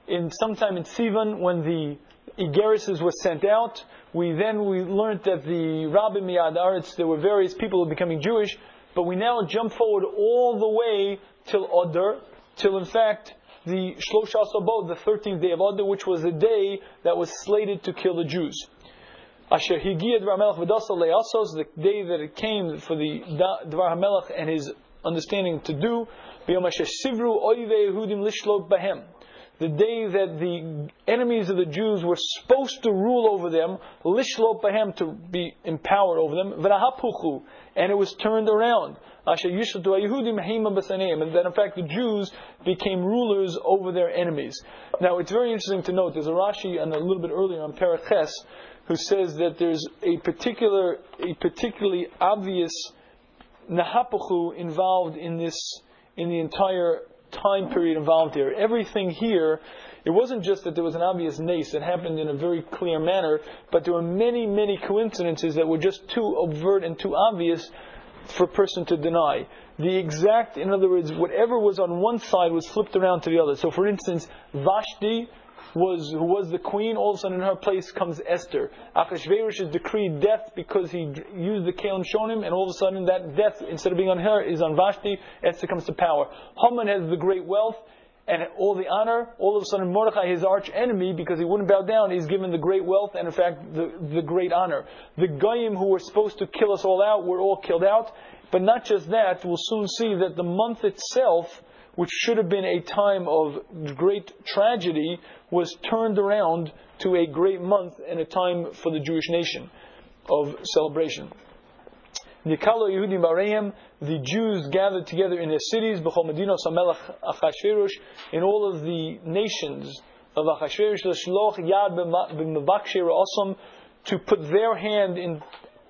in 0.08 0.30
sometime 0.32 0.78
in 0.78 0.84
Sivan 0.84 1.40
when 1.40 1.64
the 1.64 1.98
Igerises 2.38 3.02
were 3.02 3.12
sent 3.12 3.44
out. 3.44 3.84
We 4.14 4.34
then 4.34 4.66
we 4.66 4.82
learned 4.82 5.24
that 5.24 5.44
the 5.44 5.88
Rabbi 5.88 6.20
Miyad 6.20 6.96
there 6.96 7.08
were 7.08 7.20
various 7.20 7.54
people 7.54 7.86
becoming 7.86 8.22
Jewish, 8.22 8.58
but 8.96 9.04
we 9.04 9.16
now 9.16 9.42
jump 9.48 9.74
forward 9.74 10.04
all 10.06 10.60
the 10.60 10.70
way 10.70 11.20
till 11.46 11.66
Adar, 11.82 12.22
till 12.56 12.78
in 12.78 12.86
fact 12.86 13.34
the 13.70 13.96
Shlosha 13.96 14.46
Sabot, 14.54 14.88
the 14.88 14.96
13th 14.96 15.42
day 15.42 15.52
of 15.52 15.60
Adar, 15.62 15.86
which 15.86 16.06
was 16.06 16.22
the 16.22 16.32
day 16.32 16.80
that 17.04 17.16
was 17.16 17.32
slated 17.44 17.84
to 17.84 17.94
kill 17.94 18.16
the 18.16 18.26
Jews. 18.26 18.68
Asher 19.52 19.80
Higiyad 19.80 20.22
Dvar 20.22 20.38
HaMelech 20.38 20.58
V'dasa 20.58 20.92
Le'asos, 20.92 21.56
the 21.56 21.82
day 21.82 22.04
that 22.04 22.20
it 22.20 22.36
came 22.36 22.78
for 22.80 22.96
the 22.96 23.22
Dvar 23.68 23.96
HaMelech 23.96 24.32
and 24.36 24.50
his 24.50 24.72
understanding 25.04 25.60
to 25.62 25.74
do, 25.74 26.08
B'yom 26.48 26.68
Asher 26.68 26.86
Sivru 26.86 27.42
Oive 27.44 27.70
Yehudim 27.70 28.22
Lishlot 28.22 28.70
Bahem, 28.70 29.04
the 29.60 29.70
day 29.70 30.08
that 30.08 30.40
the 30.40 30.90
enemies 31.08 31.50
of 31.50 31.58
the 31.58 31.66
Jews 31.66 32.04
were 32.04 32.16
supposed 32.18 32.84
to 32.84 32.92
rule 32.92 33.28
over 33.32 33.50
them, 33.50 33.78
Lishlot 34.06 34.62
Bahem, 34.62 34.96
to 34.98 35.14
be 35.14 35.56
empowered 35.64 36.20
over 36.20 36.36
them, 36.36 36.54
V'nahapuchu, 36.62 37.42
and 37.76 37.92
it 37.92 37.96
was 37.96 38.14
turned 38.14 38.50
around. 38.50 38.98
And 41.22 41.36
that 41.36 41.46
in 41.46 41.54
fact 41.54 41.76
the 41.76 41.84
Jews 41.84 42.32
became 42.66 43.04
rulers 43.04 43.58
over 43.64 43.92
their 43.92 44.10
enemies. 44.10 44.60
Now 45.02 45.20
it's 45.20 45.32
very 45.32 45.52
interesting 45.52 45.84
to 45.84 45.92
note, 45.94 46.14
there's 46.14 46.28
a 46.28 46.32
Rashi 46.32 46.82
and 46.82 46.94
a 46.94 47.00
little 47.00 47.22
bit 47.22 47.32
earlier 47.32 47.62
on 47.62 47.74
Paraches, 47.74 48.32
who 48.88 48.96
says 48.96 49.36
that 49.36 49.58
there's 49.60 49.86
a 50.02 50.18
particular, 50.22 50.98
a 51.20 51.34
particularly 51.40 52.08
obvious 52.20 52.72
nahapachu 53.70 54.58
involved 54.58 55.16
in 55.16 55.38
this, 55.38 55.56
in 56.18 56.30
the 56.30 56.40
entire 56.40 57.02
time 57.32 57.70
period 57.70 57.98
involved 57.98 58.34
here. 58.34 58.52
Everything 58.58 59.12
here, 59.12 59.60
it 60.06 60.10
wasn't 60.10 60.44
just 60.44 60.64
that 60.64 60.74
there 60.74 60.84
was 60.84 60.96
an 60.96 61.04
obvious 61.04 61.38
nace 61.40 61.72
that 61.72 61.84
happened 61.84 62.20
in 62.20 62.30
a 62.30 62.34
very 62.34 62.64
clear 62.64 63.00
manner, 63.00 63.40
but 63.72 63.84
there 63.84 63.94
were 63.94 64.02
many, 64.02 64.48
many 64.48 64.80
coincidences 64.88 65.54
that 65.56 65.68
were 65.68 65.78
just 65.78 66.10
too 66.10 66.36
overt 66.40 66.84
and 66.84 66.98
too 66.98 67.16
obvious 67.16 67.70
for 68.28 68.44
a 68.44 68.48
person 68.48 68.86
to 68.86 68.98
deny. 68.98 69.48
The 69.78 69.96
exact, 69.98 70.58
in 70.58 70.72
other 70.72 70.90
words, 70.90 71.12
whatever 71.12 71.58
was 71.58 71.80
on 71.80 72.00
one 72.00 72.20
side 72.20 72.52
was 72.52 72.68
flipped 72.68 72.96
around 72.96 73.22
to 73.22 73.30
the 73.30 73.40
other. 73.40 73.56
So, 73.56 73.72
for 73.72 73.88
instance, 73.88 74.28
Vashti 74.54 75.30
was 75.76 76.12
who 76.12 76.24
was 76.24 76.50
the 76.50 76.58
queen, 76.58 76.98
all 76.98 77.12
of 77.12 77.18
a 77.18 77.20
sudden 77.20 77.40
in 77.40 77.46
her 77.46 77.56
place 77.56 77.92
comes 77.92 78.20
Esther. 78.28 78.72
Achashverosh 78.96 79.62
is 79.62 79.70
decreed 79.70 80.20
death 80.20 80.52
because 80.56 80.92
he 80.92 81.14
used 81.36 81.66
the 81.66 81.74
Kalim 81.74 82.04
Shonim, 82.04 82.44
and 82.44 82.54
all 82.54 82.64
of 82.64 82.76
a 82.76 82.78
sudden 82.78 83.06
that 83.06 83.36
death, 83.36 83.62
instead 83.70 83.92
of 83.92 83.98
being 83.98 84.10
on 84.10 84.20
her, 84.20 84.42
is 84.42 84.62
on 84.62 84.76
Vashti. 84.76 85.18
Esther 85.44 85.68
comes 85.68 85.86
to 85.86 85.94
power. 85.94 86.26
Haman 86.58 86.88
has 86.88 87.10
the 87.10 87.18
great 87.18 87.46
wealth 87.46 87.78
and 88.30 88.44
all 88.58 88.76
the 88.76 88.88
honor. 88.88 89.30
All 89.40 89.58
of 89.58 89.64
a 89.64 89.66
sudden, 89.66 89.92
Mordechai, 89.92 90.28
his 90.28 90.44
arch 90.44 90.70
enemy, 90.74 91.14
because 91.14 91.40
he 91.40 91.46
wouldn't 91.46 91.68
bow 91.68 91.82
down, 91.82 92.12
is 92.12 92.26
given 92.28 92.52
the 92.52 92.58
great 92.58 92.86
wealth 92.86 93.16
and, 93.16 93.28
in 93.28 93.34
fact, 93.34 93.74
the, 93.74 93.92
the 94.14 94.22
great 94.22 94.54
honor. 94.54 94.86
The 95.18 95.28
Goyim 95.28 95.76
who 95.76 95.88
were 95.88 96.00
supposed 96.00 96.38
to 96.40 96.48
kill 96.48 96.72
us 96.74 96.86
all 96.86 97.04
out 97.04 97.26
were 97.26 97.40
all 97.40 97.58
killed 97.58 97.84
out. 97.84 98.12
But 98.52 98.62
not 98.62 98.86
just 98.86 99.10
that, 99.10 99.44
we'll 99.44 99.58
soon 99.58 99.88
see 99.88 100.16
that 100.16 100.36
the 100.36 100.44
month 100.44 100.84
itself 100.84 101.62
which 102.00 102.10
should 102.12 102.38
have 102.38 102.48
been 102.48 102.64
a 102.64 102.80
time 102.80 103.28
of 103.28 103.96
great 103.98 104.32
tragedy, 104.46 105.20
was 105.52 105.76
turned 105.90 106.18
around 106.18 106.72
to 107.00 107.16
a 107.16 107.28
great 107.28 107.62
month 107.62 107.96
and 108.10 108.22
a 108.22 108.26
time 108.26 108.72
for 108.72 108.90
the 108.90 109.02
Jewish 109.02 109.30
nation 109.30 109.70
of 110.30 110.56
celebration. 110.64 111.30
The 114.02 114.20
Jews 114.20 114.68
gathered 114.68 115.08
together 115.08 115.40
in 115.40 115.50
their 115.50 115.60
cities, 115.60 116.00
in 116.00 116.06
all 118.44 118.72
of 118.74 118.82
the 118.82 119.20
nations 119.26 120.02
of 120.36 120.46
Achashverosh, 120.46 121.06
to 124.06 124.20
put 124.20 124.42
their 124.50 124.78
hand 124.78 125.18
in 125.18 125.42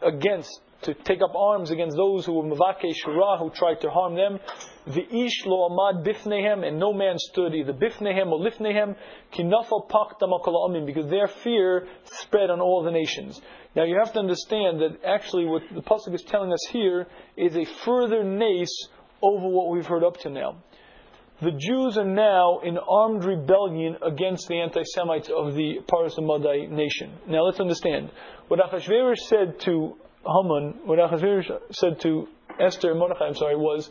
against, 0.01 0.61
to 0.81 0.93
take 0.93 1.21
up 1.21 1.35
arms 1.35 1.71
against 1.71 1.95
those 1.97 2.25
who 2.25 2.33
were 2.33 2.43
Mevake 2.43 2.95
Shura, 3.05 3.37
who 3.37 3.49
tried 3.51 3.81
to 3.81 3.89
harm 3.89 4.15
them, 4.15 4.39
the 4.87 5.05
ish 5.15 5.45
lo 5.45 5.69
amad 5.69 6.03
bifnehem, 6.05 6.65
and 6.65 6.79
no 6.79 6.93
man 6.93 7.19
stood 7.19 7.53
either 7.53 7.73
bifnehem 7.73 8.31
or 8.31 8.39
lifnehem, 8.39 8.95
kinafal 9.33 9.87
paktam 9.89 10.85
because 10.85 11.09
their 11.09 11.27
fear 11.27 11.85
spread 12.05 12.49
on 12.49 12.59
all 12.59 12.81
the 12.83 12.91
nations. 12.91 13.39
Now 13.75 13.83
you 13.83 13.97
have 14.03 14.13
to 14.13 14.19
understand 14.19 14.81
that 14.81 14.99
actually 15.05 15.45
what 15.45 15.63
the 15.73 15.81
pasuk 15.81 16.13
is 16.13 16.23
telling 16.23 16.51
us 16.51 16.65
here 16.71 17.07
is 17.37 17.55
a 17.55 17.65
further 17.85 18.23
nace 18.23 18.87
over 19.21 19.47
what 19.47 19.69
we've 19.69 19.85
heard 19.85 20.03
up 20.03 20.17
to 20.21 20.29
now. 20.29 20.63
The 21.41 21.51
Jews 21.51 21.97
are 21.97 22.03
now 22.03 22.59
in 22.59 22.77
armed 22.77 23.23
rebellion 23.23 23.95
against 24.01 24.47
the 24.49 24.59
anti-Semites 24.59 25.29
of 25.29 25.55
the 25.55 25.79
Paras 25.87 26.15
Madai 26.19 26.65
nation. 26.65 27.13
Now 27.27 27.43
let's 27.43 27.61
understand. 27.61 28.11
What 28.49 28.59
Achashverosh 28.59 29.19
said 29.27 29.59
to 29.61 29.95
Haman, 30.25 30.79
what 30.83 30.99
Achashverosh 30.99 31.49
said 31.71 32.01
to 32.01 32.27
Esther 32.59 32.91
and 32.91 32.99
Mordechai, 32.99 33.25
I'm 33.25 33.35
sorry, 33.35 33.55
was 33.55 33.89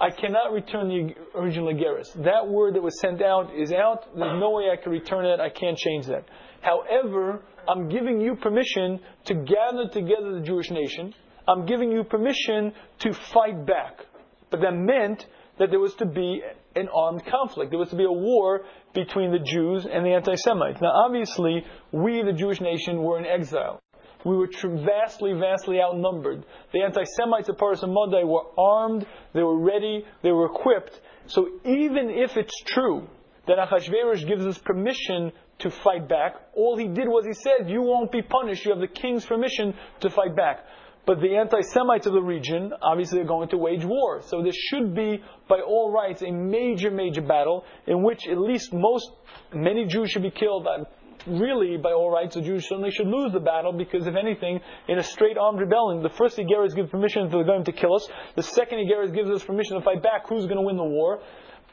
I 0.00 0.10
cannot 0.10 0.52
return 0.52 0.88
the 0.88 1.14
original 1.36 1.72
Igeris. 1.72 2.24
That 2.24 2.46
word 2.46 2.74
that 2.74 2.82
was 2.82 3.00
sent 3.00 3.22
out 3.22 3.52
is 3.56 3.72
out. 3.72 4.04
There's 4.16 4.40
no 4.40 4.50
way 4.50 4.70
I 4.70 4.76
can 4.80 4.92
return 4.92 5.26
it. 5.26 5.40
I 5.40 5.50
can't 5.50 5.76
change 5.76 6.06
that. 6.06 6.24
However, 6.64 7.42
I'm 7.68 7.88
giving 7.88 8.20
you 8.20 8.36
permission 8.36 8.98
to 9.26 9.34
gather 9.34 9.86
together 9.92 10.32
the 10.32 10.42
Jewish 10.44 10.70
nation. 10.70 11.12
I'm 11.46 11.66
giving 11.66 11.92
you 11.92 12.04
permission 12.04 12.72
to 13.00 13.12
fight 13.12 13.66
back. 13.66 14.06
But 14.50 14.60
that 14.62 14.72
meant 14.72 15.26
that 15.58 15.70
there 15.70 15.78
was 15.78 15.94
to 15.96 16.06
be 16.06 16.42
an 16.74 16.88
armed 16.88 17.24
conflict. 17.26 17.70
There 17.70 17.78
was 17.78 17.90
to 17.90 17.96
be 17.96 18.04
a 18.04 18.12
war 18.12 18.62
between 18.94 19.30
the 19.30 19.40
Jews 19.40 19.84
and 19.84 20.06
the 20.06 20.14
anti 20.14 20.36
Semites. 20.36 20.80
Now, 20.80 20.92
obviously, 21.04 21.64
we, 21.92 22.22
the 22.22 22.32
Jewish 22.32 22.60
nation, 22.60 23.02
were 23.02 23.18
in 23.18 23.26
exile. 23.26 23.80
We 24.24 24.36
were 24.36 24.48
vastly, 24.86 25.34
vastly 25.34 25.82
outnumbered. 25.82 26.46
The 26.72 26.80
anti 26.82 27.04
Semites 27.04 27.50
of 27.50 27.58
Paras 27.58 27.82
Madai 27.82 28.24
were 28.24 28.44
armed, 28.58 29.06
they 29.34 29.42
were 29.42 29.58
ready, 29.58 30.06
they 30.22 30.32
were 30.32 30.46
equipped. 30.46 30.98
So, 31.26 31.46
even 31.66 32.08
if 32.08 32.38
it's 32.38 32.58
true 32.64 33.06
that 33.46 33.58
Achashverosh 33.58 34.26
gives 34.26 34.46
us 34.46 34.58
permission 34.58 35.32
to 35.60 35.70
fight 35.70 36.08
back, 36.08 36.34
all 36.54 36.76
he 36.76 36.88
did 36.88 37.08
was 37.08 37.24
he 37.26 37.32
said, 37.34 37.70
You 37.70 37.82
won't 37.82 38.10
be 38.10 38.22
punished. 38.22 38.64
You 38.64 38.72
have 38.72 38.80
the 38.80 38.88
king's 38.88 39.24
permission 39.24 39.74
to 40.00 40.10
fight 40.10 40.36
back. 40.36 40.64
But 41.06 41.20
the 41.20 41.36
anti 41.36 41.60
Semites 41.60 42.06
of 42.06 42.14
the 42.14 42.22
region 42.22 42.72
obviously 42.80 43.20
are 43.20 43.24
going 43.24 43.48
to 43.50 43.58
wage 43.58 43.84
war. 43.84 44.22
So 44.22 44.42
there 44.42 44.52
should 44.52 44.94
be, 44.94 45.22
by 45.48 45.60
all 45.60 45.92
rights, 45.92 46.22
a 46.22 46.30
major, 46.30 46.90
major 46.90 47.20
battle 47.20 47.64
in 47.86 48.02
which 48.02 48.26
at 48.26 48.38
least 48.38 48.72
most, 48.72 49.10
many 49.52 49.84
Jews 49.84 50.10
should 50.10 50.22
be 50.22 50.30
killed. 50.30 50.66
Really, 51.26 51.76
by 51.76 51.92
all 51.92 52.10
rights, 52.10 52.34
the 52.34 52.42
Jews 52.42 52.68
certainly 52.68 52.90
should 52.90 53.06
lose 53.06 53.32
the 53.32 53.40
battle 53.40 53.72
because, 53.72 54.06
if 54.06 54.14
anything, 54.14 54.60
in 54.88 54.98
a 54.98 55.02
straight 55.02 55.38
armed 55.38 55.60
rebellion, 55.60 56.02
the 56.02 56.10
first 56.10 56.38
Igeris 56.38 56.74
gives 56.74 56.90
permission 56.90 57.30
for 57.30 57.44
them 57.44 57.64
to 57.64 57.72
kill 57.72 57.94
us. 57.94 58.08
The 58.36 58.42
second 58.42 58.78
Igeris 58.78 59.14
gives 59.14 59.30
us 59.30 59.44
permission 59.44 59.76
to 59.76 59.82
fight 59.82 60.02
back. 60.02 60.28
Who's 60.28 60.44
going 60.44 60.56
to 60.56 60.62
win 60.62 60.76
the 60.76 60.84
war? 60.84 61.20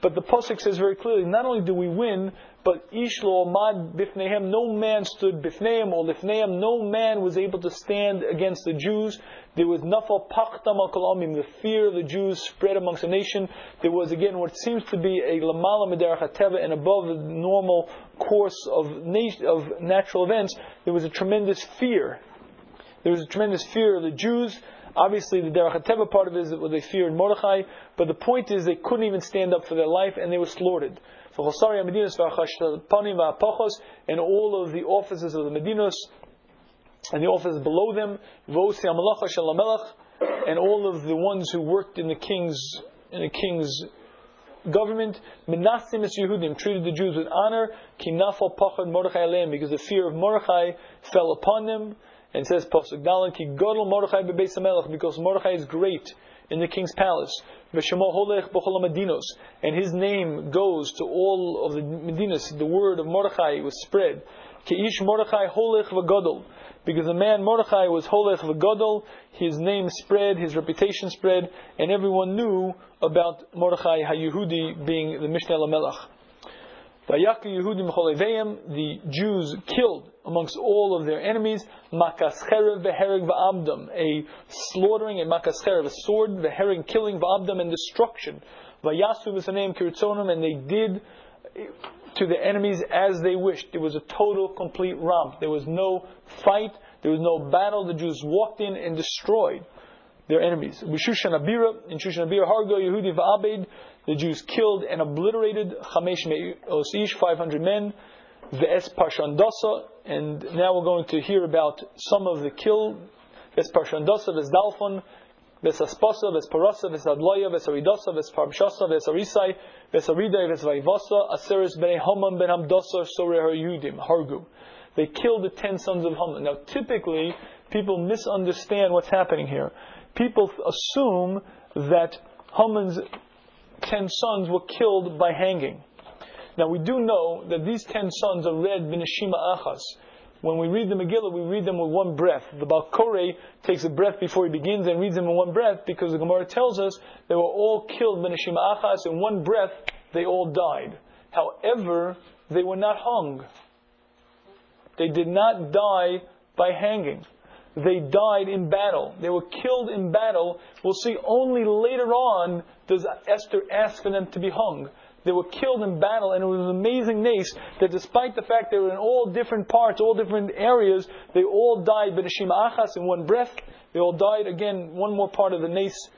But 0.01 0.15
the 0.15 0.21
Pasuk 0.21 0.59
says 0.59 0.77
very 0.77 0.95
clearly, 0.95 1.25
not 1.25 1.45
only 1.45 1.63
do 1.63 1.73
we 1.73 1.87
win, 1.87 2.31
but 2.63 2.91
Ishlo 2.91 3.47
Mad 3.47 3.93
Bifnehem, 3.97 4.49
no 4.49 4.73
man 4.73 5.03
stood 5.03 5.41
Bifnehem 5.41 5.91
or 5.91 6.05
Lifnehem, 6.05 6.59
no 6.59 6.83
man 6.83 7.21
was 7.21 7.37
able 7.37 7.59
to 7.61 7.71
stand 7.71 8.23
against 8.23 8.63
the 8.65 8.73
Jews. 8.73 9.19
There 9.55 9.67
was 9.67 9.81
Nafal 9.81 10.29
Pachtam 10.29 10.77
al 10.77 11.15
the 11.15 11.43
fear 11.61 11.87
of 11.87 11.95
the 11.95 12.03
Jews 12.03 12.39
spread 12.39 12.77
amongst 12.77 13.01
the 13.01 13.07
nation. 13.07 13.49
There 13.81 13.91
was 13.91 14.11
again 14.11 14.37
what 14.37 14.55
seems 14.57 14.83
to 14.85 14.97
be 14.97 15.21
a 15.25 15.39
Lamala 15.39 15.91
Medarach 15.91 16.63
and 16.63 16.73
above 16.73 17.07
the 17.07 17.15
normal 17.15 17.89
course 18.19 18.67
of, 18.71 19.05
nat- 19.05 19.43
of 19.43 19.81
natural 19.81 20.25
events, 20.25 20.55
there 20.85 20.93
was 20.93 21.03
a 21.03 21.09
tremendous 21.09 21.63
fear. 21.79 22.19
There 23.03 23.11
was 23.11 23.21
a 23.21 23.27
tremendous 23.27 23.65
fear 23.65 23.97
of 23.97 24.03
the 24.03 24.11
Jews. 24.11 24.57
Obviously, 24.95 25.41
the 25.41 25.49
Derech 25.49 26.11
part 26.11 26.27
of 26.27 26.35
it 26.35 26.41
is 26.41 26.49
that 26.51 26.69
they 26.69 26.81
feared 26.81 27.13
Mordechai, 27.13 27.61
but 27.97 28.07
the 28.07 28.13
point 28.13 28.51
is 28.51 28.65
they 28.65 28.75
couldn't 28.75 29.05
even 29.05 29.21
stand 29.21 29.53
up 29.53 29.65
for 29.65 29.75
their 29.75 29.87
life 29.87 30.17
and 30.21 30.31
they 30.31 30.37
were 30.37 30.45
slaughtered. 30.45 30.99
And 34.07 34.19
all 34.19 34.63
of 34.63 34.71
the 34.71 34.83
officers 34.83 35.33
of 35.33 35.45
the 35.45 35.51
Medinos 35.51 35.93
and 37.11 37.23
the 37.23 37.27
officers 37.27 37.61
below 37.63 37.93
them, 37.93 38.19
and 40.47 40.59
all 40.59 40.89
of 40.93 41.03
the 41.03 41.15
ones 41.15 41.49
who 41.51 41.61
worked 41.61 41.97
in 41.99 42.07
the 42.07 42.15
king's 42.15 42.59
in 43.11 43.21
the 43.21 43.29
king's 43.29 43.83
government, 44.69 45.19
Menassim 45.47 46.05
Yehudim 46.19 46.57
treated 46.57 46.83
the 46.85 46.91
Jews 46.91 47.15
with 47.17 47.27
honor, 47.27 47.71
Kinafal 47.99 48.55
Pachad 48.57 48.91
Mordechai 48.91 49.19
Aleim, 49.19 49.51
because 49.51 49.69
the 49.69 49.77
fear 49.77 50.07
of 50.07 50.15
Mordechai 50.15 50.71
fell 51.11 51.31
upon 51.33 51.65
them. 51.65 51.95
And 52.33 52.47
says 52.47 52.65
Pasuk 52.65 53.03
Dalan 53.03 53.35
Ki 53.35 53.45
Godel 53.45 53.89
Mordechai 53.89 54.21
bebeis 54.21 54.55
because 54.89 55.19
Mordechai 55.19 55.51
is 55.55 55.65
great 55.65 56.13
in 56.49 56.61
the 56.61 56.67
king's 56.67 56.93
palace. 56.93 57.41
And 57.73 59.75
his 59.75 59.93
name 59.93 60.51
goes 60.51 60.91
to 60.93 61.03
all 61.03 61.65
of 61.65 61.73
the 61.73 61.81
Medinas. 61.81 62.57
The 62.57 62.65
word 62.65 62.99
of 62.99 63.05
Mordechai 63.05 63.61
was 63.61 63.73
spread. 63.83 64.23
Keish 64.65 65.01
Mordechai 65.01 65.47
holech 65.47 65.87
v'godol, 65.87 66.43
because 66.85 67.05
the 67.05 67.13
man 67.13 67.43
Mordechai 67.43 67.87
was 67.87 68.05
holech 68.05 68.39
v'godol. 68.39 69.03
His 69.31 69.57
name 69.57 69.89
spread, 69.89 70.37
his 70.37 70.55
reputation 70.55 71.09
spread, 71.09 71.49
and 71.79 71.91
everyone 71.91 72.35
knew 72.35 72.73
about 73.01 73.43
Mordechai 73.55 74.03
HaYehudi 74.03 74.85
being 74.85 75.21
the 75.21 75.27
Mishneh 75.27 75.57
Lamelech. 75.57 75.97
The 77.11 78.99
Jews 79.09 79.55
killed 79.67 80.11
amongst 80.25 80.55
all 80.55 80.97
of 80.97 81.05
their 81.05 81.21
enemies, 81.21 81.61
makascherev 81.91 82.85
v'hereg 82.85 83.27
v'abdam, 83.27 83.89
a 83.93 84.25
slaughtering, 84.47 85.19
a 85.19 85.25
makascherev, 85.25 85.85
a 85.85 85.89
sword, 85.89 86.31
v'hereg, 86.31 86.87
killing, 86.87 87.19
v'abdam, 87.19 87.59
and 87.59 87.69
destruction. 87.69 88.41
Vayasu 88.83 89.27
v'saneim 89.27 89.75
kiritzonim, 89.77 90.29
and 90.31 90.41
they 90.41 90.53
did 90.73 91.01
to 92.15 92.27
the 92.27 92.37
enemies 92.41 92.81
as 92.89 93.19
they 93.21 93.35
wished. 93.35 93.67
It 93.73 93.79
was 93.79 93.95
a 93.95 94.01
total, 94.01 94.47
complete 94.47 94.97
romp. 94.97 95.41
There 95.41 95.49
was 95.49 95.67
no 95.67 96.07
fight, 96.45 96.71
there 97.01 97.11
was 97.11 97.19
no 97.19 97.39
battle. 97.51 97.85
The 97.87 97.93
Jews 97.93 98.21
walked 98.23 98.61
in 98.61 98.77
and 98.77 98.95
destroyed 98.95 99.65
their 100.29 100.41
enemies. 100.41 100.81
Shushan 100.81 101.33
Abira, 101.33 101.73
in 101.89 101.97
Shushan 101.97 102.25
Abira, 102.27 102.47
Hargo 102.47 102.79
Yehudi 102.79 103.13
v'abed, 103.13 103.65
the 104.07 104.15
Jews 104.15 104.41
killed 104.41 104.83
and 104.83 105.01
obliterated 105.01 105.73
Chamesh 105.93 106.25
Osish, 106.69 107.13
500 107.19 107.61
men, 107.61 107.93
the 108.51 108.69
Es 108.69 108.89
Parshandasa, 108.89 109.85
and 110.05 110.43
now 110.55 110.75
we're 110.75 110.83
going 110.83 111.05
to 111.05 111.21
hear 111.21 111.43
about 111.43 111.81
some 111.95 112.27
of 112.27 112.41
the 112.41 112.49
killed, 112.49 112.99
Es 113.57 113.69
Parshandasa, 113.71 114.35
Ves 114.35 114.49
Dalphon, 114.49 115.03
Ves 115.63 115.77
Aspasa, 115.79 116.33
Ves 116.33 116.47
Parasa, 116.51 116.89
Ves 116.89 117.05
Adloya, 117.05 117.51
Ves 117.51 117.67
Aridasa, 117.67 118.15
Ves 118.15 118.31
Parmshasa, 118.31 118.89
Ves 118.89 119.07
Arisai, 119.07 119.55
Ves 119.91 120.07
Aridai, 120.07 120.49
Ves 120.49 120.63
Vaivasa, 120.63 121.33
Aseris 121.35 121.79
Ben 121.79 121.99
Haman 121.99 122.39
Ben 122.39 122.49
Hamdasa, 122.49 123.05
Sorer 123.05 123.53
Yudim, 123.53 123.99
Hargu. 123.99 124.45
They 124.95 125.05
killed 125.05 125.43
the 125.43 125.49
ten 125.49 125.77
sons 125.77 126.03
of 126.03 126.13
Haman. 126.13 126.43
Now, 126.43 126.57
typically, 126.65 127.35
people 127.69 128.03
misunderstand 128.03 128.91
what's 128.91 129.09
happening 129.09 129.45
here. 129.45 129.71
People 130.15 130.49
assume 130.67 131.41
that 131.75 132.17
Haman's 132.53 132.99
ten 133.81 134.07
sons 134.09 134.49
were 134.49 134.65
killed 134.67 135.17
by 135.17 135.31
hanging. 135.33 135.83
Now 136.57 136.67
we 136.67 136.79
do 136.79 136.99
know 136.99 137.45
that 137.49 137.65
these 137.65 137.83
ten 137.83 138.09
sons 138.11 138.45
are 138.45 138.55
read 138.55 138.81
binashima 138.81 139.57
achas. 139.57 139.81
When 140.41 140.57
we 140.57 140.67
read 140.67 140.89
the 140.89 140.95
Megillah, 140.95 141.31
we 141.31 141.41
read 141.41 141.65
them 141.65 141.77
with 141.77 141.91
one 141.91 142.15
breath. 142.15 142.43
The 142.59 142.65
Balkore 142.65 143.33
takes 143.63 143.83
a 143.83 143.89
breath 143.89 144.19
before 144.19 144.45
he 144.45 144.51
begins 144.51 144.87
and 144.87 144.99
reads 144.99 145.15
them 145.15 145.25
in 145.25 145.35
one 145.35 145.53
breath 145.53 145.81
because 145.85 146.11
the 146.11 146.17
Gemara 146.17 146.45
tells 146.45 146.79
us 146.79 146.97
they 147.29 147.35
were 147.35 147.41
all 147.41 147.87
killed 147.87 148.19
binashima 148.25 148.57
achas. 148.57 149.05
In 149.05 149.19
one 149.19 149.43
breath, 149.43 149.71
they 150.13 150.25
all 150.25 150.51
died. 150.51 150.97
However, 151.31 152.17
they 152.49 152.63
were 152.63 152.75
not 152.75 152.97
hung. 152.99 153.45
They 154.97 155.09
did 155.09 155.27
not 155.27 155.71
die 155.71 156.23
by 156.57 156.71
hanging. 156.71 157.25
They 157.75 157.99
died 157.99 158.49
in 158.49 158.69
battle. 158.69 159.15
They 159.21 159.29
were 159.29 159.43
killed 159.43 159.89
in 159.89 160.11
battle. 160.11 160.59
We'll 160.83 160.93
see 160.93 161.15
only 161.25 161.63
later 161.63 162.11
on 162.11 162.63
does 162.87 163.05
Esther 163.27 163.61
ask 163.71 164.03
for 164.03 164.11
them 164.11 164.27
to 164.31 164.39
be 164.39 164.49
hung. 164.49 164.89
They 165.23 165.31
were 165.31 165.45
killed 165.45 165.83
in 165.83 165.99
battle, 165.99 166.33
and 166.33 166.43
it 166.43 166.47
was 166.47 166.59
an 166.59 166.69
amazing 166.69 167.21
nace 167.21 167.55
that 167.79 167.91
despite 167.91 168.35
the 168.35 168.41
fact 168.41 168.71
they 168.71 168.77
were 168.77 168.91
in 168.91 168.97
all 168.97 169.27
different 169.27 169.69
parts, 169.69 170.01
all 170.01 170.15
different 170.15 170.51
areas, 170.55 171.07
they 171.33 171.43
all 171.43 171.83
died 171.83 172.13
b'neshima 172.13 172.71
achas 172.71 172.97
in 172.97 173.05
one 173.05 173.25
breath. 173.25 173.53
They 173.93 173.99
all 173.99 174.13
died 174.13 174.47
again. 174.47 174.93
One 174.93 175.15
more 175.15 175.29
part 175.29 175.53
of 175.53 175.61
the 175.61 175.69
nace. 175.69 176.09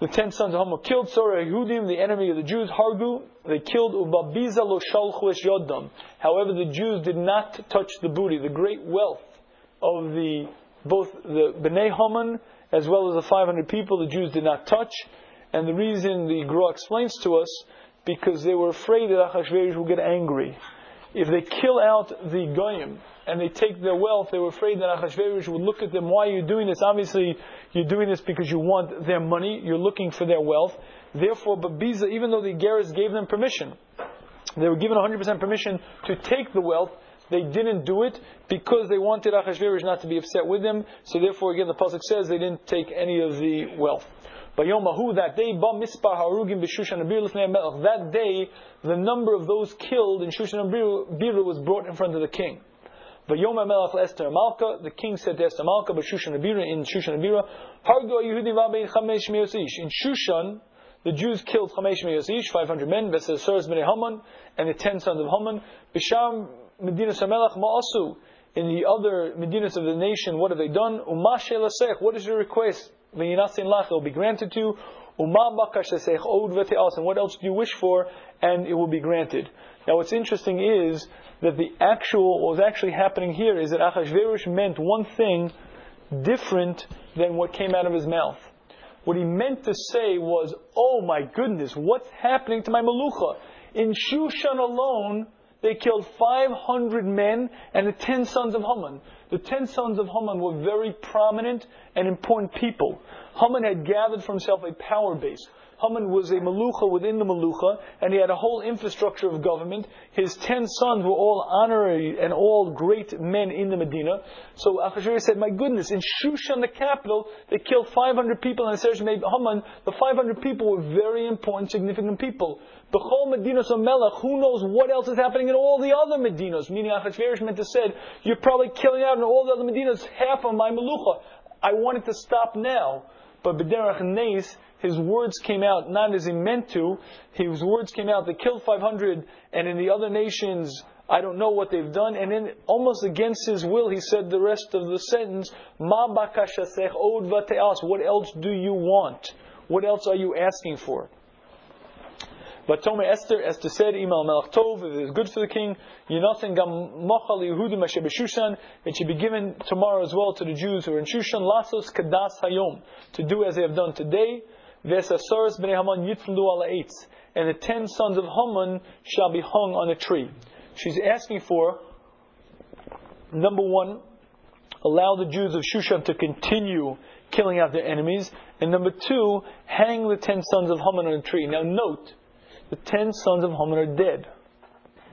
The 0.00 0.08
ten 0.08 0.30
sons 0.30 0.54
of 0.54 0.60
Ham 0.60 0.78
killed 0.84 1.08
Sorah 1.08 1.44
Yehudim, 1.44 1.88
the 1.88 1.98
enemy 1.98 2.30
of 2.30 2.36
the 2.36 2.42
Jews, 2.42 2.70
Hargu. 2.70 3.22
They 3.46 3.58
killed 3.58 3.94
Ubabiza 3.94 4.64
lo 4.64 4.78
shalchu 4.78 5.34
yodam. 5.44 5.90
However, 6.18 6.52
the 6.52 6.70
Jews 6.70 7.02
did 7.02 7.16
not 7.16 7.68
touch 7.68 7.90
the 8.00 8.08
booty, 8.08 8.38
the 8.38 8.50
great 8.50 8.82
wealth 8.82 9.20
of 9.82 10.12
the 10.12 10.48
both 10.84 11.12
the 11.22 11.52
Bnei 11.60 11.90
Haman 11.90 12.40
as 12.72 12.88
well 12.88 13.08
as 13.08 13.14
the 13.14 13.28
500 13.28 13.68
people 13.68 13.98
the 13.98 14.06
Jews 14.06 14.32
did 14.32 14.44
not 14.44 14.66
touch. 14.66 14.92
And 15.52 15.66
the 15.66 15.74
reason 15.74 16.26
the 16.26 16.44
Gra 16.46 16.70
explains 16.70 17.16
to 17.22 17.36
us, 17.36 17.64
because 18.04 18.42
they 18.42 18.54
were 18.54 18.68
afraid 18.68 19.10
that 19.10 19.30
Achashverosh 19.32 19.76
would 19.76 19.88
get 19.88 19.98
angry. 19.98 20.56
If 21.14 21.28
they 21.28 21.40
kill 21.40 21.80
out 21.80 22.08
the 22.08 22.52
Goyim 22.54 22.98
and 23.26 23.40
they 23.40 23.48
take 23.48 23.80
their 23.80 23.94
wealth, 23.96 24.28
they 24.30 24.38
were 24.38 24.48
afraid 24.48 24.80
that 24.80 24.88
Achashverosh 24.98 25.48
would 25.48 25.62
look 25.62 25.82
at 25.82 25.92
them, 25.92 26.10
why 26.10 26.26
are 26.26 26.32
you 26.32 26.46
doing 26.46 26.66
this? 26.66 26.82
Obviously, 26.82 27.36
you're 27.72 27.88
doing 27.88 28.08
this 28.08 28.20
because 28.20 28.50
you 28.50 28.58
want 28.58 29.06
their 29.06 29.20
money, 29.20 29.60
you're 29.64 29.78
looking 29.78 30.10
for 30.10 30.26
their 30.26 30.40
wealth. 30.40 30.76
Therefore, 31.14 31.58
Babiza, 31.58 32.10
even 32.10 32.30
though 32.30 32.42
the 32.42 32.54
Geras 32.54 32.94
gave 32.94 33.12
them 33.12 33.26
permission, 33.26 33.72
they 34.56 34.68
were 34.68 34.76
given 34.76 34.96
100% 34.96 35.40
permission 35.40 35.78
to 36.06 36.16
take 36.16 36.52
the 36.52 36.60
wealth, 36.60 36.90
they 37.30 37.42
didn't 37.42 37.84
do 37.84 38.04
it 38.04 38.20
because 38.48 38.88
they 38.88 38.98
wanted 38.98 39.34
Achashverosh 39.34 39.82
not 39.82 40.00
to 40.02 40.06
be 40.06 40.18
upset 40.18 40.46
with 40.46 40.62
them. 40.62 40.84
So 41.04 41.18
therefore, 41.18 41.54
again, 41.54 41.66
the 41.66 41.74
pasuk 41.74 42.00
says 42.02 42.28
they 42.28 42.38
didn't 42.38 42.64
take 42.66 42.92
any 42.94 43.20
of 43.20 43.38
the 43.38 43.74
wealth. 43.76 44.06
That 44.56 45.34
day, 45.36 45.52
That 45.52 48.10
day, 48.10 48.48
the 48.82 48.96
number 48.96 49.34
of 49.34 49.46
those 49.46 49.74
killed 49.74 50.22
in 50.22 50.30
Shushan 50.30 50.70
Bir 50.70 51.42
was 51.42 51.58
brought 51.58 51.86
in 51.86 51.94
front 51.94 52.14
of 52.14 52.22
the 52.22 52.28
king. 52.28 52.62
The 53.28 54.92
king 54.96 55.16
said 55.16 55.36
to 55.36 55.44
Esther 55.44 55.64
Malka, 55.64 55.92
but 55.92 56.04
Shushan 56.04 56.38
Abira, 56.38 56.64
in 56.64 56.84
Shushan 56.84 57.18
Abira. 57.18 57.44
In 59.78 59.90
Shushan, 59.90 60.60
the 61.04 61.12
Jews 61.12 61.42
killed 61.42 61.72
Chamesh 61.72 62.02
Meosish, 62.04 62.48
500 62.52 62.88
men, 62.88 63.10
Vesesaras 63.10 63.66
Bnei 63.68 63.84
Haman, 63.84 64.22
and 64.56 64.68
the 64.68 64.74
10 64.74 65.00
sons 65.00 65.20
of 65.20 65.26
Haman. 65.26 65.60
Bisham 65.92 66.48
Medina 66.82 67.12
Samelach 67.12 67.56
Ma'asu. 67.56 68.16
In 68.54 68.68
the 68.68 68.86
other 68.88 69.34
Medinas 69.38 69.76
of 69.76 69.84
the 69.84 69.94
nation, 69.94 70.38
what 70.38 70.50
have 70.50 70.58
they 70.58 70.68
done? 70.68 71.00
Umashe 71.08 71.52
Lasech, 71.52 72.00
what 72.00 72.16
is 72.16 72.24
your 72.24 72.38
request? 72.38 72.90
V'yinasin 73.14 73.64
Lach, 73.64 73.86
it 73.86 73.90
will 73.90 74.00
be 74.00 74.10
granted 74.10 74.52
to 74.52 74.60
you. 74.60 74.78
Uma 75.18 75.56
Bakash 75.56 75.92
Lasech, 75.92 76.18
Vete'as, 76.18 76.96
and 76.96 77.04
what 77.04 77.18
else 77.18 77.36
do 77.40 77.46
you 77.46 77.52
wish 77.52 77.72
for? 77.72 78.06
And 78.40 78.66
it 78.66 78.74
will 78.74 78.88
be 78.88 79.00
granted. 79.00 79.50
Now 79.86 79.96
what's 79.96 80.12
interesting 80.12 80.60
is, 80.90 81.06
that 81.42 81.56
the 81.56 81.68
actual, 81.80 82.42
what 82.42 82.56
was 82.56 82.60
actually 82.66 82.92
happening 82.92 83.32
here 83.32 83.58
is 83.58 83.70
that 83.70 83.80
Achashverosh 83.80 84.46
meant 84.46 84.78
one 84.78 85.04
thing 85.16 85.52
different 86.22 86.86
than 87.16 87.34
what 87.34 87.52
came 87.52 87.74
out 87.74 87.86
of 87.86 87.92
his 87.92 88.06
mouth. 88.06 88.38
What 89.04 89.16
he 89.16 89.24
meant 89.24 89.64
to 89.64 89.74
say 89.74 90.18
was, 90.18 90.54
oh 90.76 91.02
my 91.02 91.22
goodness, 91.22 91.72
what's 91.76 92.08
happening 92.10 92.62
to 92.64 92.70
my 92.70 92.80
Malucha? 92.80 93.36
In 93.74 93.92
Shushan 93.92 94.58
alone, 94.58 95.26
they 95.66 95.74
killed 95.74 96.06
500 96.16 97.04
men 97.04 97.50
and 97.74 97.88
the 97.88 97.92
10 97.92 98.24
sons 98.26 98.54
of 98.54 98.62
Haman. 98.62 99.00
The 99.30 99.38
10 99.38 99.66
sons 99.66 99.98
of 99.98 100.06
Haman 100.06 100.38
were 100.38 100.62
very 100.62 100.92
prominent 101.02 101.66
and 101.96 102.06
important 102.06 102.54
people. 102.54 103.02
Haman 103.34 103.64
had 103.64 103.84
gathered 103.84 104.22
for 104.22 104.32
himself 104.32 104.62
a 104.62 104.72
power 104.72 105.16
base. 105.16 105.44
Haman 105.80 106.08
was 106.08 106.30
a 106.30 106.36
Malucha 106.36 106.90
within 106.90 107.18
the 107.18 107.24
Malucha, 107.24 107.78
and 108.00 108.12
he 108.12 108.18
had 108.18 108.30
a 108.30 108.36
whole 108.36 108.62
infrastructure 108.62 109.28
of 109.28 109.42
government. 109.42 109.86
His 110.12 110.34
ten 110.36 110.66
sons 110.66 111.04
were 111.04 111.10
all 111.10 111.46
honorary 111.50 112.16
and 112.18 112.32
all 112.32 112.70
great 112.70 113.20
men 113.20 113.50
in 113.50 113.68
the 113.68 113.76
Medina. 113.76 114.22
So 114.54 114.78
Achashverosh 114.78 115.22
said, 115.22 115.36
My 115.36 115.50
goodness, 115.50 115.90
in 115.90 116.00
Shushan, 116.00 116.62
the 116.62 116.68
capital, 116.68 117.26
they 117.50 117.58
killed 117.58 117.88
500 117.88 118.40
people, 118.40 118.68
and 118.68 118.78
Serge 118.78 119.02
made 119.02 119.20
Haman, 119.20 119.62
the 119.84 119.92
500 119.92 120.40
people 120.40 120.70
were 120.70 120.82
very 120.82 121.26
important, 121.26 121.70
significant 121.70 122.18
people. 122.18 122.60
Whole 122.92 123.32
Medinas 123.32 123.68
Melech, 123.70 124.20
who 124.20 124.40
knows 124.40 124.62
what 124.64 124.90
else 124.90 125.08
is 125.08 125.16
happening 125.16 125.48
in 125.48 125.54
all 125.54 125.78
the 125.78 125.94
other 125.94 126.22
Medinas? 126.22 126.70
Meaning 126.70 126.92
Achashverosh 126.92 127.42
meant 127.42 127.56
to 127.56 127.64
say, 127.64 127.94
You're 128.22 128.36
probably 128.36 128.70
killing 128.74 129.02
out 129.02 129.18
in 129.18 129.22
all 129.22 129.44
the 129.44 129.52
other 129.52 129.64
Medinas 129.64 130.04
half 130.06 130.44
of 130.44 130.54
my 130.54 130.70
Malucha. 130.70 131.20
I 131.62 131.72
wanted 131.72 132.04
to 132.06 132.14
stop 132.14 132.54
now. 132.56 133.04
But 133.42 133.58
B'derach 133.58 134.02
Neis, 134.02 134.56
his 134.78 134.98
words 134.98 135.38
came 135.38 135.62
out 135.62 135.90
not 135.90 136.14
as 136.14 136.24
he 136.24 136.32
meant 136.32 136.70
to. 136.70 136.98
His 137.32 137.62
words 137.62 137.92
came 137.92 138.08
out, 138.08 138.26
they 138.26 138.34
killed 138.34 138.62
500, 138.64 139.24
and 139.52 139.68
in 139.68 139.78
the 139.78 139.90
other 139.90 140.10
nations, 140.10 140.82
I 141.08 141.20
don't 141.20 141.38
know 141.38 141.50
what 141.50 141.70
they've 141.70 141.92
done. 141.92 142.16
And 142.16 142.32
then, 142.32 142.50
almost 142.66 143.04
against 143.04 143.48
his 143.48 143.64
will, 143.64 143.88
he 143.88 144.00
said 144.00 144.30
the 144.30 144.40
rest 144.40 144.74
of 144.74 144.88
the 144.88 144.98
sentence, 144.98 145.52
Ma 145.78 146.08
bakashasech 146.08 146.94
od 146.94 147.24
vateas. 147.24 147.82
What 147.82 148.04
else 148.04 148.32
do 148.40 148.50
you 148.50 148.72
want? 148.72 149.32
What 149.68 149.84
else 149.84 150.06
are 150.06 150.16
you 150.16 150.34
asking 150.36 150.78
for? 150.78 151.08
But 152.66 152.82
Tome 152.82 153.02
Esther, 153.02 153.42
Esther 153.44 153.68
said, 153.68 153.94
Imal 153.94 154.26
Melech 154.26 154.50
Tov, 154.50 154.82
it 154.82 155.04
is 155.04 155.10
good 155.12 155.30
for 155.30 155.40
the 155.40 155.46
king. 155.46 155.76
Yinasin 156.10 156.56
gam 156.56 156.66
mochal 157.06 157.40
Yehudim 157.40 157.84
asher 157.84 158.00
b'Shushan. 158.00 158.56
It 158.84 158.96
should 158.96 159.06
be 159.06 159.14
given 159.14 159.54
tomorrow 159.66 160.02
as 160.02 160.12
well 160.12 160.34
to 160.34 160.44
the 160.44 160.54
Jews 160.54 160.84
who 160.84 160.94
are 160.94 160.98
in 160.98 161.04
Shushan. 161.04 161.42
Lasos 161.42 161.92
kadas 161.92 162.40
hayom. 162.42 162.82
To 163.14 163.22
do 163.22 163.44
as 163.44 163.54
they 163.54 163.62
have 163.62 163.76
done 163.76 163.94
today. 163.94 164.42
Vesasoros 164.84 165.60
b'nei 165.60 165.76
Haman 165.76 166.08
yitlu 166.08 166.38
ala 166.38 166.66
eitz. 166.66 167.06
And 167.36 167.48
the 167.48 167.54
ten 167.54 167.86
sons 167.86 168.18
of 168.18 168.24
Haman 168.24 168.80
shall 169.04 169.30
be 169.32 169.40
hung 169.40 169.74
on 169.74 169.90
a 169.90 169.94
tree. 169.94 170.28
She's 170.74 170.98
asking 170.98 171.40
for, 171.40 171.78
number 173.32 173.62
one, 173.62 174.00
allow 174.84 175.14
the 175.16 175.26
Jews 175.26 175.54
of 175.54 175.62
Shushan 175.62 176.04
to 176.06 176.14
continue 176.14 176.96
killing 177.30 177.60
out 177.60 177.72
their 177.72 177.86
enemies. 177.86 178.32
And 178.60 178.72
number 178.72 178.90
two, 178.90 179.42
hang 179.66 180.08
the 180.08 180.16
ten 180.16 180.42
sons 180.42 180.70
of 180.70 180.78
Haman 180.78 181.06
on 181.06 181.20
a 181.20 181.22
tree. 181.22 181.46
Now 181.46 181.62
note, 181.62 182.12
the 182.70 182.76
ten 182.76 183.12
sons 183.12 183.44
of 183.44 183.50
Haman 183.52 183.78
are 183.78 183.96
dead. 183.96 184.26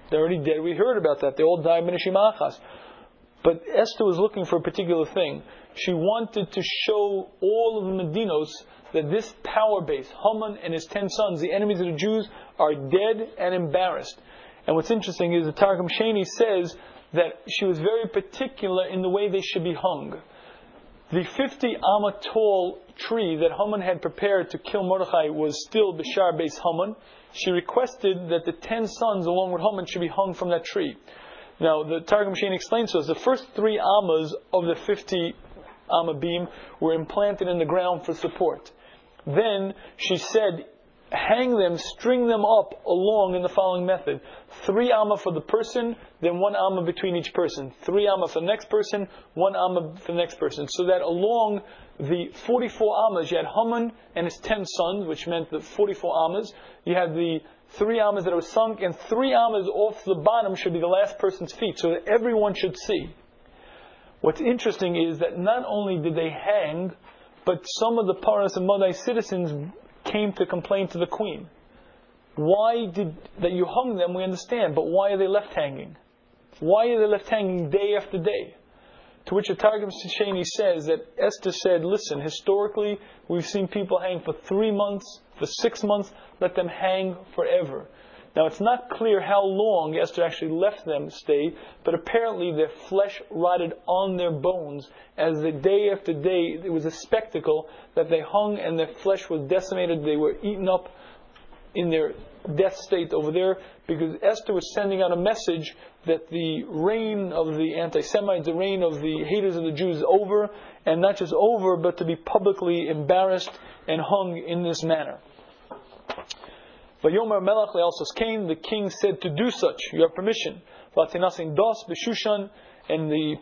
They're 0.09 0.19
already 0.19 0.39
dead. 0.39 0.61
We 0.61 0.75
heard 0.75 0.97
about 0.97 1.21
that. 1.21 1.37
They 1.37 1.43
all 1.43 1.61
died 1.61 1.83
in 1.83 2.13
Achas. 2.13 2.59
But 3.43 3.63
Esther 3.67 4.05
was 4.05 4.17
looking 4.17 4.45
for 4.45 4.57
a 4.57 4.61
particular 4.61 5.05
thing. 5.05 5.43
She 5.75 5.91
wanted 5.91 6.51
to 6.51 6.61
show 6.61 7.29
all 7.41 7.79
of 7.79 7.85
the 7.85 8.03
Medinos 8.03 8.49
that 8.93 9.09
this 9.09 9.33
power 9.43 9.81
base, 9.81 10.07
Haman 10.23 10.57
and 10.63 10.73
his 10.73 10.85
ten 10.85 11.09
sons, 11.09 11.41
the 11.41 11.51
enemies 11.51 11.79
of 11.81 11.87
the 11.87 11.97
Jews, 11.97 12.27
are 12.59 12.73
dead 12.73 13.29
and 13.39 13.53
embarrassed. 13.53 14.19
And 14.65 14.75
what's 14.75 14.91
interesting 14.91 15.33
is 15.33 15.45
the 15.45 15.51
Targum 15.51 15.87
Sheni 15.89 16.25
says 16.25 16.75
that 17.13 17.41
she 17.47 17.65
was 17.65 17.79
very 17.79 18.07
particular 18.07 18.87
in 18.87 19.01
the 19.01 19.09
way 19.09 19.29
they 19.29 19.41
should 19.41 19.63
be 19.63 19.73
hung. 19.73 20.21
The 21.11 21.23
50 21.23 21.75
amma 21.75 22.13
tall 22.31 22.79
tree 22.95 23.37
that 23.37 23.51
Haman 23.57 23.81
had 23.81 24.01
prepared 24.01 24.51
to 24.51 24.57
kill 24.57 24.83
Mordechai 24.83 25.29
was 25.29 25.65
still 25.67 25.93
Bishar 25.93 26.37
base 26.37 26.57
Haman 26.63 26.95
she 27.33 27.51
requested 27.51 28.29
that 28.29 28.45
the 28.45 28.53
ten 28.53 28.87
sons, 28.87 29.25
along 29.25 29.51
with 29.51 29.61
Haman, 29.61 29.85
should 29.85 30.01
be 30.01 30.07
hung 30.07 30.33
from 30.33 30.49
that 30.49 30.63
tree. 30.63 30.97
Now, 31.59 31.83
the 31.83 32.01
Targum 32.01 32.33
Sheni 32.33 32.55
explains 32.55 32.91
to 32.91 32.99
us 32.99 33.07
the 33.07 33.15
first 33.15 33.45
three 33.55 33.79
amas 33.79 34.35
of 34.51 34.65
the 34.65 34.75
50 34.75 35.35
amma 35.91 36.13
beam 36.13 36.47
were 36.79 36.93
implanted 36.93 37.47
in 37.47 37.59
the 37.59 37.65
ground 37.65 38.05
for 38.05 38.13
support. 38.13 38.71
Then 39.25 39.73
she 39.97 40.17
said, 40.17 40.65
hang 41.13 41.55
them, 41.55 41.77
string 41.77 42.27
them 42.27 42.43
up 42.43 42.73
along 42.85 43.35
in 43.35 43.43
the 43.43 43.49
following 43.49 43.85
method. 43.85 44.19
Three 44.65 44.91
amma 44.91 45.17
for 45.17 45.31
the 45.31 45.41
person, 45.41 45.95
then 46.21 46.39
one 46.39 46.55
amma 46.55 46.83
between 46.83 47.15
each 47.15 47.33
person. 47.33 47.71
Three 47.83 48.07
amma 48.07 48.27
for 48.27 48.39
the 48.39 48.47
next 48.47 48.69
person, 48.69 49.07
one 49.35 49.55
amma 49.55 49.95
for 49.97 50.13
the 50.13 50.17
next 50.17 50.39
person. 50.39 50.67
So 50.67 50.85
that 50.87 51.01
along 51.01 51.61
the 51.99 52.31
44 52.47 53.05
ammas, 53.07 53.31
you 53.31 53.37
had 53.37 53.45
Haman 53.45 53.91
and 54.15 54.25
his 54.25 54.37
10 54.37 54.65
sons, 54.65 55.07
which 55.07 55.27
meant 55.27 55.51
the 55.51 55.59
44 55.59 56.25
ammas. 56.25 56.53
You 56.85 56.95
had 56.95 57.13
the 57.13 57.39
three 57.69 57.99
ammas 57.99 58.25
that 58.25 58.33
were 58.33 58.41
sunk, 58.41 58.81
and 58.81 58.97
three 59.07 59.33
ammas 59.33 59.67
off 59.67 60.03
the 60.05 60.15
bottom 60.15 60.55
should 60.55 60.73
be 60.73 60.79
the 60.79 60.87
last 60.87 61.19
person's 61.19 61.53
feet, 61.53 61.77
so 61.77 61.89
that 61.89 62.07
everyone 62.11 62.55
should 62.55 62.77
see. 62.77 63.13
What's 64.21 64.41
interesting 64.41 64.95
is 64.95 65.19
that 65.19 65.37
not 65.37 65.63
only 65.67 66.01
did 66.01 66.15
they 66.15 66.29
hang, 66.29 66.91
but 67.45 67.61
some 67.77 67.99
of 67.99 68.07
the 68.07 68.15
Paras 68.15 68.55
and 68.55 68.65
Madai 68.65 68.91
citizens 68.91 69.73
came 70.05 70.33
to 70.33 70.45
complain 70.45 70.87
to 70.89 70.97
the 70.97 71.05
queen. 71.07 71.47
Why 72.35 72.87
did 72.91 73.15
that 73.41 73.51
you 73.51 73.65
hung 73.65 73.95
them? 73.95 74.13
We 74.13 74.23
understand, 74.23 74.75
but 74.75 74.85
why 74.85 75.11
are 75.11 75.17
they 75.17 75.27
left 75.27 75.53
hanging? 75.53 75.95
Why 76.59 76.87
are 76.87 76.99
they 76.99 77.07
left 77.07 77.29
hanging 77.29 77.69
day 77.69 77.95
after 77.95 78.17
day? 78.17 78.55
To 79.27 79.35
which 79.35 79.47
Targum 79.57 79.89
Sheni 79.89 80.43
says 80.45 80.85
that 80.87 80.99
Esther 81.17 81.51
said, 81.51 81.85
listen, 81.85 82.19
historically, 82.19 82.99
we've 83.29 83.45
seen 83.45 83.67
people 83.67 83.99
hang 83.99 84.21
for 84.25 84.33
three 84.45 84.71
months, 84.71 85.21
for 85.39 85.45
six 85.45 85.81
months, 85.83 86.11
let 86.41 86.55
them 86.55 86.67
hang 86.67 87.15
forever. 87.33 87.87
Now, 88.35 88.47
it's 88.47 88.59
not 88.59 88.89
clear 88.89 89.21
how 89.21 89.43
long 89.43 89.95
Esther 89.95 90.23
actually 90.23 90.51
left 90.51 90.85
them 90.85 91.11
stay, 91.11 91.53
but 91.83 91.93
apparently 91.93 92.51
their 92.51 92.69
flesh 92.69 93.21
rotted 93.29 93.73
on 93.85 94.17
their 94.17 94.31
bones 94.31 94.89
as 95.17 95.39
the 95.41 95.51
day 95.51 95.89
after 95.91 96.13
day, 96.13 96.59
it 96.63 96.71
was 96.71 96.85
a 96.85 96.91
spectacle 96.91 97.69
that 97.95 98.09
they 98.09 98.21
hung 98.21 98.57
and 98.57 98.77
their 98.77 98.87
flesh 98.87 99.29
was 99.29 99.47
decimated. 99.47 100.03
They 100.03 100.15
were 100.15 100.35
eaten 100.41 100.67
up 100.67 100.89
in 101.75 101.91
their 101.91 102.13
death 102.55 102.75
state 102.75 103.13
over 103.13 103.31
there 103.31 103.57
because 103.87 104.17
Esther 104.23 104.53
was 104.53 104.73
sending 104.73 105.01
out 105.01 105.11
a 105.11 105.15
message 105.15 105.75
that 106.05 106.29
the 106.29 106.63
reign 106.63 107.31
of 107.31 107.55
the 107.55 107.75
anti 107.79 108.01
Semites, 108.01 108.45
the 108.45 108.53
reign 108.53 108.81
of 108.81 108.99
the 108.99 109.23
haters 109.23 109.55
of 109.55 109.63
the 109.63 109.71
Jews 109.71 109.97
is 109.97 110.03
over, 110.07 110.49
and 110.85 111.01
not 111.01 111.17
just 111.17 111.33
over, 111.33 111.77
but 111.77 111.97
to 111.97 112.05
be 112.05 112.15
publicly 112.15 112.87
embarrassed 112.87 113.51
and 113.87 114.01
hung 114.01 114.37
in 114.37 114.63
this 114.63 114.83
manner. 114.83 115.19
Vayomer 117.03 117.43
Melech 117.43 117.75
also 117.75 118.05
came, 118.15 118.47
the 118.47 118.55
king 118.55 118.89
said 118.89 119.21
to 119.21 119.29
do 119.29 119.51
such, 119.51 119.77
you 119.91 120.01
have 120.03 120.15
permission. 120.15 120.61
Vatinasin 120.95 121.53
dos 121.53 121.83
b'Shushan, 121.89 122.49
and 122.87 123.11
the 123.11 123.35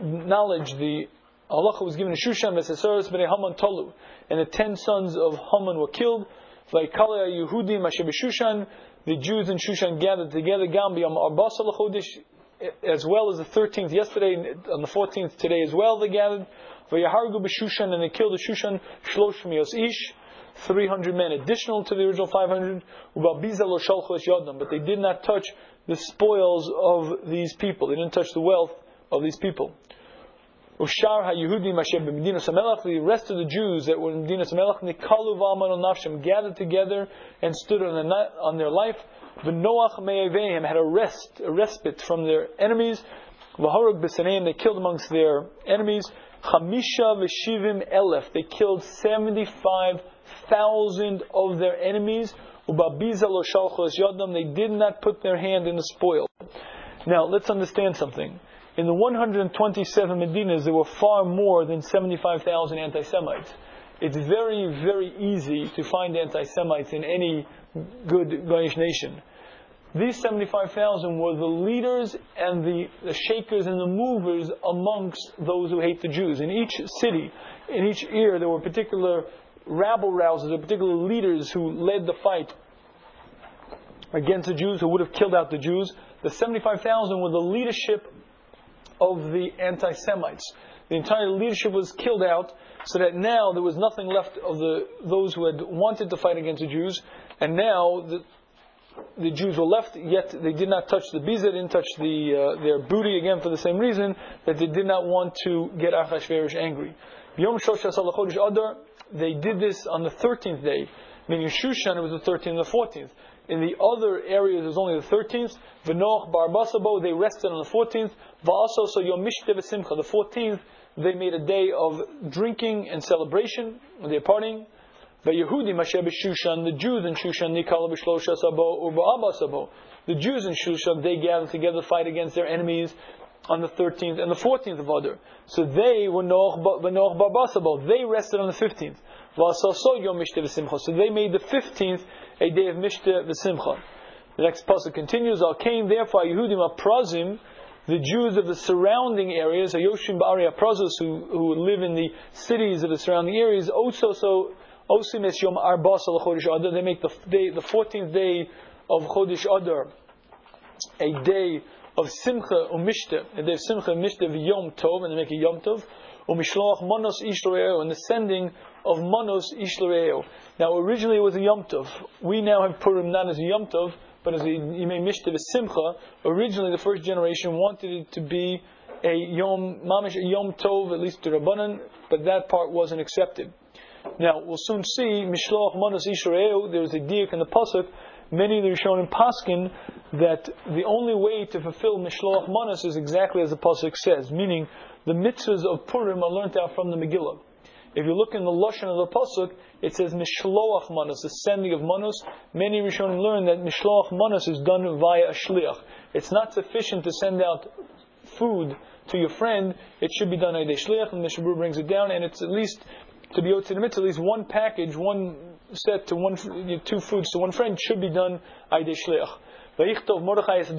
knowledge, 0.00 0.72
the 0.74 1.06
halacha 1.50 1.84
was 1.84 1.96
given 1.96 2.14
to 2.14 2.18
Shushan, 2.18 2.54
Vesesaris 2.54 3.10
b'nei 3.10 3.28
Haman 3.28 3.54
Tolu, 3.54 3.92
and 4.30 4.40
the 4.40 4.46
ten 4.46 4.76
sons 4.76 5.14
of 5.14 5.38
Haman 5.52 5.78
were 5.78 5.88
killed. 5.88 6.26
Vaikala 6.72 7.28
Yehudim 7.28 7.86
Asher 7.86 8.04
b'Shushan, 8.04 8.66
the 9.04 9.16
Jews 9.16 9.50
in 9.50 9.58
Shushan 9.58 10.00
gathered 10.00 10.30
together, 10.30 10.66
Gam 10.66 10.94
Gambiyam 10.94 11.16
Arbasa 11.16 11.94
as 12.86 13.06
well 13.06 13.30
as 13.30 13.38
the 13.38 13.44
13th 13.44 13.92
yesterday, 13.92 14.54
on 14.72 14.82
the 14.82 14.88
14th 14.88 15.36
today 15.36 15.62
as 15.66 15.74
well 15.74 15.98
they 15.98 16.08
gathered. 16.08 16.46
Vayahargu 16.90 17.44
b'Shushan, 17.44 17.92
and 17.92 18.02
they 18.02 18.08
killed 18.08 18.32
the 18.32 18.42
Shushan, 18.42 18.80
Shlosh 19.04 19.44
Ish, 19.74 20.14
300 20.66 21.14
men, 21.14 21.32
additional 21.32 21.84
to 21.84 21.94
the 21.94 22.02
original 22.02 22.26
500, 22.26 22.82
but 23.14 24.70
they 24.70 24.78
did 24.78 24.98
not 24.98 25.22
touch 25.22 25.46
the 25.86 25.96
spoils 25.96 26.70
of 26.76 27.28
these 27.30 27.54
people. 27.56 27.88
They 27.88 27.96
didn't 27.96 28.12
touch 28.12 28.32
the 28.34 28.40
wealth 28.40 28.72
of 29.10 29.22
these 29.22 29.36
people. 29.36 29.72
The 30.78 30.86
rest 33.02 33.30
of 33.30 33.36
the 33.36 33.44
Jews 33.44 33.86
that 33.86 34.00
were 34.00 34.12
in 34.12 34.24
Medinas 34.24 34.50
HaMelech, 34.50 36.22
gathered 36.22 36.56
together 36.56 37.06
and 37.42 37.54
stood 37.54 37.82
on, 37.82 38.08
the, 38.08 38.14
on 38.40 38.56
their 38.56 38.70
life. 38.70 38.96
V'Noach 39.44 40.02
me'evehim 40.02 40.66
had 40.66 40.76
a 40.76 40.84
rest, 40.84 41.40
a 41.44 41.52
respite 41.52 42.00
from 42.00 42.24
their 42.24 42.48
enemies. 42.58 43.02
They 43.58 44.52
killed 44.54 44.78
amongst 44.78 45.10
their 45.10 45.46
enemies. 45.66 46.10
They 48.32 48.42
killed 48.42 48.82
75,000 48.82 50.00
of 50.50 51.58
their 51.58 51.76
enemies. 51.80 52.34
Ubabiza 52.68 53.28
lo 53.28 53.42
yadam, 53.42 54.32
they 54.32 54.54
did 54.54 54.70
not 54.70 55.02
put 55.02 55.22
their 55.22 55.36
hand 55.36 55.66
in 55.66 55.76
the 55.76 55.82
spoil. 55.82 56.26
Now, 57.06 57.24
let's 57.24 57.50
understand 57.50 57.96
something. 57.96 58.38
In 58.76 58.86
the 58.86 58.94
127 58.94 60.18
Medinas, 60.18 60.64
there 60.64 60.72
were 60.72 60.84
far 60.84 61.24
more 61.24 61.64
than 61.64 61.82
75,000 61.82 62.78
anti 62.78 63.02
Semites. 63.02 63.52
It's 64.00 64.16
very, 64.16 64.66
very 64.82 65.12
easy 65.18 65.70
to 65.76 65.82
find 65.84 66.16
anti 66.16 66.44
Semites 66.44 66.92
in 66.92 67.04
any 67.04 67.46
good 68.06 68.28
Goyish 68.46 68.76
nation. 68.76 69.20
These 69.94 70.20
75,000 70.20 71.18
were 71.18 71.34
the 71.34 71.44
leaders 71.44 72.14
and 72.36 72.64
the, 72.64 72.88
the 73.04 73.12
shakers 73.12 73.66
and 73.66 73.78
the 73.80 73.86
movers 73.86 74.48
amongst 74.64 75.32
those 75.38 75.70
who 75.70 75.80
hate 75.80 76.00
the 76.00 76.08
Jews. 76.08 76.40
In 76.40 76.50
each 76.50 76.80
city, 77.00 77.32
in 77.68 77.86
each 77.86 78.04
year, 78.04 78.38
there 78.38 78.48
were 78.48 78.60
particular 78.60 79.24
rabble 79.70 80.12
rousers 80.12 80.52
or 80.52 80.58
particular 80.58 80.94
leaders 80.94 81.50
who 81.50 81.70
led 81.70 82.06
the 82.06 82.14
fight 82.22 82.52
against 84.12 84.48
the 84.48 84.54
Jews, 84.54 84.80
who 84.80 84.88
would 84.88 85.00
have 85.00 85.12
killed 85.12 85.34
out 85.34 85.50
the 85.50 85.58
Jews. 85.58 85.92
The 86.22 86.30
75,000 86.30 87.20
were 87.20 87.30
the 87.30 87.38
leadership 87.38 88.12
of 89.00 89.30
the 89.30 89.48
anti 89.58 89.92
Semites. 89.92 90.52
The 90.88 90.96
entire 90.96 91.30
leadership 91.30 91.72
was 91.72 91.92
killed 91.92 92.22
out, 92.22 92.52
so 92.84 92.98
that 92.98 93.14
now 93.14 93.52
there 93.52 93.62
was 93.62 93.76
nothing 93.76 94.06
left 94.06 94.36
of 94.38 94.58
the, 94.58 94.88
those 95.04 95.34
who 95.34 95.46
had 95.46 95.62
wanted 95.62 96.10
to 96.10 96.16
fight 96.16 96.36
against 96.36 96.60
the 96.60 96.66
Jews, 96.66 97.00
and 97.40 97.54
now 97.54 98.04
the, 98.08 98.24
the 99.16 99.30
Jews 99.30 99.56
were 99.56 99.66
left, 99.66 99.94
yet 99.94 100.30
they 100.30 100.52
did 100.52 100.68
not 100.68 100.88
touch 100.88 101.04
the 101.12 101.20
biza, 101.20 101.44
didn't 101.44 101.68
touch 101.68 101.86
the, 101.96 102.56
uh, 102.58 102.62
their 102.62 102.80
booty 102.80 103.18
again 103.18 103.40
for 103.40 103.50
the 103.50 103.56
same 103.56 103.78
reason, 103.78 104.16
that 104.46 104.58
they 104.58 104.66
did 104.66 104.86
not 104.86 105.06
want 105.06 105.36
to 105.44 105.70
get 105.78 105.92
Achashverosh 105.92 106.56
angry. 106.56 106.96
They 109.12 109.34
did 109.34 109.60
this 109.60 109.86
on 109.86 110.02
the 110.02 110.10
13th 110.10 110.62
day, 110.62 110.88
meaning 111.28 111.48
Shushan 111.48 111.96
it 111.96 112.00
was 112.00 112.12
the 112.12 112.30
13th 112.30 112.48
and 112.48 112.58
the 112.58 112.64
14th. 112.64 113.10
In 113.48 113.60
the 113.60 113.74
other 113.82 114.22
areas, 114.22 114.64
it 114.64 114.66
was 114.68 114.78
only 114.78 115.00
the 115.00 115.06
13th. 115.06 115.56
V'noch 115.84 116.32
Barbasabo, 116.32 117.02
they 117.02 117.12
rested 117.12 117.48
on 117.48 117.64
the 117.64 117.70
14th. 117.70 118.10
Va'aso, 118.44 118.88
so 118.88 119.00
Yom 119.00 119.26
Mishte 119.26 119.62
Simcha, 119.64 119.94
the 119.96 120.02
14th, 120.02 120.60
they 120.96 121.14
made 121.14 121.34
a 121.34 121.44
day 121.44 121.70
of 121.76 122.00
drinking 122.30 122.88
and 122.88 123.02
celebration 123.02 123.80
they're 124.08 124.20
partying. 124.20 124.66
The 125.24 125.32
Yehudi 125.32 125.74
Masher 125.74 125.98
Shushan, 125.98 126.64
the 126.64 126.76
Jews 126.78 127.04
in 127.04 127.14
Shushan, 127.14 127.52
Nikala 127.52 127.92
B'Shlosha 127.92 128.36
Sabo, 128.36 128.88
Uba 128.88 129.32
Sabo. 129.38 129.70
The 130.06 130.14
Jews 130.14 130.46
in 130.46 130.54
Shushan, 130.54 131.02
they 131.02 131.16
gathered 131.16 131.50
together 131.50 131.82
to 131.82 131.86
fight 131.86 132.06
against 132.06 132.34
their 132.34 132.46
enemies 132.46 132.94
on 133.48 133.60
the 133.60 133.68
13th 133.68 134.20
and 134.20 134.30
the 134.30 134.36
14th 134.36 134.78
of 134.78 134.88
Adar. 134.88 135.18
So 135.46 135.64
they 135.64 136.08
were 136.08 136.22
Noach 136.22 136.62
Barbasabo. 136.62 137.86
They 137.88 138.04
rested 138.04 138.38
on 138.38 138.46
the 138.48 138.54
15th. 138.54 138.96
So 139.36 140.92
they 140.92 141.08
made 141.10 141.32
the 141.32 141.38
15th 141.38 142.02
a 142.40 142.50
day 142.50 142.66
of 142.66 142.76
Mishta 142.76 143.24
V'Simcha. 143.26 143.80
The 144.36 144.42
next 144.44 144.66
pasuk 144.66 144.94
continues, 144.94 145.42
Al 145.42 145.54
came 145.54 145.88
therefore 145.88 146.24
Yehudim 146.24 146.76
Aprazim, 146.76 147.38
the 147.86 147.98
Jews 147.98 148.36
of 148.36 148.46
the 148.46 148.54
surrounding 148.54 149.32
areas, 149.32 149.74
Ayoshim 149.74 150.18
Ba'ari 150.20 150.48
Aprazos, 150.50 150.92
who, 150.98 151.26
who 151.30 151.54
live 151.54 151.82
in 151.82 151.94
the 151.94 152.08
cities 152.32 152.82
of 152.82 152.90
the 152.90 152.98
surrounding 152.98 153.36
areas, 153.36 153.68
also 153.68 154.12
so 154.12 154.52
Osim 154.88 155.26
Es 155.26 155.42
Yom 155.42 155.56
Arbas 155.56 156.00
Al 156.08 156.20
Chodesh 156.20 156.46
Adar, 156.46 156.72
they 156.72 156.82
make 156.82 157.00
the 157.02 157.10
day, 157.28 157.50
the 157.50 157.60
14th 157.60 158.12
day 158.12 158.48
of 158.88 159.02
Chodesh 159.04 159.44
Adar, 159.44 159.88
a 161.00 161.22
day 161.24 161.62
of 162.00 162.10
Simcha 162.10 162.68
Umishta, 162.72 163.24
a 163.36 163.42
they 163.42 163.52
have 163.52 163.60
Simcha 163.60 163.90
Umishta 163.90 164.22
Yom 164.22 164.72
Tov, 164.72 165.04
and 165.04 165.12
they 165.12 165.16
make 165.16 165.30
a 165.30 165.36
Yom 165.36 165.60
Tov, 165.60 165.84
Umishloach 166.28 166.82
Monos 166.82 167.22
Ishloreo, 167.22 167.82
and 167.82 167.90
the 167.90 167.94
sending 167.94 168.50
of 168.86 168.98
Monos 168.98 169.52
Ishloreo. 169.54 170.24
Now, 170.58 170.76
originally 170.78 171.18
it 171.18 171.20
was 171.20 171.36
a 171.36 171.40
Yom 171.40 171.64
Tov. 171.64 171.88
We 172.22 172.40
now 172.40 172.66
have 172.66 172.80
Purim 172.80 173.12
not 173.12 173.28
as 173.28 173.38
a 173.38 173.42
Yom 173.42 173.66
Tov, 173.66 173.92
but 174.24 174.34
as 174.34 174.40
a 174.40 174.46
Yimei 174.46 175.00
Mishta 175.02 175.34
Simcha. 175.52 175.92
Originally, 176.24 176.70
the 176.70 176.82
first 176.82 177.02
generation 177.02 177.52
wanted 177.52 177.90
it 177.90 178.12
to 178.12 178.22
be 178.22 178.62
a 179.04 179.14
Yom 179.14 179.80
Mamish, 179.84 180.16
a 180.16 180.26
Yom 180.26 180.54
Tov, 180.54 180.92
at 180.92 181.00
least 181.00 181.22
to 181.24 181.30
Rabbanan, 181.30 181.80
but 182.08 182.24
that 182.24 182.48
part 182.48 182.70
wasn't 182.70 183.00
accepted. 183.00 183.52
Now, 184.18 184.42
we'll 184.42 184.56
soon 184.58 184.82
see 184.84 185.26
Mishloach 185.26 185.76
Monos 185.76 186.06
Ishreo. 186.06 186.72
There's 186.72 186.94
a 186.94 187.00
diak 187.00 187.32
in 187.32 187.38
the 187.38 187.46
pasuk. 187.46 187.86
Many 188.32 188.58
of 188.58 188.64
the 188.64 188.70
Rishonim 188.70 189.10
paskin 189.10 189.72
that 190.12 190.48
the 190.66 190.84
only 190.84 191.14
way 191.14 191.46
to 191.46 191.60
fulfill 191.60 191.98
Mishloach 191.98 192.48
Monos 192.48 192.84
is 192.84 192.96
exactly 192.96 193.42
as 193.42 193.50
the 193.50 193.56
pasuk 193.56 193.96
says, 193.96 194.30
meaning 194.30 194.68
the 195.04 195.12
mitzvahs 195.12 195.64
of 195.64 195.86
Purim 195.88 196.22
are 196.22 196.30
learnt 196.30 196.56
out 196.56 196.76
from 196.76 196.90
the 196.90 196.96
Megillah. 196.96 197.40
If 197.96 198.06
you 198.06 198.14
look 198.14 198.34
in 198.34 198.44
the 198.44 198.52
lashon 198.52 198.84
of 198.84 199.08
the 199.08 199.12
pasuk, 199.12 199.52
it 199.82 199.96
says 199.96 200.14
mishloach 200.14 200.90
manos, 200.90 201.22
the 201.22 201.28
sending 201.28 201.72
of 201.72 201.82
manos. 201.82 202.22
Many 202.54 202.80
Rishonim 202.80 203.20
learn 203.20 203.46
that 203.46 203.58
mishloach 203.58 204.12
manos 204.12 204.46
is 204.46 204.60
done 204.60 204.82
via 205.00 205.30
a 205.30 205.34
shliach. 205.34 205.80
It's 206.14 206.30
not 206.30 206.54
sufficient 206.54 207.02
to 207.04 207.12
send 207.12 207.42
out 207.42 207.72
food 208.38 208.76
to 209.08 209.18
your 209.18 209.30
friend. 209.30 209.74
It 210.00 210.12
should 210.16 210.30
be 210.30 210.36
done 210.36 210.54
by 210.54 210.60
a 210.60 210.76
shliach, 210.76 211.12
and 211.12 211.24
the 211.24 211.28
Shabur 211.28 211.56
brings 211.56 211.78
it 211.78 211.88
down, 211.88 212.12
and 212.12 212.22
it's 212.22 212.42
at 212.42 212.50
least 212.50 212.80
to 213.34 213.42
be 213.42 213.52
to 213.60 213.74
the 213.74 213.80
mitzvah, 213.80 214.02
at 214.02 214.06
least 214.06 214.20
one 214.20 214.44
package, 214.44 214.94
one 214.94 215.49
set 215.74 216.06
to 216.08 216.16
one, 216.16 216.36
two 216.84 217.00
foods 217.00 217.30
to 217.30 217.38
one 217.38 217.52
friend 217.52 217.78
should 217.80 218.00
be 218.00 218.10
done 218.10 218.40
by 218.70 218.82
shliach. 218.82 219.38
Vayichtov 219.78 220.22
Mordechai 220.22 220.58
es 220.60 220.70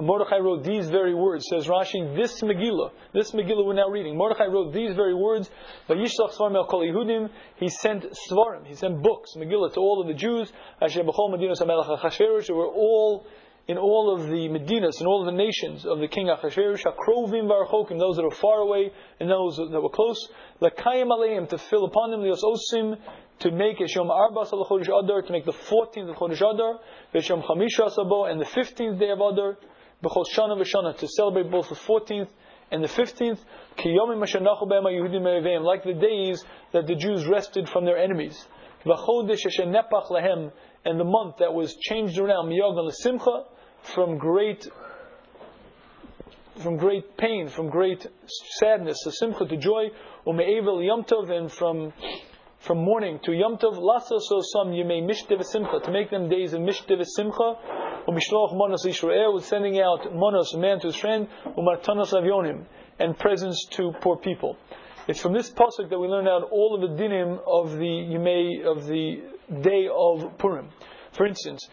Mordechai 0.00 0.38
wrote 0.38 0.64
these 0.64 0.88
very 0.88 1.14
words, 1.14 1.44
says 1.50 1.66
Rashi, 1.66 2.16
this 2.16 2.40
Megillah, 2.40 2.92
this 3.12 3.32
Megillah 3.32 3.66
we're 3.66 3.74
now 3.74 3.88
reading, 3.88 4.16
Mordechai 4.16 4.46
wrote 4.46 4.72
these 4.72 4.94
very 4.94 5.14
words, 5.14 5.50
Vayishlach 5.88 6.34
Svarim 6.38 6.56
el 6.56 6.66
Kol 6.66 6.80
Yehudim, 6.80 7.28
he 7.56 7.68
sent 7.68 8.06
Svarim, 8.30 8.66
he 8.66 8.74
sent 8.74 9.02
books, 9.02 9.32
Megillah, 9.36 9.74
to 9.74 9.80
all 9.80 10.00
of 10.00 10.08
the 10.08 10.14
Jews, 10.14 10.50
Asher 10.80 11.02
B'chol 11.02 11.34
Medinas 11.34 11.60
HaMelech 11.60 11.98
HaChashverosh, 11.98 12.46
who 12.48 12.54
were 12.54 12.68
all, 12.68 13.26
in 13.68 13.78
all 13.78 14.12
of 14.14 14.26
the 14.28 14.48
Medinas, 14.48 15.00
in 15.00 15.06
all 15.06 15.20
of 15.20 15.26
the 15.26 15.38
nations 15.38 15.86
of 15.86 16.00
the 16.00 16.08
king 16.08 16.26
Achashverosh, 16.26 16.84
HaKrovim 16.84 17.46
V'Archokim, 17.48 17.98
those 17.98 18.16
that 18.16 18.24
are 18.24 18.30
far 18.30 18.58
away, 18.58 18.90
and 19.20 19.30
those 19.30 19.56
that 19.56 19.80
were 19.80 19.88
close, 19.88 20.28
L'kayim 20.60 21.08
Aleim, 21.08 21.48
to 21.48 21.58
fill 21.58 21.84
upon 21.84 22.10
them, 22.10 22.20
Lios 22.20 22.42
Osim, 22.42 22.98
to 23.38 23.50
make 23.50 23.78
Yom 23.78 24.08
Arbas 24.08 24.52
al 24.52 24.66
Chodesh 24.66 24.88
Adar, 25.04 25.22
to 25.22 25.32
make 25.32 25.44
the 25.44 25.52
14th 25.52 26.10
of 26.10 26.16
Chodesh 26.16 26.42
Adar, 26.42 26.80
V'Yom 27.14 27.42
Chamisha 27.44 27.90
Sabo, 27.90 28.24
and 28.24 28.40
the 28.40 28.46
15th 28.46 28.98
day 28.98 29.10
of 29.10 29.20
Adar, 29.20 29.56
B'chol 30.02 30.24
Shana 30.34 30.56
v'Shana, 30.60 30.96
to 30.98 31.06
celebrate 31.08 31.50
both 31.50 31.68
the 31.68 31.76
14th 31.76 32.28
and 32.72 32.82
the 32.82 32.88
15th, 32.88 33.38
like 35.64 35.84
the 35.84 35.94
days 35.94 36.44
that 36.72 36.86
the 36.86 36.94
Jews 36.94 37.26
rested 37.26 37.68
from 37.68 37.84
their 37.84 37.98
enemies. 37.98 38.46
And 40.84 40.98
the 40.98 41.04
month 41.04 41.36
that 41.38 41.52
was 41.52 41.76
changed 41.76 42.18
around, 42.18 42.52
from 43.82 44.18
great 44.18 44.68
from 46.56 46.76
great 46.76 47.16
pain, 47.16 47.48
from 47.48 47.70
great 47.70 48.06
sadness, 48.58 49.06
a 49.06 49.12
simcha 49.12 49.46
to 49.46 49.56
joy, 49.56 49.90
ume'evel 50.26 50.84
yomtov, 50.84 51.30
and 51.30 51.50
from 51.50 51.92
from 52.58 52.78
morning 52.78 53.18
to 53.24 53.30
yomtov, 53.30 53.78
lasa 53.80 54.20
so 54.20 54.40
some 54.52 54.68
yemei 54.68 55.02
mishtiv 55.02 55.42
simcha, 55.44 55.80
to 55.80 55.90
make 55.90 56.10
them 56.10 56.28
days 56.28 56.52
of 56.52 56.60
mishtiv 56.60 57.04
simcha, 57.06 57.56
Umishloch 58.06 58.54
monos 58.56 58.84
Israel 58.84 59.32
was 59.32 59.44
sending 59.46 59.80
out 59.80 60.12
monos, 60.14 60.54
man 60.54 60.80
to 60.80 60.88
his 60.88 60.96
friend, 60.96 61.28
umartanos 61.56 62.12
avionim, 62.12 62.64
and 62.98 63.16
presents 63.16 63.64
to 63.70 63.92
poor 64.00 64.16
people. 64.16 64.56
It's 65.08 65.20
from 65.20 65.32
this 65.32 65.50
pasuk 65.50 65.90
that 65.90 65.98
we 65.98 66.06
learn 66.06 66.28
out 66.28 66.48
all 66.52 66.76
of 66.76 66.80
the 66.80 67.02
dinim 67.02 67.40
of 67.44 67.72
the 67.72 67.84
Yimei, 67.84 68.64
of 68.64 68.86
the 68.86 69.20
day 69.60 69.88
of 69.92 70.38
Purim. 70.38 70.68
For 71.12 71.26
instance, 71.26 71.68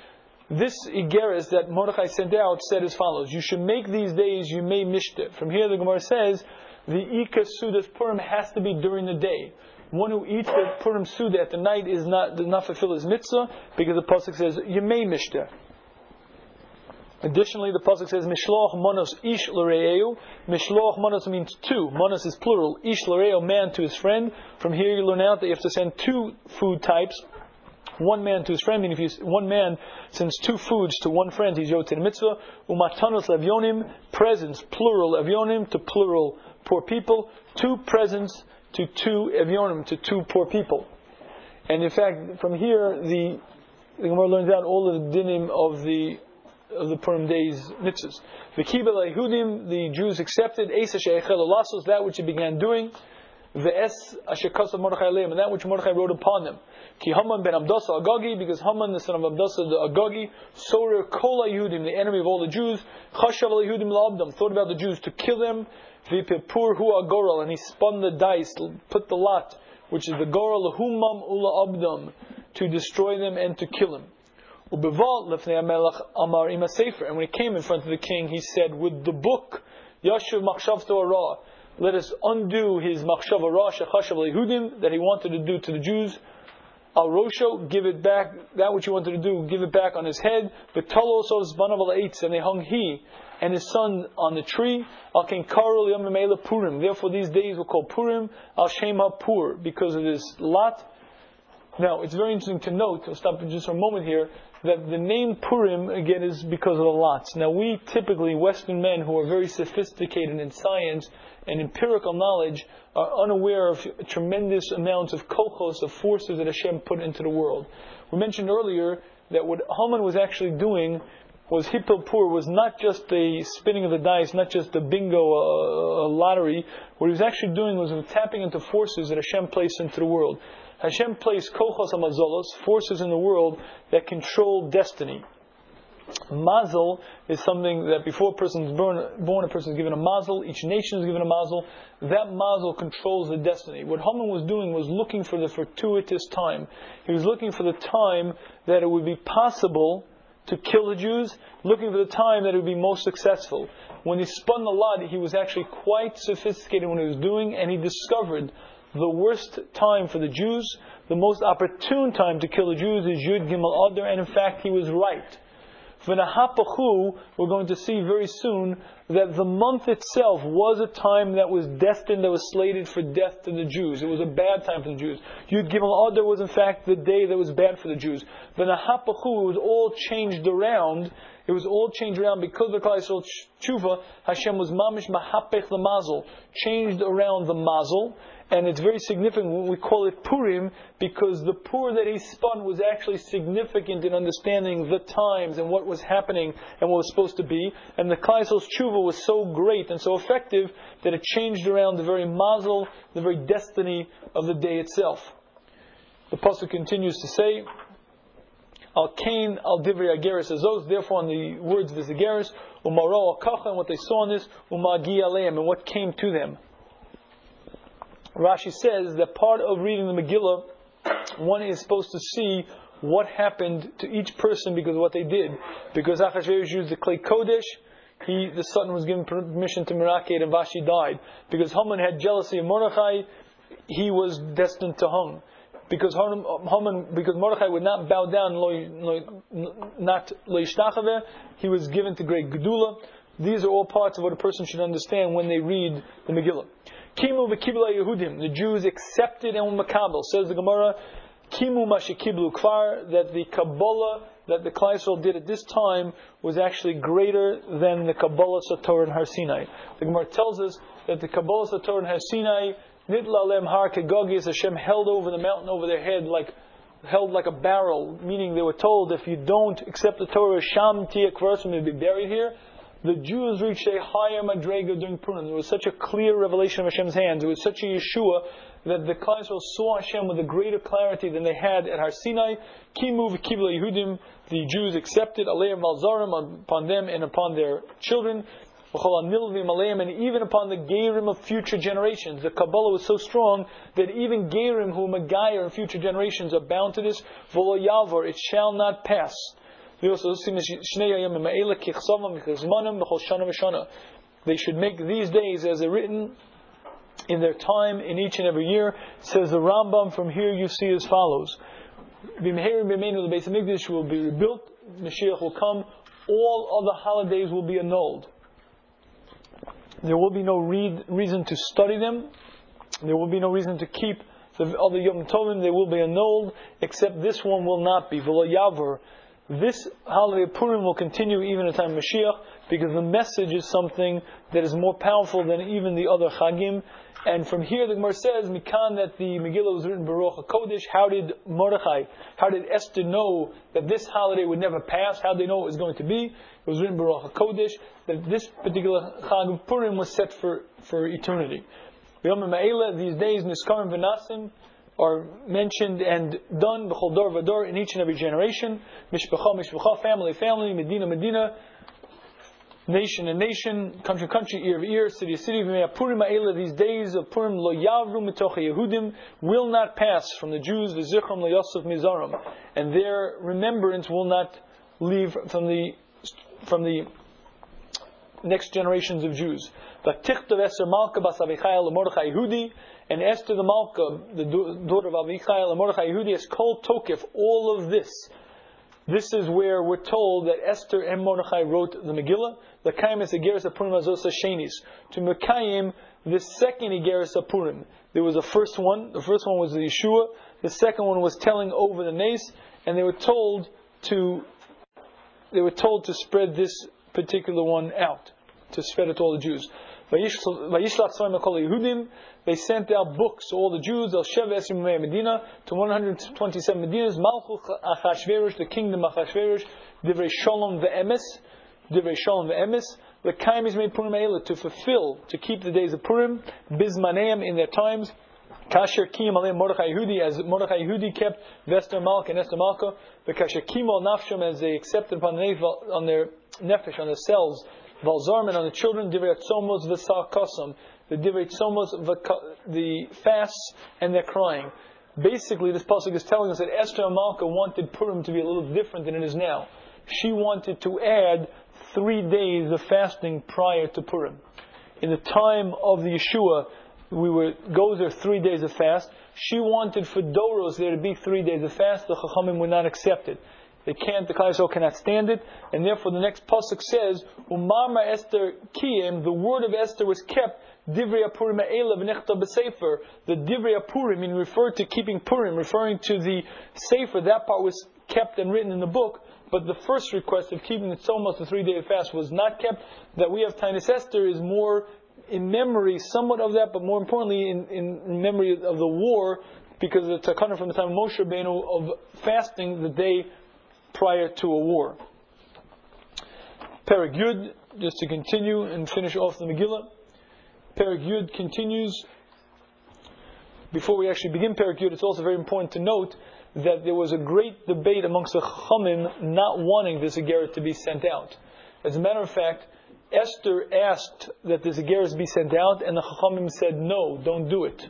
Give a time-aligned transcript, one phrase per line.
[0.49, 4.83] this Igeris that Mordechai sent out said as follows: You should make these days Yimei
[4.83, 5.31] Mishte.
[5.37, 6.43] From here, the Gemara says
[6.87, 9.53] the Ika Sudas Purim has to be during the day.
[9.91, 13.05] One who eats the Purim Suda at the night is not does not fulfill his
[13.05, 15.47] mitzvah because the pasuk says Yimei Mishte.
[17.21, 20.15] Additionally, the pasuk says mishloach monos ish l'reeu.
[20.47, 21.89] Mishloach monos means two.
[21.91, 22.77] Monos is plural.
[22.83, 24.31] Ish l'reeu, man to his friend.
[24.59, 27.21] From here you learn out that you have to send two food types.
[27.97, 29.77] One man to his friend, meaning if one man
[30.11, 32.37] sends two foods to one friend, he's yot mitzvah.
[32.69, 37.29] Umatanos levyonim, presents, plural evyonim to plural poor people.
[37.55, 40.87] Two presents to two evyonim, to two poor people.
[41.67, 43.39] And in fact, from here, the,
[43.97, 46.17] the Gemara learns out all of the dinim of the
[46.75, 48.19] of the Purim days mitzvahs.
[48.55, 52.91] The Kibbel Yehudim, the Jews accepted, Esa Lasos, that which he began doing,
[53.53, 56.57] the Es Ashekasa Mordechai and that which Mordechai wrote upon them.
[56.99, 61.49] Ki Haman ben Abdasa Agagi, because Haman, the son of Abdasa the Agagi, Sorer Kola
[61.49, 62.79] Yehudim, the enemy of all the Jews,
[63.15, 65.65] Chashav Yehudim La'abdam, thought about the Jews to kill them,
[66.11, 68.53] Vipepur Hu Agoral, and he spun the dice,
[68.89, 69.57] put the lot,
[69.89, 72.13] which is the Goral Humam Ula Abdam,
[72.53, 74.03] to destroy them and to kill them.
[74.71, 74.91] And when
[77.21, 79.63] he came in front of the king, he said, with the book,
[80.03, 81.39] Yashuv Machshavto Ara,
[81.79, 86.19] let us undo his Machshav Ara, Shechashav that he wanted to do to the Jews.
[86.95, 90.05] Al Rosho, give it back, that which he wanted to do, give it back on
[90.05, 90.51] his head.
[90.75, 93.01] Talos of Zbanav and they hung he
[93.41, 94.85] and his son on the tree.
[95.15, 96.81] Al Ken Karul Yom Purim.
[96.81, 100.83] Therefore, these days were called Purim, Al Shema Pur, because of this lot.
[101.79, 104.29] Now, it's very interesting to note, I'll stop just for a moment here,
[104.63, 107.35] that the name Purim, again, is because of the lots.
[107.35, 111.09] Now, we typically, Western men who are very sophisticated in science
[111.47, 117.01] and empirical knowledge, are unaware of tremendous amounts of kochos, of forces that Hashem put
[117.01, 117.67] into the world.
[118.11, 119.01] We mentioned earlier
[119.31, 120.99] that what Haman was actually doing
[121.49, 126.07] was Hippelpur was not just the spinning of the dice, not just the bingo uh,
[126.09, 126.65] lottery.
[126.97, 130.37] What he was actually doing was tapping into forces that Hashem placed into the world.
[130.81, 133.59] Hashem placed kochos amazolos, forces in the world
[133.91, 135.23] that control destiny.
[136.31, 139.97] Mazel is something that before a person is born, born, a person is given a
[139.97, 141.65] mazel, each nation is given a mazel.
[142.01, 143.83] That mazel controls the destiny.
[143.83, 146.67] What Haman was doing was looking for the fortuitous time.
[147.05, 148.33] He was looking for the time
[148.65, 150.05] that it would be possible
[150.47, 153.69] to kill the Jews, looking for the time that it would be most successful.
[154.03, 157.55] When he spun the lot, he was actually quite sophisticated in what he was doing,
[157.55, 158.51] and he discovered
[158.93, 160.77] the worst time for the Jews,
[161.09, 164.61] the most opportune time to kill the Jews is Yud Gimel Adar, and in fact
[164.61, 165.37] he was right.
[166.05, 171.49] V'nahapachu, we're going to see very soon that the month itself was a time that
[171.49, 174.01] was destined, that was slated for death to the Jews.
[174.01, 175.19] It was a bad time for the Jews.
[175.51, 178.23] Yud Gimel Adar was in fact the day that was bad for the Jews.
[178.57, 181.11] V'nahapachu, it was all changed around.
[181.47, 183.25] It was all changed around because of Klal
[183.61, 184.01] Tshuva.
[184.23, 188.15] Hashem was mamish mahapech the mazel, changed around the mazel,
[188.51, 189.69] and it's very significant.
[189.69, 194.89] We call it Purim because the Pur that he spun was actually significant in understanding
[194.89, 197.71] the times and what was happening and what was supposed to be.
[197.97, 200.71] And the Kaisel's tshuva was so great and so effective
[201.03, 205.21] that it changed around the very mazel, the very destiny of the day itself.
[206.31, 207.63] The pasuk continues to say,
[208.97, 212.51] Al Kain al Divri Ageris Azos, therefore on the words of the Ageris,
[212.83, 216.57] Umaro al and what they saw in this, Umagi Aleim, and what came to them.
[218.39, 220.63] Rashi says that part of reading the Megillah,
[221.39, 222.65] one is supposed to see
[223.01, 225.51] what happened to each person because of what they did.
[225.93, 227.63] Because Achashverosh used the klei kodesh,
[228.25, 231.19] he, the son was given permission to mirakate and Vashti died.
[231.51, 233.21] Because Haman had jealousy of Mordechai,
[233.87, 235.41] he was destined to hung.
[235.89, 238.53] Because Haman, because Mordechai would not bow down,
[239.99, 241.21] not loishtachave,
[241.57, 242.97] he was given to great gedula.
[243.39, 246.65] These are all parts of what a person should understand when they read the Megillah.
[247.15, 248.39] Kimu v'kibla Yehudim.
[248.39, 250.23] The Jews accepted and makabel.
[250.25, 250.95] Says the Gemara,
[251.51, 256.11] Kimu mashikiblu kvar, that the Kabbalah that the Klaisel did at this time
[256.41, 259.65] was actually greater than the Kabbalah Sator and Har Sinai.
[259.99, 260.77] The Gemara tells us
[261.07, 262.71] that the Kabbalah Sator and Har Sinai,
[263.07, 266.53] Nitla lem har kegogis, Hashem held over the mountain over their head like
[267.07, 271.05] held like a barrel, meaning they were told if you don't accept the Torah, Sham
[271.07, 272.53] Tiyak Versim, you'll be buried here
[273.03, 275.45] the Jews reached a higher madrega during Purim.
[275.45, 277.43] There was such a clear revelation of Hashem's hands.
[277.43, 278.41] It was such a Yeshua
[278.85, 282.55] that the Klal saw Hashem with a greater clarity than they had at Har Sinai.
[282.97, 284.19] Kimu v'kibla Yehudim,
[284.49, 288.43] the Jews accepted Aleim Valzarim upon them and upon their children.
[288.91, 292.41] And even upon the Gerim of future generations.
[292.41, 296.95] The Kabbalah was so strong that even Gerim who Magayer in future generations are bound
[296.95, 297.21] to this.
[297.53, 299.35] It shall not pass.
[300.01, 300.15] They
[304.55, 306.35] should make these days as they're written
[307.27, 308.95] in their time in each and every year.
[309.21, 311.57] Says the Rambam from here you see as follows.
[312.41, 314.69] The base of Mikdash will be rebuilt,
[314.99, 315.83] Mashiach will come,
[316.27, 318.27] all other holidays will be annulled.
[320.03, 322.29] There will be no read, reason to study them.
[323.01, 324.21] There will be no reason to keep
[324.57, 325.61] the other Yom Tovim.
[325.61, 328.21] They will be annulled, except this one will not be.
[329.49, 332.39] This holiday of Purim will continue even in time of Mashiach
[332.69, 334.21] because the message is something
[334.53, 336.83] that is more powerful than even the other Chagim.
[337.25, 340.83] And from here, the Gemara says, Mikan, that the Megillah was written B'Ruach HaKodesh.
[340.93, 342.03] How did Mordechai,
[342.37, 345.19] how did Esther know that this holiday would never pass?
[345.19, 346.25] How did they know it was going to be?
[346.25, 347.71] It was written B'Ruach HaKodesh,
[348.05, 351.65] that this particular Chag of Purim was set for, for eternity.
[352.21, 354.51] These days, Niskarim V'Nasim,
[354.99, 358.81] are mentioned and done b'chol dor v'dor in each and every generation.
[359.13, 361.55] Mishpacha, mishpacha, family, family, Medina, Medina,
[362.87, 365.63] nation and nation, country, country, ear of ear, city, city.
[365.95, 366.21] Purim
[366.55, 371.47] these days of Purim lo yavru Yehudim will not pass from the Jews v'zichram lo
[371.47, 372.39] Yosef mizaram,
[372.75, 374.57] and their remembrance will not
[374.99, 375.91] leave from the
[376.65, 377.05] from the
[378.43, 379.69] next generations of Jews.
[380.03, 382.71] But Tichtav Esther Malka bas Avichayel Yehudi,
[383.09, 388.09] and Esther the Malka, the daughter of Avichayel Mordechai Yehudi, called Tokif all of this
[389.09, 392.57] this is where we're told that Esther and Mordechai wrote the Megillah.
[392.83, 394.69] The Kaim is Igeris Purim Azosa Shenis.
[395.13, 395.93] To Mekayim,
[396.27, 397.85] the second Igeris Purim.
[398.13, 399.11] There was a first one.
[399.11, 400.27] The first one was the Yeshua.
[400.61, 402.51] The second one was telling over the nace,
[402.85, 403.69] and they were told
[404.03, 404.43] to
[405.51, 406.71] they were told to spread this
[407.13, 408.31] particular one out,
[408.73, 409.67] to spread it to all the Jews.
[410.11, 410.27] They
[412.55, 418.57] sent out books to all the Jews, El Sheves Medina, to 127 Medinas, Malchus Achashverosh,
[418.57, 419.63] the kingdom of Achashverosh,
[420.03, 421.21] Divrei Shalom ve'emes,
[421.91, 422.15] Divrei
[423.21, 426.41] the Kaim is made Purim to fulfill, to keep the days of Purim,
[426.71, 428.11] Bismaneim in their times,
[428.71, 432.93] Kasher Kim Alei Mordechai Yehudi, as Mordechai Yehudi kept Vester Malka and Esther Malka,
[433.25, 436.29] the Kasher Kim Al Nafsham, as they accepted upon, on their
[436.63, 437.65] nefesh, on their cells,
[438.03, 439.83] Valzarman on the children, Divrei Tzomos
[441.09, 441.49] the Divrei
[442.67, 444.71] the fasts, and their crying.
[445.21, 448.73] Basically, this pasuk is telling us that Esther Amalka wanted Purim to be a little
[448.73, 449.67] different than it is now.
[450.05, 451.47] She wanted to add
[451.93, 454.39] three days of fasting prior to Purim.
[455.01, 456.65] In the time of the Yeshua,
[457.11, 459.09] we were goes there three days of fast.
[459.35, 462.07] She wanted for Doros there to be three days of fast.
[462.07, 463.41] The Chachamim would not accept it.
[463.89, 465.41] They can't, the Klal cannot stand it,
[465.73, 470.61] and therefore the next pasuk says, "Umama Esther kiyem." The word of Esther was kept.
[470.87, 472.97] Divrei Purim v'nechta b'sefer.
[473.25, 476.43] The Divrei Purim, in referred to keeping Purim, referring to the
[476.75, 477.19] sefer.
[477.21, 479.23] That part was kept and written in the book.
[479.49, 482.83] But the first request of keeping the tzomos, the three-day fast, was not kept.
[483.17, 484.85] That we have Taanis Esther is more
[485.29, 489.39] in memory, somewhat of that, but more importantly, in, in memory of the war,
[489.79, 493.25] because the takana from the time of Moshe Rabbeinu of fasting the day
[493.93, 494.97] prior to a war.
[496.87, 499.87] Perek Yud, just to continue and finish off the Megillah.
[500.77, 502.03] Perek Yud continues.
[503.71, 506.15] Before we actually begin Perek Yud, it's also very important to note
[506.55, 510.73] that there was a great debate amongst the Chachamim not wanting this Agarit to be
[510.73, 511.37] sent out.
[511.85, 512.65] As a matter of fact,
[513.13, 517.65] Esther asked that this Agarit be sent out, and the Chachamim said, no, don't do
[517.65, 517.87] it.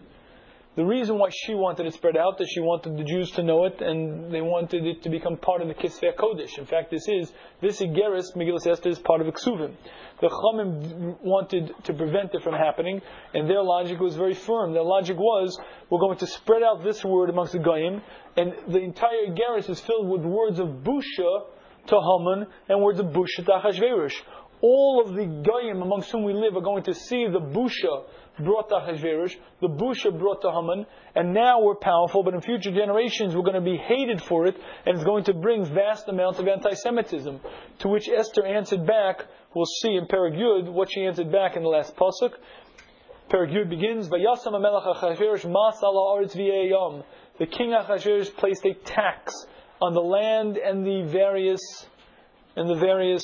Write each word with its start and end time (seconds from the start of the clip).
The 0.76 0.86
reason 0.86 1.18
why 1.18 1.30
she 1.32 1.56
wanted 1.56 1.88
it 1.88 1.94
spread 1.96 2.16
out 2.16 2.40
is 2.40 2.50
she 2.50 2.60
wanted 2.60 2.96
the 2.96 3.04
Jews 3.04 3.32
to 3.32 3.44
know 3.44 3.66
it, 3.66 3.82
and 3.82 4.32
they 4.32 4.42
wanted 4.42 4.86
it 4.86 5.02
to 5.04 5.10
become 5.10 5.36
part 5.36 5.62
of 5.62 5.68
the 5.68 5.74
Kisvei 5.74 6.16
Kodesh. 6.16 6.58
In 6.60 6.66
fact, 6.66 6.92
this 6.92 7.08
is 7.08 7.34
this 7.60 7.82
Igeris 7.82 8.36
Megillah 8.36 8.66
Esther 8.66 8.90
is 8.90 9.00
part 9.00 9.20
of 9.20 9.28
Iksuvim. 9.28 9.74
The 10.22 10.30
Chachamim 10.30 11.18
wanted 11.24 11.74
to 11.84 11.94
prevent 11.94 12.36
it 12.36 12.44
from 12.44 12.54
happening, 12.54 13.02
and 13.34 13.50
their 13.50 13.64
logic 13.64 14.00
was 14.00 14.16
very 14.16 14.36
firm. 14.36 14.74
Their 14.74 14.84
logic 14.84 15.18
was, 15.18 15.60
we're 15.90 16.00
going 16.00 16.20
to 16.20 16.28
spread 16.28 16.62
out 16.62 16.84
this 16.84 17.04
word 17.04 17.30
amongst 17.30 17.54
the 17.54 17.60
Goyim, 17.60 18.02
and 18.38 18.54
the 18.68 18.80
entire 18.80 19.26
Igeris 19.28 19.70
is 19.70 19.80
filled 19.80 20.08
with 20.08 20.22
words 20.22 20.60
of 20.60 20.68
Busha 20.68 21.46
to 21.88 21.96
Haman 21.96 22.48
and 22.70 22.82
words 22.84 23.00
of 23.00 23.08
Busha 23.08 23.44
to 23.46 23.52
Achashverosh. 23.52 24.14
All 24.62 25.02
of 25.06 25.16
the 25.16 25.26
Goyim 25.26 25.82
amongst 25.82 26.12
whom 26.12 26.24
we 26.24 26.34
live 26.34 26.56
are 26.56 26.62
going 26.62 26.84
to 26.84 26.94
see 26.94 27.28
the 27.28 27.40
Busha 27.40 28.04
brought 28.40 28.70
to 28.70 28.76
Ahasuerus, 28.76 29.36
the 29.62 29.68
Busha 29.68 30.18
brought 30.18 30.42
to 30.42 30.52
Haman, 30.52 30.86
and 31.16 31.34
now 31.34 31.62
we're 31.62 31.76
powerful, 31.76 32.24
but 32.24 32.34
in 32.34 32.42
future 32.42 32.72
generations 32.72 33.36
we're 33.36 33.44
going 33.44 33.56
to 33.56 33.62
be 33.62 33.78
hated 33.78 34.22
for 34.22 34.48
it, 34.48 34.56
and 34.86 34.96
it's 34.96 35.04
going 35.06 35.24
to 35.26 35.34
bring 35.34 35.66
vast 35.66 36.08
amounts 36.08 36.40
of 36.40 36.48
anti-Semitism. 36.48 37.40
To 37.80 37.88
which 37.88 38.10
Esther 38.10 38.46
answered 38.46 38.86
back, 38.86 39.26
we'll 39.54 39.66
see 39.66 39.96
in 39.96 40.06
Perek 40.08 40.72
what 40.72 40.92
she 40.92 41.06
answered 41.06 41.32
back 41.32 41.56
in 41.56 41.64
the 41.64 41.70
last 41.70 41.96
pasuk. 41.96 42.34
Yud 43.32 43.70
begins, 43.70 44.10
Vayasam 44.10 44.54
Amelach 44.54 44.96
Achashverosh 44.96 45.50
Mas 45.50 45.80
Aretz 45.82 46.36
V'yayam. 46.36 47.04
The 47.38 47.46
king 47.46 47.72
Achashverosh 47.72 48.36
placed 48.36 48.66
a 48.66 48.74
tax 48.74 49.34
on 49.82 49.94
the 49.94 50.02
land 50.02 50.58
and 50.58 50.86
the 50.86 51.04
various 51.04 51.62
and 52.56 52.70
the 52.70 52.76
various 52.76 53.24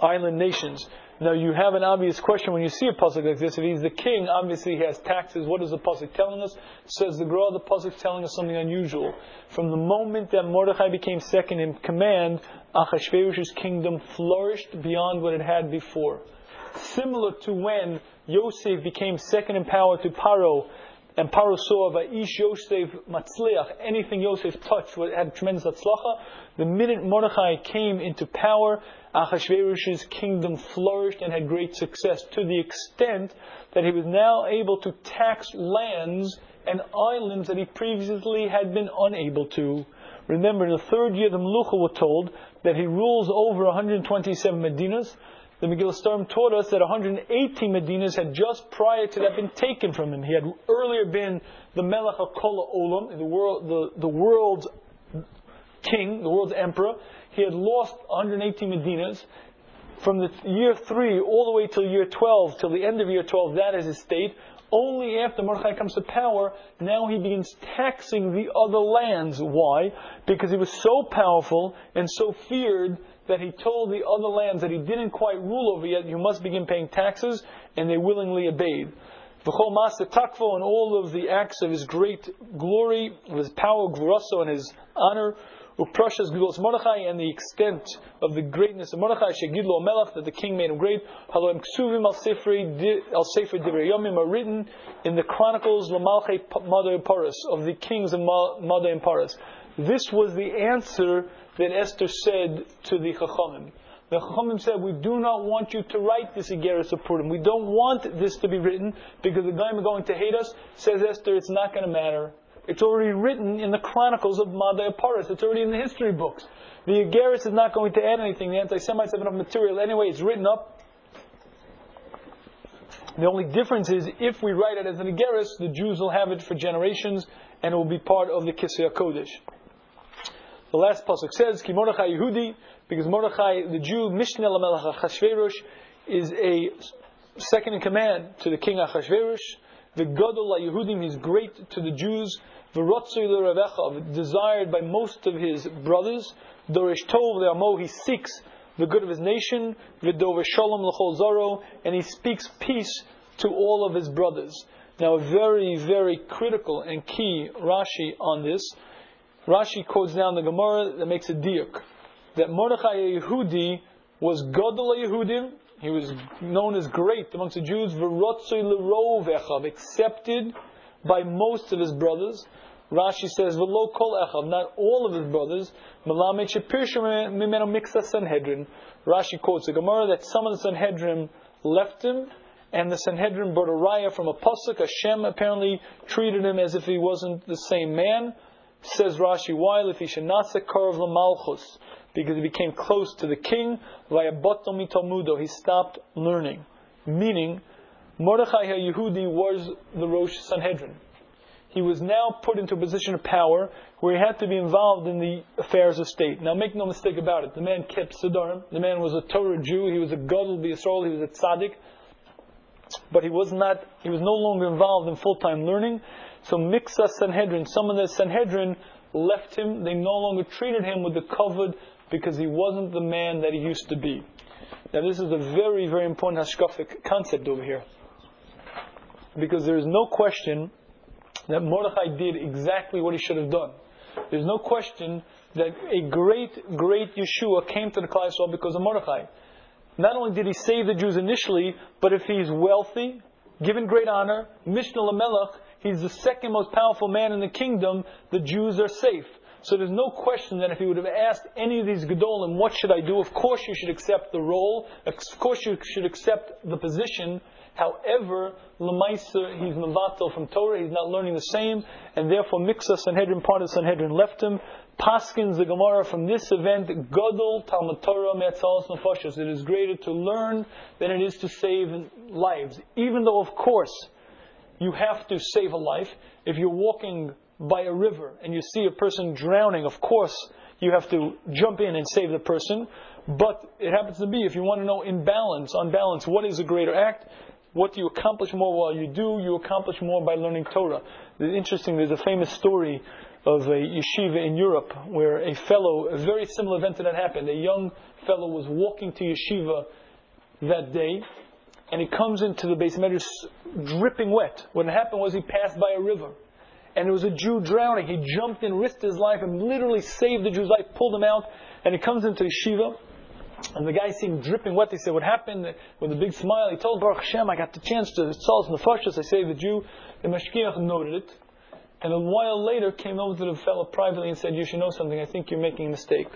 island 0.00 0.38
nations. 0.38 0.86
Now 1.20 1.32
you 1.32 1.52
have 1.52 1.74
an 1.74 1.84
obvious 1.84 2.18
question 2.18 2.52
when 2.52 2.62
you 2.62 2.68
see 2.68 2.88
a 2.88 2.92
pasuk 2.92 3.24
like 3.24 3.38
this. 3.38 3.56
If 3.56 3.62
he's 3.62 3.80
the 3.80 3.90
king, 3.90 4.28
obviously 4.28 4.76
he 4.76 4.84
has 4.84 4.98
taxes. 4.98 5.46
What 5.46 5.62
is 5.62 5.70
the 5.70 5.78
pasuk 5.78 6.12
telling 6.14 6.42
us? 6.42 6.56
Says 6.86 7.16
the 7.16 7.24
Gra, 7.24 7.52
the 7.52 7.60
pasuk 7.60 7.96
telling 7.98 8.24
us 8.24 8.34
something 8.34 8.56
unusual. 8.56 9.14
From 9.50 9.70
the 9.70 9.76
moment 9.76 10.32
that 10.32 10.42
Mordechai 10.42 10.88
became 10.88 11.20
second 11.20 11.60
in 11.60 11.74
command, 11.74 12.40
Achashverosh's 12.74 13.52
kingdom 13.52 14.00
flourished 14.16 14.82
beyond 14.82 15.22
what 15.22 15.34
it 15.34 15.42
had 15.42 15.70
before. 15.70 16.22
Similar 16.74 17.32
to 17.42 17.52
when 17.52 18.00
Yosef 18.26 18.82
became 18.82 19.18
second 19.18 19.56
in 19.56 19.64
power 19.64 19.98
to 20.02 20.08
Paro, 20.08 20.68
and 21.16 21.30
Paro 21.30 21.58
saw 21.58 21.92
that 21.92 22.16
Ish 22.16 22.38
Yosef 22.38 22.88
Matzliach, 23.08 23.74
anything 23.80 24.22
Yosef 24.22 24.58
touched 24.62 24.96
had 25.14 25.34
tremendous 25.34 25.64
atzlacha. 25.64 26.20
The 26.56 26.64
minute 26.64 27.04
Mordechai 27.04 27.56
came 27.62 28.00
into 28.00 28.26
power, 28.26 28.82
Achashverosh's 29.14 30.04
kingdom 30.06 30.56
flourished 30.56 31.20
and 31.20 31.32
had 31.32 31.46
great 31.48 31.74
success 31.76 32.22
to 32.32 32.44
the 32.44 32.58
extent 32.58 33.34
that 33.74 33.84
he 33.84 33.90
was 33.90 34.06
now 34.06 34.46
able 34.46 34.78
to 34.78 34.92
tax 35.04 35.46
lands 35.54 36.38
and 36.66 36.80
islands 36.94 37.48
that 37.48 37.58
he 37.58 37.64
previously 37.64 38.48
had 38.48 38.72
been 38.72 38.88
unable 38.98 39.46
to. 39.46 39.84
Remember, 40.28 40.64
in 40.64 40.72
the 40.72 40.78
third 40.78 41.16
year, 41.16 41.28
the 41.28 41.38
Melucha 41.38 41.78
were 41.78 41.98
told 41.98 42.30
that 42.64 42.76
he 42.76 42.86
rules 42.86 43.28
over 43.28 43.64
127 43.64 44.60
Medinas. 44.60 45.14
The 45.60 45.66
Megillah 45.66 45.94
Storm 45.94 46.26
taught 46.26 46.54
us 46.54 46.70
that 46.70 46.80
118 46.80 47.72
Medinas 47.72 48.16
had 48.16 48.34
just 48.34 48.70
prior 48.70 49.06
to 49.06 49.20
that 49.20 49.36
been 49.36 49.50
taken 49.50 49.92
from 49.92 50.12
him. 50.12 50.22
He 50.22 50.34
had 50.34 50.44
earlier 50.68 51.04
been 51.04 51.40
the 51.74 51.82
Melech 51.82 52.16
of 52.18 52.34
Kol 52.34 52.68
Olam, 52.74 53.16
the 53.16 53.24
world, 53.24 53.68
the, 53.68 54.00
the 54.00 54.08
world's 54.08 54.66
king, 55.82 56.22
the 56.22 56.30
world's 56.30 56.52
emperor. 56.52 56.92
He 57.30 57.42
had 57.42 57.54
lost 57.54 57.94
118 58.08 58.70
Medinas. 58.70 59.24
From 59.98 60.18
the 60.18 60.30
year 60.44 60.74
3 60.74 61.20
all 61.20 61.44
the 61.46 61.52
way 61.52 61.68
till 61.68 61.84
year 61.84 62.06
12, 62.06 62.58
till 62.58 62.70
the 62.70 62.84
end 62.84 63.00
of 63.00 63.08
year 63.08 63.22
12, 63.22 63.54
that 63.56 63.74
is 63.78 63.84
his 63.84 64.00
state. 64.00 64.34
Only 64.72 65.18
after 65.18 65.42
Mordechai 65.42 65.76
comes 65.76 65.94
to 65.94 66.00
power, 66.00 66.52
now 66.80 67.06
he 67.06 67.18
begins 67.18 67.54
taxing 67.76 68.32
the 68.32 68.50
other 68.52 68.78
lands. 68.78 69.38
Why? 69.38 69.92
Because 70.26 70.50
he 70.50 70.56
was 70.56 70.72
so 70.72 71.04
powerful 71.10 71.76
and 71.94 72.08
so 72.10 72.34
feared 72.48 72.96
that 73.28 73.38
he 73.38 73.52
told 73.52 73.90
the 73.90 74.02
other 74.04 74.28
lands 74.28 74.62
that 74.62 74.70
he 74.70 74.78
didn't 74.78 75.10
quite 75.10 75.36
rule 75.36 75.74
over 75.76 75.86
yet, 75.86 76.06
you 76.06 76.18
must 76.18 76.42
begin 76.42 76.66
paying 76.66 76.88
taxes, 76.88 77.42
and 77.76 77.88
they 77.88 77.98
willingly 77.98 78.48
obeyed. 78.48 78.92
V'chol 79.44 79.74
Master 79.74 80.06
Takvo 80.06 80.54
and 80.54 80.62
all 80.62 81.02
of 81.04 81.12
the 81.12 81.28
acts 81.28 81.62
of 81.62 81.70
his 81.70 81.84
great 81.84 82.28
glory, 82.56 83.12
of 83.28 83.38
his 83.38 83.50
power, 83.50 83.88
Gvuraso, 83.88 84.40
and 84.40 84.50
his 84.50 84.72
honor, 84.96 85.34
Uprashas 85.78 86.30
Gvulos 86.30 86.58
Mordechai, 86.58 87.08
and 87.08 87.18
the 87.18 87.30
extent 87.30 87.82
of 88.20 88.34
the 88.34 88.42
greatness 88.42 88.92
of 88.92 88.98
Mordechai, 88.98 89.32
Shegidlo 89.32 89.82
Melech, 89.82 90.14
that 90.14 90.24
the 90.24 90.30
king 90.30 90.56
made 90.56 90.70
him 90.70 90.76
great. 90.76 91.00
Haloim 91.34 91.62
Ksuvim 91.62 92.04
al 92.04 92.12
al 93.14 93.24
Sefer 93.24 93.58
Divrei 93.58 93.90
Yomim 93.90 94.18
are 94.18 94.28
written 94.28 94.68
in 95.04 95.16
the 95.16 95.22
Chronicles 95.22 95.90
Lamalche 95.90 96.40
Mother 96.66 96.98
Paris 96.98 97.36
of 97.50 97.64
the 97.64 97.72
kings 97.72 98.12
of 98.12 98.20
Mother 98.20 98.90
and. 98.90 99.36
This 99.78 100.12
was 100.12 100.34
the 100.34 100.52
answer 100.60 101.24
that 101.56 101.72
Esther 101.72 102.08
said 102.08 102.64
to 102.84 102.98
the 102.98 103.14
Chachamim. 103.14 103.72
The 104.10 104.20
Chachamim 104.20 104.60
said, 104.60 104.74
we 104.78 104.92
do 104.92 105.20
not 105.20 105.44
want 105.44 105.72
you 105.72 105.82
to 105.84 105.98
write 105.98 106.34
this 106.34 106.50
Igeris 106.50 106.92
of 106.92 107.02
Purim. 107.04 107.30
We 107.30 107.38
don't 107.38 107.66
want 107.66 108.02
this 108.20 108.36
to 108.38 108.48
be 108.48 108.58
written 108.58 108.92
because 109.22 109.46
the 109.46 109.52
guy 109.52 109.70
are 109.72 109.80
going 109.80 110.04
to 110.04 110.14
hate 110.14 110.34
us. 110.34 110.52
Says 110.76 111.02
Esther, 111.02 111.34
it's 111.34 111.48
not 111.48 111.72
going 111.72 111.86
to 111.86 111.90
matter. 111.90 112.32
It's 112.68 112.82
already 112.82 113.12
written 113.12 113.58
in 113.58 113.70
the 113.70 113.78
chronicles 113.78 114.38
of 114.38 114.48
Madai 114.48 114.90
Paras. 114.96 115.28
It's 115.30 115.42
already 115.42 115.62
in 115.62 115.70
the 115.70 115.78
history 115.78 116.12
books. 116.12 116.46
The 116.86 116.92
Igeris 116.92 117.46
is 117.46 117.52
not 117.52 117.72
going 117.74 117.92
to 117.94 118.00
add 118.04 118.20
anything. 118.20 118.50
The 118.50 118.58
anti-Semites 118.58 119.12
have 119.12 119.20
enough 119.20 119.34
material 119.34 119.80
anyway. 119.80 120.08
It's 120.08 120.20
written 120.20 120.46
up. 120.46 120.80
The 123.18 123.26
only 123.26 123.44
difference 123.44 123.90
is 123.90 124.08
if 124.20 124.42
we 124.42 124.52
write 124.52 124.78
it 124.78 124.86
as 124.86 124.98
an 125.00 125.06
Igeris, 125.06 125.58
the 125.58 125.68
Jews 125.68 126.00
will 126.00 126.10
have 126.10 126.30
it 126.30 126.42
for 126.42 126.54
generations 126.54 127.26
and 127.62 127.74
it 127.74 127.76
will 127.76 127.84
be 127.84 127.98
part 127.98 128.30
of 128.30 128.44
the 128.44 128.52
Kisvei 128.52 128.90
Kodesh. 128.92 129.30
The 130.70 130.78
last 130.78 131.04
pasuk 131.04 131.32
says, 131.32 131.60
"Ki 131.62 131.74
Mordechai 131.74 132.08
Yehudi," 132.08 132.54
because 132.88 133.06
Mordechai, 133.06 133.66
the 133.70 133.78
Jew, 133.78 134.08
Mishneh 134.10 134.40
Lamelech 134.40 134.94
Achashverosh, 134.94 135.52
is 136.06 136.32
a 136.32 136.70
second 137.36 137.74
in 137.74 137.80
command 137.80 138.38
to 138.40 138.50
the 138.50 138.56
king 138.56 138.78
Achashverosh. 138.78 139.56
The 139.94 140.06
Gadol 140.06 140.56
Yehudim, 140.58 141.02
he's 141.02 141.16
great 141.16 141.68
to 141.70 141.82
the 141.82 141.90
Jews. 141.90 142.40
V'rotzui 142.74 143.28
l'Ravecha, 143.28 144.14
desired 144.14 144.72
by 144.72 144.80
most 144.80 145.26
of 145.26 145.34
his 145.34 145.66
brothers. 145.84 146.32
Dorish 146.70 147.04
Tov 147.06 147.36
le'amo, 147.36 147.78
he 147.78 147.88
seeks 147.88 148.40
the 148.78 148.86
good 148.86 149.02
of 149.02 149.10
his 149.10 149.20
nation. 149.20 149.76
V'dover 150.02 150.44
Shalom 150.46 150.80
l'chol 150.80 151.20
zaro, 151.20 151.62
and 151.84 151.94
he 151.94 152.00
speaks 152.00 152.48
peace 152.58 153.02
to 153.38 153.48
all 153.48 153.84
of 153.86 153.94
his 153.94 154.08
brothers. 154.08 154.64
Now, 154.98 155.16
a 155.16 155.20
very, 155.20 155.76
very 155.76 156.16
critical 156.26 156.80
and 156.80 157.06
key 157.06 157.50
Rashi 157.60 158.14
on 158.18 158.44
this. 158.44 158.62
Rashi 159.46 159.86
quotes 159.86 160.14
down 160.14 160.36
the 160.36 160.40
Gemara 160.42 160.96
that 160.96 161.06
makes 161.06 161.28
a 161.28 161.34
diuk 161.34 161.82
that 162.36 162.48
Mordechai 162.48 163.18
Yehudi 163.18 163.80
was 164.20 164.40
Gadol 164.40 164.96
Yehudim. 164.96 165.50
He 165.82 165.90
was 165.90 166.12
known 166.40 166.76
as 166.76 166.86
great 166.86 167.34
amongst 167.34 167.56
the 167.56 167.60
Jews. 167.60 167.92
V'rotzoi 167.94 168.62
l'rovechav, 168.62 169.66
accepted 169.66 170.54
by 171.04 171.24
most 171.24 171.72
of 171.72 171.80
his 171.80 171.92
brothers. 171.92 172.46
Rashi 172.92 173.28
says, 173.28 173.56
"V'lo 173.56 173.92
kol 173.92 174.14
echav," 174.14 174.46
not 174.46 174.74
all 174.76 175.06
of 175.06 175.14
his 175.14 175.26
brothers. 175.32 175.72
Melamed 176.06 176.46
shepirshem 176.54 177.34
mimeno 177.34 177.66
Sanhedrin. 178.00 178.68
Rashi 179.08 179.40
quotes 179.40 179.66
the 179.66 179.72
Gemara 179.72 180.06
that 180.06 180.24
some 180.24 180.46
of 180.46 180.52
the 180.52 180.58
Sanhedrin 180.58 181.28
left 181.64 182.04
him, 182.04 182.30
and 182.72 182.88
the 182.88 182.98
Sanhedrin 182.98 183.52
brought 183.52 183.68
a 183.68 184.10
from 184.12 184.28
a 184.28 184.34
pasuk. 184.34 184.78
Hashem 184.78 185.24
apparently 185.24 185.80
treated 186.06 186.44
him 186.44 186.60
as 186.60 186.76
if 186.76 186.84
he 186.84 186.96
wasn't 186.96 187.44
the 187.48 187.56
same 187.56 187.96
man. 187.96 188.34
Says 188.82 189.16
Rashi, 189.18 189.56
why? 189.56 189.80
If 189.88 189.98
he 189.98 190.06
should 190.06 190.24
karv 190.66 190.98
malchus, 191.08 191.78
because 192.14 192.36
he 192.36 192.42
became 192.42 192.72
close 192.72 193.14
to 193.16 193.26
the 193.26 193.36
king. 193.36 193.78
He 194.10 195.46
stopped 195.46 195.98
learning. 196.14 196.64
Meaning, 197.06 197.60
Mordechai 198.18 198.66
Yehudi 198.66 199.30
was 199.30 199.68
the 199.94 200.06
Rosh 200.06 200.38
Sanhedrin. 200.40 200.94
He 201.70 201.80
was 201.80 202.02
now 202.02 202.36
put 202.42 202.58
into 202.58 202.74
a 202.74 202.78
position 202.78 203.14
of 203.14 203.22
power 203.24 203.70
where 204.00 204.14
he 204.14 204.20
had 204.20 204.38
to 204.40 204.46
be 204.46 204.58
involved 204.58 205.08
in 205.08 205.18
the 205.18 205.42
affairs 205.56 205.98
of 205.98 206.06
state. 206.06 206.42
Now, 206.42 206.52
make 206.52 206.74
no 206.74 206.84
mistake 206.84 207.16
about 207.16 207.44
it. 207.44 207.54
The 207.54 207.62
man 207.62 207.84
kept 207.84 208.14
Siddur. 208.22 208.62
The 208.70 208.80
man 208.80 209.00
was 209.00 209.14
a 209.14 209.22
Torah 209.22 209.56
Jew. 209.62 209.90
He 209.90 209.98
was 209.98 210.12
a 210.12 210.16
Gadol 210.16 210.58
B'Yisrael. 210.58 211.10
He 211.10 211.16
was 211.16 211.22
a 211.22 211.32
tzaddik. 211.32 211.72
But 213.10 213.24
he 213.24 213.30
was 213.30 213.52
not. 213.52 213.82
He 214.02 214.10
was 214.10 214.20
no 214.20 214.32
longer 214.32 214.66
involved 214.66 215.08
in 215.08 215.16
full-time 215.16 215.64
learning. 215.64 216.02
So 216.42 216.58
Mixa 216.58 217.08
Sanhedrin, 217.18 217.64
some 217.64 217.88
of 217.88 217.96
the 217.96 218.06
Sanhedrin 218.06 218.76
left 219.14 219.54
him. 219.54 219.82
They 219.82 219.94
no 219.94 220.10
longer 220.10 220.44
treated 220.44 220.84
him 220.84 221.02
with 221.02 221.14
the 221.14 221.22
kavod 221.22 221.74
because 222.12 222.36
he 222.36 222.46
wasn't 222.46 222.92
the 222.92 223.00
man 223.00 223.40
that 223.40 223.52
he 223.52 223.58
used 223.58 223.88
to 223.88 223.96
be. 223.96 224.22
Now 224.94 225.00
this 225.00 225.18
is 225.18 225.32
a 225.32 225.38
very, 225.38 225.88
very 225.88 226.06
important 226.06 226.46
hashkafic 226.46 227.02
concept 227.02 227.48
over 227.48 227.64
here. 227.64 227.82
Because 229.36 229.64
there 229.64 229.78
is 229.78 229.86
no 229.86 230.06
question 230.06 230.70
that 231.48 231.60
Mordechai 231.60 232.16
did 232.16 232.36
exactly 232.36 233.00
what 233.00 233.14
he 233.14 233.18
should 233.18 233.38
have 233.38 233.50
done. 233.50 233.70
There's 234.30 234.44
no 234.44 234.58
question 234.58 235.22
that 235.56 235.68
a 235.68 236.08
great, 236.10 236.76
great 236.76 237.16
Yeshua 237.16 237.66
came 237.66 237.90
to 237.90 238.00
the 238.00 238.06
Klal 238.06 238.30
because 238.50 238.76
of 238.76 238.82
Mordechai. 238.82 239.24
Not 239.98 240.14
only 240.14 240.34
did 240.34 240.46
he 240.46 240.52
save 240.52 240.86
the 240.86 240.94
Jews 240.94 241.16
initially, 241.16 241.74
but 242.00 242.12
if 242.12 242.22
he's 242.22 242.50
wealthy, 242.50 243.20
given 243.62 243.86
great 243.86 244.08
honor, 244.08 244.48
Mishneh 244.66 244.96
Lamelech, 244.96 245.54
He's 245.82 246.00
the 246.00 246.08
second 246.08 246.52
most 246.52 246.70
powerful 246.70 247.08
man 247.08 247.32
in 247.32 247.40
the 247.40 247.48
kingdom. 247.48 248.04
The 248.30 248.38
Jews 248.38 248.78
are 248.78 248.88
safe. 248.88 249.26
So 249.62 249.76
there's 249.76 249.90
no 249.90 250.10
question 250.10 250.58
that 250.58 250.70
if 250.72 250.78
he 250.78 250.86
would 250.86 250.96
have 250.96 251.06
asked 251.06 251.46
any 251.56 251.78
of 251.78 251.86
these 251.86 252.04
Gedolim, 252.04 252.56
what 252.56 252.74
should 252.74 252.90
I 252.90 253.00
do? 253.00 253.20
Of 253.20 253.32
course 253.32 253.62
you 253.66 253.74
should 253.76 253.90
accept 253.90 254.32
the 254.32 254.40
role. 254.40 254.88
Of 255.06 255.14
course 255.38 255.64
you 255.64 255.78
should 255.82 256.04
accept 256.04 256.68
the 256.68 256.76
position. 256.76 257.40
However, 257.74 258.52
Lamaisa, 258.80 259.64
he's 259.64 259.74
Mavatal 259.74 260.34
from 260.34 260.46
Torah, 260.48 260.82
he's 260.82 260.90
not 260.90 261.08
learning 261.08 261.34
the 261.34 261.40
same, 261.40 261.82
and 262.16 262.30
therefore 262.30 262.60
Mixa 262.60 262.98
Sanhedrin, 262.98 263.40
part 263.40 263.62
of 263.62 263.70
Sanhedrin 263.70 264.10
left 264.10 264.42
him. 264.42 264.60
Paskins 265.00 265.56
the 265.56 265.64
Gemara 265.64 266.04
from 266.04 266.26
this 266.26 266.50
event, 266.52 266.88
Godol 267.10 267.66
Talmud 267.66 268.02
Torah 268.02 268.36
Me'atzalas 268.36 268.88
Nefashos. 268.88 269.38
It 269.38 269.48
is 269.48 269.62
greater 269.62 269.96
to 270.02 270.12
learn 270.12 270.66
than 270.98 271.10
it 271.10 271.22
is 271.22 271.36
to 271.38 271.48
save 271.48 271.88
lives. 272.28 272.78
Even 272.96 273.24
though, 273.24 273.40
of 273.40 273.54
course, 273.54 274.08
you 274.78 274.92
have 274.92 275.26
to 275.28 275.38
save 275.38 275.72
a 275.72 275.76
life. 275.76 276.10
If 276.44 276.58
you're 276.58 276.68
walking 276.68 277.32
by 277.62 277.82
a 277.82 277.92
river 277.92 278.32
and 278.42 278.52
you 278.52 278.60
see 278.60 278.86
a 278.86 278.90
person 278.90 279.34
drowning, 279.34 279.84
of 279.84 280.00
course 280.00 280.34
you 280.80 280.90
have 280.90 281.08
to 281.10 281.34
jump 281.52 281.80
in 281.80 281.94
and 281.94 282.04
save 282.08 282.30
the 282.30 282.40
person. 282.40 282.88
But 283.28 283.62
it 283.78 283.92
happens 283.92 284.18
to 284.18 284.26
be, 284.26 284.42
if 284.42 284.56
you 284.56 284.62
want 284.62 284.80
to 284.80 284.84
know 284.84 285.02
in 285.02 285.24
balance, 285.24 285.74
on 285.76 285.92
balance, 285.92 286.26
what 286.26 286.44
is 286.44 286.58
a 286.58 286.64
greater 286.64 286.92
act? 286.92 287.28
What 287.72 287.94
do 287.94 288.00
you 288.00 288.08
accomplish 288.08 288.52
more 288.52 288.76
while 288.76 288.94
you 288.94 289.06
do? 289.06 289.40
You 289.42 289.54
accomplish 289.54 290.02
more 290.02 290.24
by 290.24 290.34
learning 290.34 290.66
Torah. 290.74 291.00
It's 291.38 291.56
interesting, 291.56 291.96
there's 291.96 292.10
a 292.10 292.16
famous 292.16 292.50
story 292.50 293.00
of 293.46 293.62
a 293.66 293.70
yeshiva 293.70 294.44
in 294.44 294.56
Europe 294.56 294.92
where 295.06 295.48
a 295.48 295.54
fellow, 295.54 296.08
a 296.08 296.18
very 296.18 296.46
similar 296.46 296.78
event 296.78 296.96
to 296.96 297.04
that 297.04 297.14
happened. 297.14 297.48
A 297.48 297.54
young 297.54 297.92
fellow 298.26 298.48
was 298.48 298.66
walking 298.68 299.12
to 299.12 299.24
yeshiva 299.24 299.84
that 300.62 300.92
day 300.92 301.22
and 301.92 302.00
he 302.00 302.08
comes 302.08 302.42
into 302.42 302.66
the 302.66 302.74
beis 302.74 302.98
medrash 302.98 303.26
dripping 303.98 304.30
wet. 304.30 304.66
What 304.72 304.86
happened 304.86 305.20
was 305.20 305.32
he 305.32 305.42
passed 305.42 305.78
by 305.78 305.94
a 305.96 306.00
river, 306.00 306.30
and 306.96 307.06
there 307.06 307.12
was 307.12 307.24
a 307.24 307.30
Jew 307.30 307.60
drowning. 307.60 308.06
He 308.06 308.34
jumped 308.36 308.62
in, 308.62 308.74
risked 308.74 309.02
his 309.02 309.16
life, 309.16 309.40
and 309.42 309.62
literally 309.62 310.00
saved 310.00 310.44
the 310.44 310.50
Jew's 310.50 310.68
life, 310.68 310.86
pulled 310.94 311.14
him 311.14 311.24
out, 311.24 311.44
and 311.84 311.94
he 311.94 312.00
comes 312.00 312.24
into 312.24 312.44
yeshiva. 312.44 312.96
And 313.76 313.86
the 313.86 313.92
guy 313.92 314.10
seemed 314.10 314.42
dripping 314.42 314.74
wet. 314.74 314.90
He 314.90 314.98
said, 314.98 315.14
"What 315.14 315.22
happened?" 315.22 315.74
With 316.00 316.12
a 316.12 316.16
big 316.16 316.32
smile, 316.32 316.70
he 316.70 316.76
told 316.76 317.00
Baruch 317.00 317.18
Hashem, 317.18 317.48
"I 317.48 317.56
got 317.56 317.72
the 317.72 317.80
chance 317.80 318.10
to 318.12 318.32
solve 318.32 318.66
the 318.68 318.76
nefashos. 318.76 319.18
I 319.18 319.22
saved 319.22 319.50
the 319.50 319.54
Jew." 319.54 319.84
The 320.22 320.28
mashgiach 320.28 320.76
noted 320.78 321.14
it, 321.14 321.34
and 322.02 322.12
a 322.12 322.18
while 322.18 322.64
later 322.64 322.90
came 322.90 323.20
over 323.20 323.44
to 323.44 323.52
the 323.52 323.56
fellow 323.58 323.84
privately 323.84 324.28
and 324.28 324.36
said, 324.36 324.54
"You 324.54 324.64
should 324.64 324.80
know 324.80 324.90
something. 324.90 325.18
I 325.18 325.26
think 325.26 325.50
you're 325.50 325.60
making 325.60 325.86
a 325.86 325.90
mistake. 325.90 326.28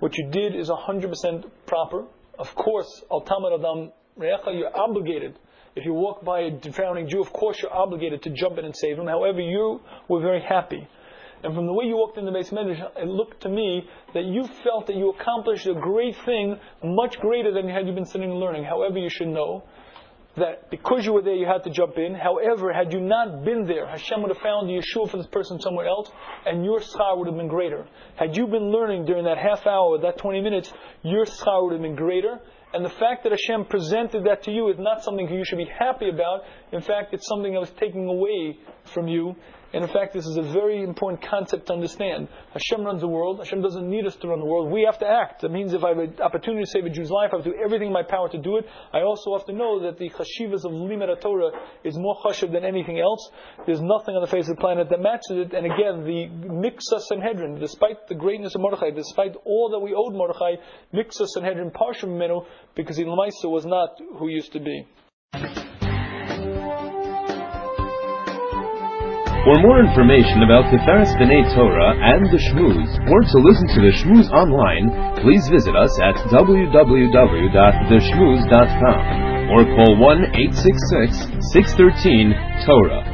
What 0.00 0.16
you 0.16 0.28
did 0.30 0.54
is 0.54 0.70
100% 0.70 1.44
proper. 1.66 2.06
Of 2.38 2.54
course, 2.54 3.04
al 3.10 3.20
tamar 3.20 3.52
adam 3.54 3.92
you're 4.18 4.76
obligated. 4.76 5.38
If 5.76 5.84
you 5.84 5.92
walk 5.92 6.24
by 6.24 6.40
a 6.40 6.50
drowning 6.50 7.08
Jew, 7.08 7.20
of 7.20 7.32
course 7.32 7.60
you're 7.60 7.72
obligated 7.72 8.22
to 8.22 8.30
jump 8.30 8.58
in 8.58 8.64
and 8.64 8.76
save 8.76 8.98
him. 8.98 9.06
However, 9.06 9.40
you 9.40 9.80
were 10.08 10.20
very 10.20 10.40
happy. 10.40 10.86
And 11.42 11.54
from 11.54 11.66
the 11.66 11.72
way 11.72 11.84
you 11.84 11.96
walked 11.96 12.16
in 12.16 12.24
the 12.24 12.32
base 12.32 12.50
it 12.52 13.06
looked 13.06 13.42
to 13.42 13.48
me 13.48 13.88
that 14.14 14.24
you 14.24 14.46
felt 14.62 14.86
that 14.86 14.96
you 14.96 15.10
accomplished 15.10 15.66
a 15.66 15.74
great 15.74 16.16
thing, 16.24 16.58
much 16.82 17.18
greater 17.18 17.52
than 17.52 17.68
had 17.68 17.86
you 17.86 17.92
been 17.92 18.06
sitting 18.06 18.30
and 18.30 18.40
learning. 18.40 18.64
However, 18.64 18.98
you 18.98 19.10
should 19.10 19.28
know 19.28 19.64
that 20.36 20.70
because 20.70 21.04
you 21.04 21.12
were 21.12 21.22
there, 21.22 21.34
you 21.34 21.46
had 21.46 21.62
to 21.64 21.70
jump 21.70 21.98
in. 21.98 22.14
However, 22.14 22.72
had 22.72 22.92
you 22.92 23.00
not 23.00 23.44
been 23.44 23.66
there, 23.66 23.86
Hashem 23.86 24.22
would 24.22 24.30
have 24.32 24.42
found 24.42 24.68
Yeshua 24.68 25.10
for 25.10 25.16
this 25.16 25.26
person 25.26 25.60
somewhere 25.60 25.86
else, 25.86 26.10
and 26.46 26.64
your 26.64 26.80
schar 26.80 27.18
would 27.18 27.26
have 27.26 27.36
been 27.36 27.48
greater. 27.48 27.86
Had 28.16 28.36
you 28.36 28.46
been 28.46 28.70
learning 28.72 29.04
during 29.04 29.24
that 29.24 29.38
half 29.38 29.66
hour, 29.66 29.98
that 29.98 30.18
20 30.18 30.40
minutes, 30.40 30.72
your 31.02 31.24
schar 31.24 31.64
would 31.64 31.72
have 31.72 31.82
been 31.82 31.94
greater. 31.94 32.40
And 32.74 32.84
the 32.84 32.90
fact 32.90 33.22
that 33.22 33.30
Hashem 33.30 33.66
presented 33.66 34.24
that 34.24 34.42
to 34.42 34.50
you 34.50 34.68
is 34.68 34.76
not 34.80 35.04
something 35.04 35.28
you 35.32 35.44
should 35.44 35.58
be 35.58 35.70
happy 35.78 36.08
about. 36.08 36.40
In 36.72 36.80
fact, 36.80 37.14
it's 37.14 37.26
something 37.28 37.52
that 37.52 37.60
was 37.60 37.70
taking 37.78 38.06
away 38.08 38.58
from 38.92 39.06
you 39.06 39.36
and 39.74 39.82
in 39.82 39.90
fact, 39.90 40.14
this 40.14 40.24
is 40.24 40.36
a 40.36 40.42
very 40.42 40.84
important 40.84 41.20
concept 41.28 41.66
to 41.66 41.72
understand. 41.72 42.28
Hashem 42.52 42.84
runs 42.84 43.00
the 43.00 43.08
world. 43.08 43.40
Hashem 43.40 43.60
doesn't 43.60 43.90
need 43.90 44.06
us 44.06 44.14
to 44.16 44.28
run 44.28 44.38
the 44.38 44.46
world. 44.46 44.70
We 44.70 44.82
have 44.82 45.00
to 45.00 45.06
act. 45.06 45.42
That 45.42 45.50
means 45.50 45.74
if 45.74 45.82
I 45.82 45.88
have 45.88 45.98
an 45.98 46.20
opportunity 46.22 46.62
to 46.62 46.70
save 46.70 46.84
a 46.84 46.90
Jew's 46.90 47.10
life, 47.10 47.30
I 47.32 47.36
have 47.36 47.44
to 47.44 47.50
do 47.50 47.56
everything 47.62 47.88
in 47.88 47.92
my 47.92 48.04
power 48.04 48.28
to 48.28 48.38
do 48.38 48.56
it. 48.58 48.66
I 48.92 49.00
also 49.00 49.36
have 49.36 49.44
to 49.46 49.52
know 49.52 49.82
that 49.82 49.98
the 49.98 50.10
chashivas 50.10 50.64
of 50.64 50.70
Limit 50.70 51.20
Torah 51.20 51.50
is 51.82 51.98
more 51.98 52.16
chashiv 52.24 52.52
than 52.52 52.64
anything 52.64 53.00
else. 53.00 53.30
There's 53.66 53.82
nothing 53.82 54.14
on 54.14 54.22
the 54.22 54.30
face 54.30 54.48
of 54.48 54.54
the 54.54 54.60
planet 54.60 54.88
that 54.90 55.00
matches 55.00 55.50
it. 55.50 55.52
And 55.52 55.66
again, 55.66 56.04
the 56.04 56.30
Miksa 56.46 57.00
Sanhedrin, 57.08 57.58
despite 57.58 58.06
the 58.06 58.14
greatness 58.14 58.54
of 58.54 58.60
Mordechai, 58.60 58.90
despite 58.90 59.34
all 59.44 59.70
that 59.70 59.80
we 59.80 59.92
owed 59.92 60.14
Mordechai, 60.14 60.54
Miksa 60.94 61.26
Sanhedrin 61.26 61.72
Parshim 61.72 62.16
Menu, 62.16 62.42
because 62.76 62.96
he 62.96 63.04
was 63.04 63.66
not 63.66 63.98
who 64.18 64.28
he 64.28 64.34
used 64.34 64.52
to 64.52 64.60
be. 64.60 64.86
For 69.44 69.60
more 69.60 69.84
information 69.84 70.40
about 70.42 70.64
Tiferes 70.72 71.12
B'nai 71.20 71.44
Torah 71.54 71.92
and 72.00 72.24
the 72.32 72.40
Shmuz, 72.48 72.88
or 73.12 73.20
to 73.20 73.38
listen 73.44 73.68
to 73.76 73.84
the 73.84 73.92
Shmuz 74.00 74.32
online, 74.32 74.88
please 75.20 75.44
visit 75.52 75.76
us 75.76 75.92
at 76.00 76.16
www.theshmuz.com 76.32 79.04
or 79.52 79.68
call 79.76 80.00
1 80.00 80.32
866 80.32 81.28
613 81.52 82.32
Torah. 82.64 83.13